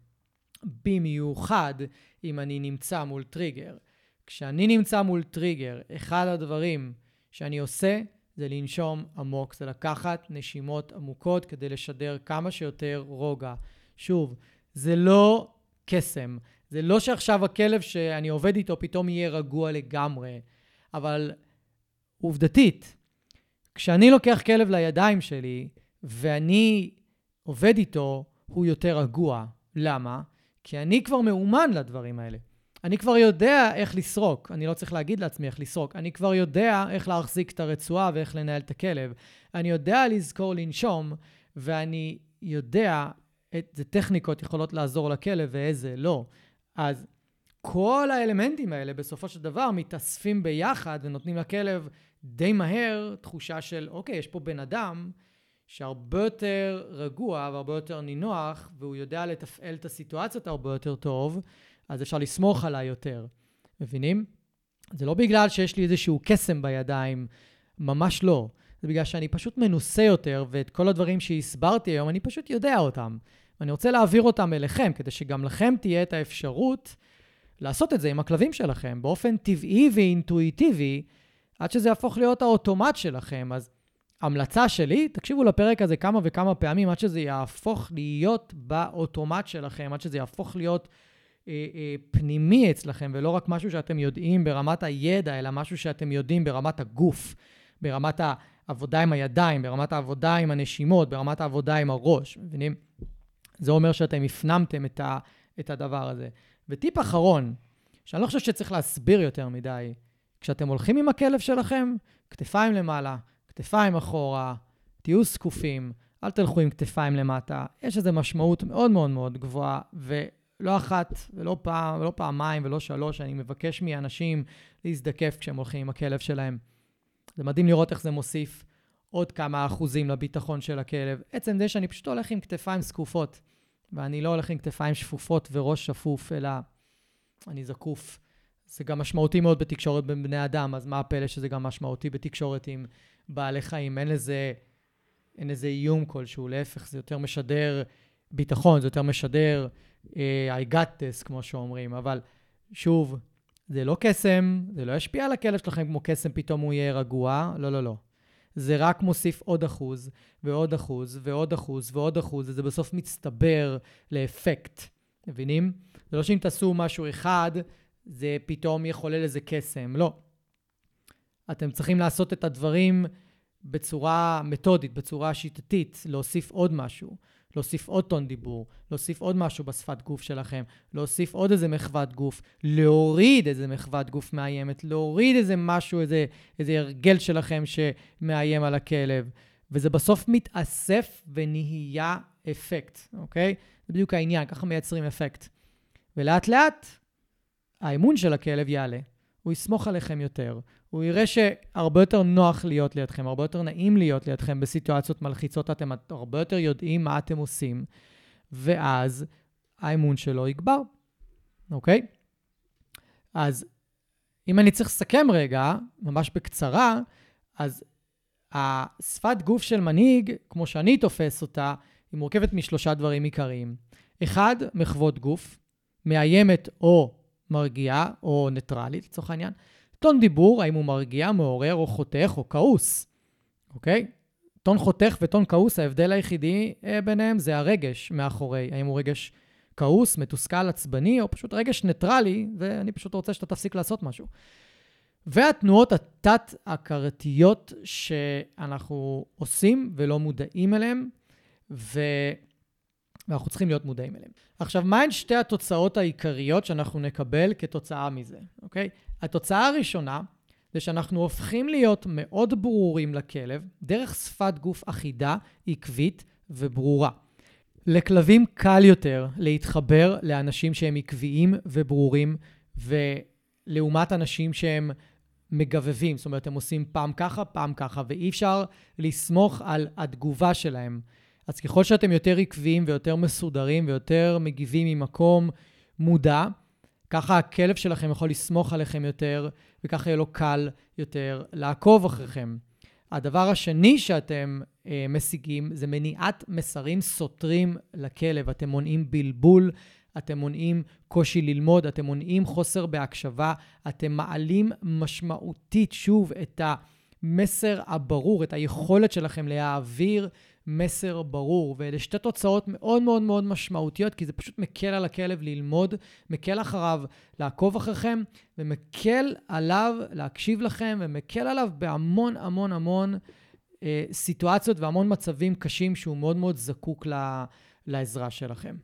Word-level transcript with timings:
במיוחד 0.84 1.74
אם 2.24 2.40
אני 2.40 2.58
נמצא 2.58 3.04
מול 3.04 3.22
טריגר. 3.22 3.76
כשאני 4.26 4.66
נמצא 4.66 5.02
מול 5.02 5.22
טריגר, 5.22 5.80
אחד 5.96 6.26
הדברים 6.26 6.92
שאני 7.30 7.58
עושה 7.58 8.00
זה 8.36 8.48
לנשום 8.48 9.04
עמוק, 9.18 9.54
זה 9.54 9.66
לקחת 9.66 10.26
נשימות 10.30 10.92
עמוקות 10.92 11.44
כדי 11.44 11.68
לשדר 11.68 12.18
כמה 12.24 12.50
שיותר 12.50 13.04
רוגע. 13.06 13.54
שוב, 13.96 14.34
זה 14.72 14.96
לא 14.96 15.54
קסם. 15.84 16.38
זה 16.68 16.82
לא 16.82 17.00
שעכשיו 17.00 17.44
הכלב 17.44 17.80
שאני 17.80 18.28
עובד 18.28 18.56
איתו 18.56 18.78
פתאום 18.78 19.08
יהיה 19.08 19.28
רגוע 19.28 19.72
לגמרי, 19.72 20.40
אבל 20.94 21.32
עובדתית, 22.22 22.96
כשאני 23.74 24.10
לוקח 24.10 24.42
כלב 24.46 24.70
לידיים 24.70 25.20
שלי 25.20 25.68
ואני 26.02 26.90
עובד 27.42 27.78
איתו, 27.78 28.24
הוא 28.46 28.66
יותר 28.66 28.98
רגוע. 28.98 29.46
למה? 29.76 30.22
כי 30.64 30.78
אני 30.78 31.02
כבר 31.02 31.20
מאומן 31.20 31.70
לדברים 31.74 32.18
האלה. 32.18 32.38
אני 32.86 32.98
כבר 32.98 33.16
יודע 33.16 33.74
איך 33.74 33.96
לסרוק, 33.96 34.50
אני 34.52 34.66
לא 34.66 34.74
צריך 34.74 34.92
להגיד 34.92 35.20
לעצמי 35.20 35.46
איך 35.46 35.60
לסרוק, 35.60 35.96
אני 35.96 36.12
כבר 36.12 36.34
יודע 36.34 36.84
איך 36.90 37.08
להחזיק 37.08 37.50
את 37.50 37.60
הרצועה 37.60 38.10
ואיך 38.14 38.36
לנהל 38.36 38.60
את 38.60 38.70
הכלב. 38.70 39.12
אני 39.54 39.70
יודע 39.70 40.08
לזכור 40.08 40.54
לנשום, 40.54 41.12
ואני 41.56 42.18
יודע 42.42 43.08
איזה 43.52 43.84
טכניקות 43.84 44.42
יכולות 44.42 44.72
לעזור 44.72 45.10
לכלב 45.10 45.48
ואיזה 45.52 45.94
לא. 45.96 46.26
אז 46.76 47.06
כל 47.60 48.08
האלמנטים 48.12 48.72
האלה 48.72 48.94
בסופו 48.94 49.28
של 49.28 49.40
דבר 49.40 49.70
מתאספים 49.70 50.42
ביחד 50.42 50.98
ונותנים 51.02 51.36
לכלב 51.36 51.88
די 52.24 52.52
מהר 52.52 53.14
תחושה 53.20 53.60
של, 53.60 53.88
אוקיי, 53.90 54.16
יש 54.16 54.26
פה 54.26 54.40
בן 54.40 54.60
אדם 54.60 55.10
שהרבה 55.66 56.22
יותר 56.22 56.86
רגוע 56.90 57.50
והרבה 57.52 57.74
יותר 57.74 58.00
נינוח, 58.00 58.70
והוא 58.78 58.96
יודע 58.96 59.26
לתפעל 59.26 59.74
את 59.74 59.84
הסיטואציות 59.84 60.46
הרבה 60.46 60.72
יותר 60.72 60.94
טוב, 60.94 61.40
אז 61.88 62.02
אפשר 62.02 62.18
לסמוך 62.18 62.64
עליי 62.64 62.86
יותר. 62.86 63.26
מבינים? 63.80 64.24
זה 64.92 65.06
לא 65.06 65.14
בגלל 65.14 65.48
שיש 65.48 65.76
לי 65.76 65.82
איזשהו 65.82 66.20
קסם 66.24 66.62
בידיים, 66.62 67.26
ממש 67.78 68.22
לא. 68.22 68.48
זה 68.82 68.88
בגלל 68.88 69.04
שאני 69.04 69.28
פשוט 69.28 69.58
מנוסה 69.58 70.02
יותר, 70.02 70.44
ואת 70.50 70.70
כל 70.70 70.88
הדברים 70.88 71.20
שהסברתי 71.20 71.90
היום, 71.90 72.08
אני 72.08 72.20
פשוט 72.20 72.50
יודע 72.50 72.78
אותם. 72.78 73.18
ואני 73.60 73.70
רוצה 73.70 73.90
להעביר 73.90 74.22
אותם 74.22 74.52
אליכם, 74.52 74.92
כדי 74.94 75.10
שגם 75.10 75.44
לכם 75.44 75.74
תהיה 75.80 76.02
את 76.02 76.12
האפשרות 76.12 76.96
לעשות 77.60 77.92
את 77.92 78.00
זה 78.00 78.10
עם 78.10 78.20
הכלבים 78.20 78.52
שלכם, 78.52 79.02
באופן 79.02 79.36
טבעי 79.36 79.90
ואינטואיטיבי, 79.94 81.02
עד 81.58 81.70
שזה 81.70 81.88
יהפוך 81.88 82.18
להיות 82.18 82.42
האוטומט 82.42 82.96
שלכם. 82.96 83.50
אז 83.54 83.70
המלצה 84.22 84.68
שלי, 84.68 85.08
תקשיבו 85.08 85.44
לפרק 85.44 85.82
הזה 85.82 85.96
כמה 85.96 86.20
וכמה 86.22 86.54
פעמים, 86.54 86.88
עד 86.88 86.98
שזה 86.98 87.20
יהפוך 87.20 87.88
להיות 87.94 88.52
באוטומט 88.56 89.46
שלכם, 89.46 89.92
עד 89.92 90.00
שזה 90.00 90.18
יהפוך 90.18 90.56
להיות 90.56 90.88
פנימי 92.10 92.70
אצלכם, 92.70 93.10
ולא 93.14 93.30
רק 93.30 93.48
משהו 93.48 93.70
שאתם 93.70 93.98
יודעים 93.98 94.44
ברמת 94.44 94.82
הידע, 94.82 95.38
אלא 95.38 95.50
משהו 95.50 95.78
שאתם 95.78 96.12
יודעים 96.12 96.44
ברמת 96.44 96.80
הגוף, 96.80 97.34
ברמת 97.82 98.20
העבודה 98.68 99.02
עם 99.02 99.12
הידיים, 99.12 99.62
ברמת 99.62 99.92
העבודה 99.92 100.36
עם 100.36 100.50
הנשימות, 100.50 101.08
ברמת 101.08 101.40
העבודה 101.40 101.76
עם 101.76 101.90
הראש, 101.90 102.38
מבינים? 102.38 102.74
זה 103.58 103.72
אומר 103.72 103.92
שאתם 103.92 104.22
הפנמתם 104.22 104.84
את, 104.84 105.00
ה, 105.00 105.18
את 105.60 105.70
הדבר 105.70 106.08
הזה. 106.08 106.28
וטיפ 106.68 106.98
אחרון, 106.98 107.54
שאני 108.04 108.22
לא 108.22 108.26
חושב 108.26 108.38
שצריך 108.38 108.72
להסביר 108.72 109.20
יותר 109.20 109.48
מדי, 109.48 109.94
כשאתם 110.40 110.68
הולכים 110.68 110.96
עם 110.96 111.08
הכלב 111.08 111.38
שלכם, 111.38 111.94
כתפיים 112.30 112.72
למעלה, 112.72 113.16
כתפיים 113.48 113.96
אחורה, 113.96 114.54
תהיו 115.02 115.24
זקופים, 115.24 115.92
אל 116.24 116.30
תלכו 116.30 116.60
עם 116.60 116.70
כתפיים 116.70 117.16
למטה. 117.16 117.66
יש 117.82 117.96
לזה 117.96 118.12
משמעות 118.12 118.64
מאוד 118.64 118.90
מאוד 118.90 119.10
מאוד 119.10 119.38
גבוהה, 119.38 119.80
ולא 120.60 120.76
אחת, 120.76 121.14
ולא 121.34 121.56
פעם, 121.62 122.00
ולא 122.00 122.12
פעמיים, 122.16 122.64
ולא 122.64 122.80
שלוש, 122.80 123.20
אני 123.20 123.34
מבקש 123.34 123.82
מאנשים 123.82 124.44
להזדקף 124.84 125.36
כשהם 125.40 125.56
הולכים 125.56 125.80
עם 125.80 125.88
הכלב 125.88 126.18
שלהם. 126.18 126.58
זה 127.36 127.44
מדהים 127.44 127.66
לראות 127.66 127.90
איך 127.90 128.02
זה 128.02 128.10
מוסיף 128.10 128.64
עוד 129.10 129.32
כמה 129.32 129.66
אחוזים 129.66 130.08
לביטחון 130.08 130.60
של 130.60 130.78
הכלב. 130.78 131.22
עצם 131.32 131.58
זה 131.58 131.68
שאני 131.68 131.88
פשוט 131.88 132.08
הולך 132.08 132.30
עם 132.30 132.40
כתפיים 132.40 132.80
זקופות, 132.80 133.40
ואני 133.92 134.20
לא 134.20 134.28
הולך 134.28 134.50
עם 134.50 134.58
כתפיים 134.58 134.94
שפופות 134.94 135.48
וראש 135.52 135.86
שפוף, 135.86 136.32
אלא 136.32 136.48
אני 137.48 137.64
זקוף. 137.64 138.18
זה 138.66 138.84
גם 138.84 138.98
משמעותי 138.98 139.40
מאוד 139.40 139.58
בתקשורת 139.58 140.04
בין 140.04 140.22
בני 140.22 140.44
אדם, 140.44 140.74
אז 140.74 140.86
מה 140.86 141.00
הפלא 141.00 141.26
שזה 141.26 141.48
גם 141.48 141.62
משמעותי 141.62 142.10
בתקשורת 142.10 142.66
עם 142.66 142.86
בעלי 143.28 143.62
חיים? 143.62 143.98
אין 143.98 144.08
לזה, 144.08 144.52
אין 145.38 145.48
לזה 145.48 145.66
איום 145.66 146.04
כלשהו, 146.04 146.48
להפך, 146.48 146.88
זה 146.88 146.98
יותר 146.98 147.18
משדר 147.18 147.82
ביטחון, 148.30 148.80
זה 148.80 148.86
יותר 148.86 149.02
משדר 149.02 149.68
I 150.12 150.72
got 150.72 151.00
this, 151.00 151.24
כמו 151.24 151.42
שאומרים, 151.42 151.94
אבל 151.94 152.20
שוב, 152.72 153.16
זה 153.68 153.84
לא 153.84 153.96
קסם, 154.00 154.64
זה 154.74 154.84
לא 154.84 154.92
ישפיע 154.92 155.24
על 155.24 155.32
הכלב 155.32 155.58
שלכם 155.58 155.86
כמו 155.86 156.00
קסם, 156.02 156.32
פתאום 156.32 156.60
הוא 156.60 156.72
יהיה 156.72 156.92
רגוע, 156.92 157.54
לא, 157.58 157.72
לא, 157.72 157.82
לא. 157.82 157.96
זה 158.54 158.76
רק 158.76 159.02
מוסיף 159.02 159.42
עוד 159.42 159.64
אחוז, 159.64 160.10
ועוד 160.44 160.74
אחוז, 160.74 161.20
ועוד 161.22 161.52
אחוז, 161.52 161.90
ועוד 161.92 162.18
אחוז, 162.18 162.48
וזה 162.48 162.62
בסוף 162.62 162.92
מצטבר 162.92 163.76
לאפקט. 164.12 164.82
מבינים? 165.26 165.72
זה 166.10 166.16
לא 166.16 166.22
שאם 166.22 166.38
תעשו 166.38 166.74
משהו 166.74 167.08
אחד, 167.08 167.52
זה 168.04 168.36
פתאום 168.46 168.86
יחולל 168.86 169.22
איזה 169.22 169.40
קסם. 169.40 169.96
לא. 169.96 170.16
אתם 171.50 171.70
צריכים 171.70 171.98
לעשות 171.98 172.32
את 172.32 172.44
הדברים 172.44 173.06
בצורה 173.64 174.42
מתודית, 174.44 174.92
בצורה 174.94 175.34
שיטתית, 175.34 176.02
להוסיף 176.06 176.50
עוד 176.50 176.72
משהו. 176.72 177.16
להוסיף 177.56 177.88
עוד 177.88 178.04
טון 178.04 178.26
דיבור, 178.26 178.66
להוסיף 178.90 179.20
עוד 179.20 179.36
משהו 179.36 179.64
בשפת 179.64 180.02
גוף 180.02 180.22
שלכם, 180.22 180.62
להוסיף 180.94 181.34
עוד 181.34 181.50
איזה 181.50 181.68
מחוות 181.68 182.12
גוף, 182.12 182.42
להוריד 182.64 183.48
איזה 183.48 183.66
מחוות 183.66 184.10
גוף 184.10 184.32
מאיימת, 184.32 184.84
להוריד 184.84 185.36
איזה 185.36 185.54
משהו, 185.56 186.00
איזה, 186.00 186.26
איזה 186.58 186.78
הרגל 186.78 187.18
שלכם 187.18 187.62
שמאיים 187.66 188.62
על 188.62 188.74
הכלב. 188.74 189.30
וזה 189.70 189.90
בסוף 189.90 190.24
מתאסף 190.28 191.22
ונהיה 191.34 192.16
אפקט, 192.50 192.98
אוקיי? 193.18 193.54
זה 193.86 193.92
בדיוק 193.92 194.14
העניין, 194.14 194.46
ככה 194.46 194.66
מייצרים 194.66 195.04
אפקט. 195.04 195.48
ולאט 196.16 196.48
לאט 196.48 196.86
האמון 197.80 198.16
של 198.16 198.32
הכלב 198.32 198.68
יעלה, 198.68 198.98
הוא 199.46 199.52
יסמוך 199.52 199.88
עליכם 199.88 200.20
יותר, 200.20 200.60
הוא 200.90 201.04
יראה 201.04 201.26
שהרבה 201.26 202.02
יותר 202.02 202.22
נוח 202.22 202.64
להיות 202.64 202.96
לידכם, 202.96 203.26
הרבה 203.26 203.44
יותר 203.44 203.62
נעים 203.62 203.96
להיות 203.96 204.26
לידכם 204.26 204.60
בסיטואציות 204.60 205.22
מלחיצות, 205.22 205.70
אתם 205.70 205.92
הרבה 206.10 206.38
יותר 206.38 206.56
יודעים 206.56 207.04
מה 207.04 207.18
אתם 207.18 207.38
עושים, 207.38 207.84
ואז 208.52 209.26
האמון 209.78 210.16
שלו 210.16 210.48
יגבר, 210.48 210.78
אוקיי? 211.70 212.06
אז 213.34 213.66
אם 214.48 214.58
אני 214.58 214.70
צריך 214.70 214.88
לסכם 214.88 215.26
רגע, 215.32 215.74
ממש 216.02 216.30
בקצרה, 216.34 217.00
אז 217.58 217.84
השפת 218.52 219.42
גוף 219.44 219.62
של 219.62 219.80
מנהיג, 219.80 220.32
כמו 220.50 220.66
שאני 220.66 220.96
תופס 220.96 221.42
אותה, 221.42 221.74
היא 222.12 222.18
מורכבת 222.18 222.52
משלושה 222.52 222.94
דברים 222.94 223.24
עיקריים. 223.24 223.76
אחד, 224.22 224.56
מחוות 224.74 225.18
גוף, 225.18 225.58
מאיימת 226.06 226.68
או 226.80 227.15
מרגיעה 227.50 228.10
או 228.22 228.48
ניטרלית 228.52 229.04
לצורך 229.04 229.30
העניין. 229.30 229.52
טון 229.98 230.20
דיבור, 230.20 230.62
האם 230.62 230.74
הוא 230.74 230.84
מרגיע, 230.84 231.32
מעורר 231.32 231.74
או 231.74 231.86
חותך 231.86 232.34
או 232.36 232.48
כעוס, 232.48 233.06
אוקיי? 233.74 234.06
טון 234.62 234.78
חותך 234.78 235.18
וטון 235.20 235.44
כעוס, 235.48 235.78
ההבדל 235.78 236.12
היחידי 236.12 236.74
אה, 236.84 237.00
ביניהם 237.00 237.38
זה 237.38 237.58
הרגש 237.58 238.10
מאחורי. 238.10 238.68
האם 238.72 238.86
הוא 238.86 238.98
רגש 238.98 239.32
כעוס, 239.76 240.18
מתוסכל, 240.18 240.68
עצבני, 240.68 241.20
או 241.20 241.30
פשוט 241.30 241.54
רגש 241.54 241.84
ניטרלי, 241.84 242.46
ואני 242.58 242.92
פשוט 242.92 243.14
רוצה 243.14 243.34
שאתה 243.34 243.46
תפסיק 243.46 243.74
לעשות 243.74 244.02
משהו. 244.02 244.26
והתנועות 245.26 245.92
התת-הכרתיות 245.92 247.72
שאנחנו 247.84 249.24
עושים 249.38 249.92
ולא 249.96 250.18
מודעים 250.18 250.74
אליהן, 250.74 251.08
ו... 251.70 252.00
ואנחנו 253.28 253.50
צריכים 253.50 253.68
להיות 253.68 253.84
מודעים 253.84 254.16
אליהן. 254.16 254.30
עכשיו, 254.58 254.82
מהן 254.84 255.10
שתי 255.10 255.34
התוצאות 255.34 255.96
העיקריות 255.96 256.64
שאנחנו 256.64 257.00
נקבל 257.00 257.52
כתוצאה 257.58 258.10
מזה, 258.10 258.38
אוקיי? 258.62 258.88
התוצאה 259.22 259.66
הראשונה 259.66 260.20
זה 260.72 260.80
שאנחנו 260.80 261.20
הופכים 261.20 261.68
להיות 261.68 262.06
מאוד 262.08 262.62
ברורים 262.62 263.14
לכלב 263.14 263.62
דרך 263.82 264.14
שפת 264.14 264.58
גוף 264.58 264.84
אחידה, 264.86 265.36
עקבית 265.66 266.24
וברורה. 266.50 267.10
לכלבים 267.86 268.44
קל 268.54 268.84
יותר 268.84 269.28
להתחבר 269.36 270.18
לאנשים 270.22 270.74
שהם 270.74 270.96
עקביים 270.96 271.54
וברורים, 271.66 272.36
ולעומת 272.76 274.12
אנשים 274.12 274.52
שהם 274.52 274.90
מגבבים, 275.50 276.16
זאת 276.16 276.26
אומרת, 276.26 276.46
הם 276.46 276.54
עושים 276.54 276.84
פעם 276.92 277.12
ככה, 277.12 277.44
פעם 277.44 277.74
ככה, 277.74 278.02
ואי 278.08 278.28
אפשר 278.28 278.64
לסמוך 278.98 279.62
על 279.64 279.88
התגובה 279.96 280.54
שלהם. 280.54 281.00
אז 281.46 281.60
ככל 281.60 281.84
שאתם 281.84 282.12
יותר 282.12 282.38
עקביים 282.38 282.84
ויותר 282.86 283.16
מסודרים 283.16 283.86
ויותר 283.86 284.38
מגיבים 284.40 284.86
ממקום 284.86 285.50
מודע, 285.98 286.46
ככה 287.10 287.38
הכלב 287.38 287.76
שלכם 287.76 288.10
יכול 288.10 288.30
לסמוך 288.30 288.72
עליכם 288.72 289.04
יותר, 289.04 289.48
וככה 289.84 290.10
יהיה 290.10 290.16
לו 290.16 290.26
קל 290.26 290.68
יותר 290.98 291.42
לעקוב 291.52 292.04
אחריכם. 292.04 292.56
הדבר 293.12 293.48
השני 293.48 293.98
שאתם 293.98 294.60
אה, 294.86 295.06
משיגים 295.08 295.70
זה 295.74 295.86
מניעת 295.86 296.44
מסרים 296.48 297.00
סותרים 297.00 297.76
לכלב. 297.94 298.48
אתם 298.48 298.68
מונעים 298.68 299.10
בלבול, 299.10 299.70
אתם 300.18 300.38
מונעים 300.38 300.82
קושי 301.08 301.42
ללמוד, 301.42 301.86
אתם 301.86 302.04
מונעים 302.04 302.44
חוסר 302.44 302.86
בהקשבה, 302.86 303.54
אתם 303.88 304.12
מעלים 304.12 304.70
משמעותית, 304.82 305.92
שוב, 305.92 306.32
את 306.32 306.60
המסר 306.64 307.80
הברור, 307.86 308.44
את 308.44 308.52
היכולת 308.52 309.12
שלכם 309.12 309.48
להעביר 309.48 310.28
מסר 310.66 311.22
ברור. 311.22 311.76
ואלה 311.78 311.98
שתי 311.98 312.18
תוצאות 312.18 312.64
מאוד 312.68 313.02
מאוד 313.02 313.22
מאוד 313.22 313.44
משמעותיות, 313.44 314.14
כי 314.14 314.26
זה 314.26 314.32
פשוט 314.32 314.58
מקל 314.58 314.86
על 314.86 315.04
הכלב 315.04 315.42
ללמוד, 315.42 315.94
מקל 316.30 316.60
אחריו 316.60 317.02
לעקוב 317.40 317.76
אחריכם, 317.76 318.22
ומקל 318.58 319.34
עליו 319.48 319.94
להקשיב 320.12 320.60
לכם, 320.60 320.98
ומקל 321.00 321.46
עליו 321.46 321.68
בהמון 321.78 322.36
המון 322.36 322.72
המון 322.72 323.18
אה, 323.82 324.04
סיטואציות 324.12 324.80
והמון 324.80 325.12
מצבים 325.12 325.54
קשים 325.54 325.96
שהוא 325.96 326.16
מאוד 326.16 326.36
מאוד 326.36 326.56
זקוק 326.56 327.06
לה, 327.06 327.44
לעזרה 327.86 328.30
שלכם. 328.30 328.76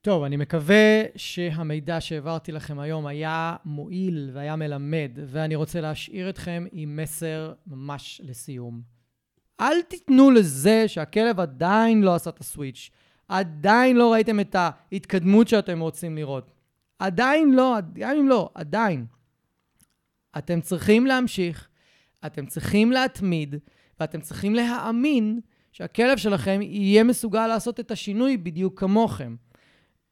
טוב, 0.00 0.22
אני 0.22 0.36
מקווה 0.36 1.02
שהמידע 1.16 2.00
שהעברתי 2.00 2.52
לכם 2.52 2.78
היום 2.78 3.06
היה 3.06 3.56
מועיל 3.64 4.30
והיה 4.32 4.56
מלמד, 4.56 5.10
ואני 5.26 5.54
רוצה 5.54 5.80
להשאיר 5.80 6.30
אתכם 6.30 6.66
עם 6.72 6.96
מסר 6.96 7.52
ממש 7.66 8.20
לסיום. 8.24 8.97
אל 9.60 9.82
תיתנו 9.82 10.30
לזה 10.30 10.88
שהכלב 10.88 11.40
עדיין 11.40 12.02
לא 12.02 12.14
עשה 12.14 12.30
את 12.30 12.40
הסוויץ', 12.40 12.90
עדיין 13.28 13.96
לא 13.96 14.12
ראיתם 14.12 14.40
את 14.40 14.56
ההתקדמות 14.58 15.48
שאתם 15.48 15.80
רוצים 15.80 16.16
לראות. 16.16 16.52
עדיין 16.98 17.54
לא, 17.54 17.76
גם 17.92 18.16
אם 18.16 18.28
לא, 18.28 18.50
עדיין. 18.54 19.06
אתם 20.38 20.60
צריכים 20.60 21.06
להמשיך, 21.06 21.68
אתם 22.26 22.46
צריכים 22.46 22.92
להתמיד, 22.92 23.54
ואתם 24.00 24.20
צריכים 24.20 24.54
להאמין 24.54 25.40
שהכלב 25.72 26.18
שלכם 26.18 26.62
יהיה 26.62 27.04
מסוגל 27.04 27.46
לעשות 27.46 27.80
את 27.80 27.90
השינוי 27.90 28.36
בדיוק 28.36 28.80
כמוכם. 28.80 29.36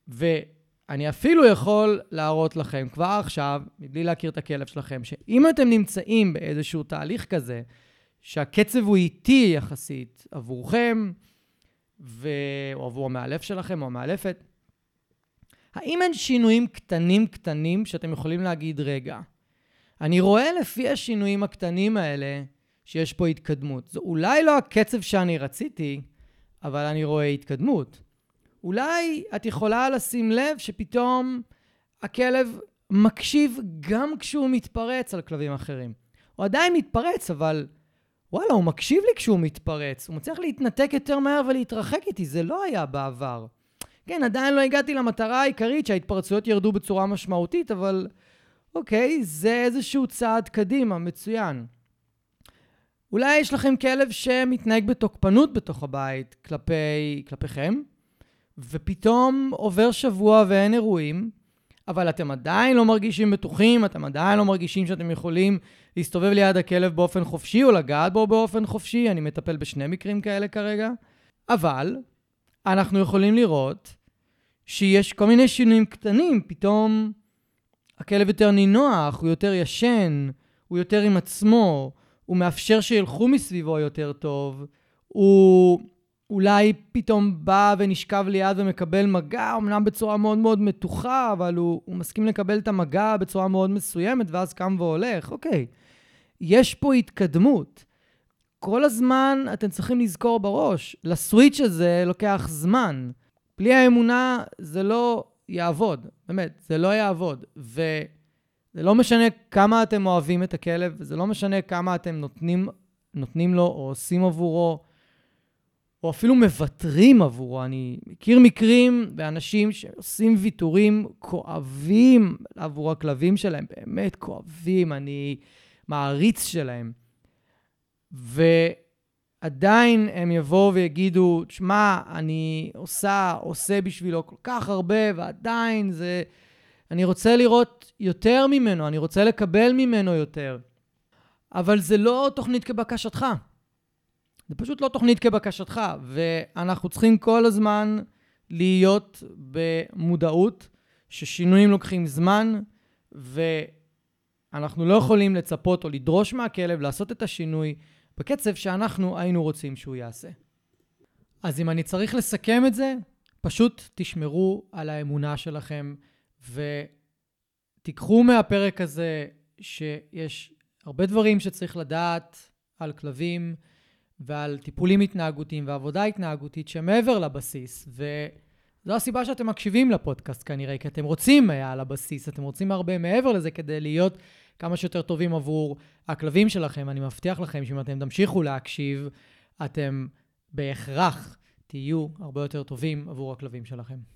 ואני 0.08 1.08
אפילו 1.08 1.46
יכול 1.46 2.00
להראות 2.10 2.56
לכם 2.56 2.88
כבר 2.92 3.18
עכשיו, 3.20 3.62
מבלי 3.78 4.04
להכיר 4.04 4.30
את 4.30 4.38
הכלב 4.38 4.66
שלכם, 4.66 5.04
שאם 5.04 5.48
אתם 5.48 5.68
נמצאים 5.68 6.32
באיזשהו 6.32 6.82
תהליך 6.82 7.24
כזה, 7.24 7.62
שהקצב 8.26 8.78
הוא 8.78 8.96
איטי 8.96 9.52
יחסית 9.56 10.26
עבורכם, 10.30 11.12
ו... 12.00 12.28
או 12.74 12.86
עבור 12.86 13.06
המאלף 13.06 13.42
שלכם 13.42 13.82
או 13.82 13.86
המאלפת, 13.86 14.44
האם 15.74 16.02
אין 16.02 16.14
שינויים 16.14 16.66
קטנים 16.66 17.26
קטנים 17.26 17.86
שאתם 17.86 18.12
יכולים 18.12 18.40
להגיד, 18.40 18.80
רגע, 18.80 19.20
אני 20.00 20.20
רואה 20.20 20.52
לפי 20.60 20.88
השינויים 20.88 21.42
הקטנים 21.42 21.96
האלה 21.96 22.42
שיש 22.84 23.12
פה 23.12 23.26
התקדמות. 23.26 23.88
זה 23.88 23.98
אולי 23.98 24.42
לא 24.42 24.58
הקצב 24.58 25.00
שאני 25.00 25.38
רציתי, 25.38 26.00
אבל 26.62 26.84
אני 26.84 27.04
רואה 27.04 27.26
התקדמות. 27.26 28.00
אולי 28.64 29.24
את 29.36 29.46
יכולה 29.46 29.90
לשים 29.90 30.30
לב 30.30 30.58
שפתאום 30.58 31.42
הכלב 32.02 32.58
מקשיב 32.90 33.58
גם 33.80 34.18
כשהוא 34.18 34.50
מתפרץ 34.50 35.14
על 35.14 35.20
כלבים 35.20 35.52
אחרים. 35.52 35.92
הוא 36.36 36.44
עדיין 36.44 36.72
מתפרץ, 36.72 37.30
אבל 37.30 37.66
וואלה, 38.36 38.52
הוא 38.52 38.64
מקשיב 38.64 39.02
לי 39.06 39.12
כשהוא 39.16 39.40
מתפרץ. 39.40 40.08
הוא 40.08 40.16
מצליח 40.16 40.38
להתנתק 40.38 40.90
יותר 40.92 41.18
מהר 41.18 41.42
ולהתרחק 41.48 42.00
איתי, 42.06 42.26
זה 42.26 42.42
לא 42.42 42.62
היה 42.62 42.86
בעבר. 42.86 43.46
כן, 44.06 44.22
עדיין 44.24 44.54
לא 44.54 44.60
הגעתי 44.60 44.94
למטרה 44.94 45.42
העיקרית 45.42 45.86
שההתפרצויות 45.86 46.46
ירדו 46.46 46.72
בצורה 46.72 47.06
משמעותית, 47.06 47.70
אבל 47.70 48.08
אוקיי, 48.74 49.24
זה 49.24 49.62
איזשהו 49.64 50.06
צעד 50.06 50.48
קדימה, 50.48 50.98
מצוין. 50.98 51.66
אולי 53.12 53.38
יש 53.38 53.54
לכם 53.54 53.76
כלב 53.76 54.10
שמתנהג 54.10 54.86
בתוקפנות 54.86 55.52
בתוך 55.52 55.82
הבית 55.82 56.36
כלפי, 56.44 57.22
כלפיכם, 57.28 57.74
ופתאום 58.58 59.50
עובר 59.52 59.90
שבוע 59.90 60.44
ואין 60.48 60.74
אירועים, 60.74 61.30
אבל 61.88 62.08
אתם 62.08 62.30
עדיין 62.30 62.76
לא 62.76 62.84
מרגישים 62.84 63.30
בטוחים, 63.30 63.84
אתם 63.84 64.04
עדיין 64.04 64.38
לא 64.38 64.44
מרגישים 64.44 64.86
שאתם 64.86 65.10
יכולים 65.10 65.58
להסתובב 65.96 66.30
ליד 66.32 66.56
הכלב 66.56 66.96
באופן 66.96 67.24
חופשי 67.24 67.64
או 67.64 67.72
לגעת 67.72 68.12
בו 68.12 68.26
באופן 68.26 68.66
חופשי, 68.66 69.10
אני 69.10 69.20
מטפל 69.20 69.56
בשני 69.56 69.86
מקרים 69.86 70.20
כאלה 70.20 70.48
כרגע, 70.48 70.90
אבל 71.48 71.96
אנחנו 72.66 72.98
יכולים 72.98 73.34
לראות 73.34 73.94
שיש 74.66 75.12
כל 75.12 75.26
מיני 75.26 75.48
שינויים 75.48 75.86
קטנים, 75.86 76.40
פתאום 76.46 77.12
הכלב 77.98 78.28
יותר 78.28 78.50
נינוח, 78.50 79.20
הוא 79.20 79.28
יותר 79.28 79.52
ישן, 79.52 80.30
הוא 80.68 80.78
יותר 80.78 81.02
עם 81.02 81.16
עצמו, 81.16 81.92
הוא 82.26 82.36
מאפשר 82.36 82.80
שילכו 82.80 83.28
מסביבו 83.28 83.78
יותר 83.78 84.12
טוב, 84.12 84.66
הוא 85.08 85.80
אולי 86.30 86.72
פתאום 86.92 87.44
בא 87.44 87.74
ונשכב 87.78 88.24
ליד 88.28 88.58
ומקבל 88.58 89.06
מגע, 89.06 89.56
אמנם 89.56 89.84
בצורה 89.84 90.16
מאוד 90.16 90.38
מאוד 90.38 90.60
מתוחה, 90.60 91.32
אבל 91.32 91.54
הוא, 91.54 91.82
הוא 91.84 91.96
מסכים 91.96 92.26
לקבל 92.26 92.58
את 92.58 92.68
המגע 92.68 93.16
בצורה 93.16 93.48
מאוד 93.48 93.70
מסוימת, 93.70 94.26
ואז 94.30 94.52
קם 94.52 94.76
והולך. 94.78 95.32
אוקיי, 95.32 95.66
יש 96.40 96.74
פה 96.74 96.94
התקדמות. 96.94 97.84
כל 98.58 98.84
הזמן 98.84 99.38
אתם 99.52 99.68
צריכים 99.68 100.00
לזכור 100.00 100.40
בראש, 100.40 100.96
לסוויץ' 101.04 101.60
הזה 101.60 102.02
לוקח 102.06 102.46
זמן. 102.50 103.10
בלי 103.58 103.74
האמונה 103.74 104.44
זה 104.58 104.82
לא 104.82 105.24
יעבוד, 105.48 106.06
באמת, 106.28 106.60
זה 106.68 106.78
לא 106.78 106.88
יעבוד. 106.88 107.44
וזה 107.56 108.02
לא 108.74 108.94
משנה 108.94 109.24
כמה 109.50 109.82
אתם 109.82 110.06
אוהבים 110.06 110.42
את 110.42 110.54
הכלב, 110.54 110.94
וזה 110.98 111.16
לא 111.16 111.26
משנה 111.26 111.62
כמה 111.62 111.94
אתם 111.94 112.14
נותנים, 112.14 112.68
נותנים 113.14 113.54
לו 113.54 113.62
או 113.62 113.88
עושים 113.88 114.24
עבורו. 114.24 114.85
או 116.06 116.10
אפילו 116.10 116.34
מוותרים 116.34 117.22
עבורו. 117.22 117.64
אני 117.64 117.98
מכיר 118.06 118.38
מקרים 118.38 119.10
באנשים 119.14 119.72
שעושים 119.72 120.34
ויתורים 120.38 121.08
כואבים 121.18 122.36
עבור 122.56 122.90
הכלבים 122.90 123.36
שלהם, 123.36 123.66
באמת 123.76 124.16
כואבים, 124.16 124.92
אני 124.92 125.36
מעריץ 125.88 126.46
שלהם. 126.46 126.92
ועדיין 128.12 130.08
הם 130.12 130.32
יבואו 130.32 130.74
ויגידו, 130.74 131.44
שמע, 131.48 132.00
אני 132.10 132.70
עושה, 132.74 133.32
עושה 133.40 133.80
בשבילו 133.80 134.26
כל 134.26 134.36
כך 134.44 134.68
הרבה, 134.68 135.12
ועדיין 135.16 135.90
זה... 135.90 136.22
אני 136.90 137.04
רוצה 137.04 137.36
לראות 137.36 137.92
יותר 138.00 138.46
ממנו, 138.46 138.88
אני 138.88 138.98
רוצה 138.98 139.24
לקבל 139.24 139.72
ממנו 139.72 140.14
יותר. 140.14 140.58
אבל 141.54 141.80
זה 141.80 141.96
לא 141.96 142.30
תוכנית 142.36 142.64
כבקשתך. 142.64 143.26
זה 144.48 144.54
פשוט 144.54 144.80
לא 144.80 144.88
תוכנית 144.88 145.18
כבקשתך, 145.18 145.80
ואנחנו 146.02 146.88
צריכים 146.88 147.18
כל 147.18 147.44
הזמן 147.44 147.98
להיות 148.50 149.22
במודעות 149.36 150.68
ששינויים 151.08 151.70
לוקחים 151.70 152.06
זמן, 152.06 152.60
ואנחנו 153.12 154.86
לא 154.86 154.94
יכולים 154.94 155.34
לצפות 155.34 155.84
או 155.84 155.88
לדרוש 155.88 156.34
מהכלב 156.34 156.80
לעשות 156.80 157.12
את 157.12 157.22
השינוי 157.22 157.74
בקצב 158.18 158.54
שאנחנו 158.54 159.18
היינו 159.18 159.42
רוצים 159.42 159.76
שהוא 159.76 159.96
יעשה. 159.96 160.28
אז 161.42 161.60
אם 161.60 161.70
אני 161.70 161.82
צריך 161.82 162.14
לסכם 162.14 162.62
את 162.66 162.74
זה, 162.74 162.94
פשוט 163.40 163.82
תשמרו 163.94 164.68
על 164.72 164.88
האמונה 164.88 165.36
שלכם 165.36 165.94
ותיקחו 167.82 168.24
מהפרק 168.24 168.80
הזה 168.80 169.26
שיש 169.60 170.52
הרבה 170.86 171.06
דברים 171.06 171.40
שצריך 171.40 171.76
לדעת 171.76 172.50
על 172.78 172.92
כלבים 172.92 173.56
ועל 174.20 174.58
טיפולים 174.58 175.00
התנהגותיים 175.00 175.66
ועבודה 175.66 176.04
התנהגותית 176.04 176.68
שמעבר 176.68 177.18
לבסיס. 177.18 177.88
וזו 177.88 178.94
הסיבה 178.94 179.24
שאתם 179.24 179.46
מקשיבים 179.46 179.90
לפודקאסט 179.90 180.42
כנראה, 180.46 180.78
כי 180.78 180.88
אתם 180.88 181.04
רוצים 181.04 181.50
על 181.50 181.80
הבסיס, 181.80 182.28
אתם 182.28 182.42
רוצים 182.42 182.72
הרבה 182.72 182.98
מעבר 182.98 183.32
לזה 183.32 183.50
כדי 183.50 183.80
להיות 183.80 184.18
כמה 184.58 184.76
שיותר 184.76 185.02
טובים 185.02 185.34
עבור 185.34 185.76
הכלבים 186.08 186.48
שלכם. 186.48 186.88
אני 186.88 187.00
מבטיח 187.00 187.40
לכם 187.40 187.64
שאם 187.64 187.80
אתם 187.80 187.98
תמשיכו 187.98 188.42
להקשיב, 188.42 189.08
אתם 189.64 190.06
בהכרח 190.52 191.36
תהיו 191.66 192.06
הרבה 192.20 192.42
יותר 192.42 192.62
טובים 192.62 193.08
עבור 193.08 193.32
הכלבים 193.32 193.64
שלכם. 193.64 194.15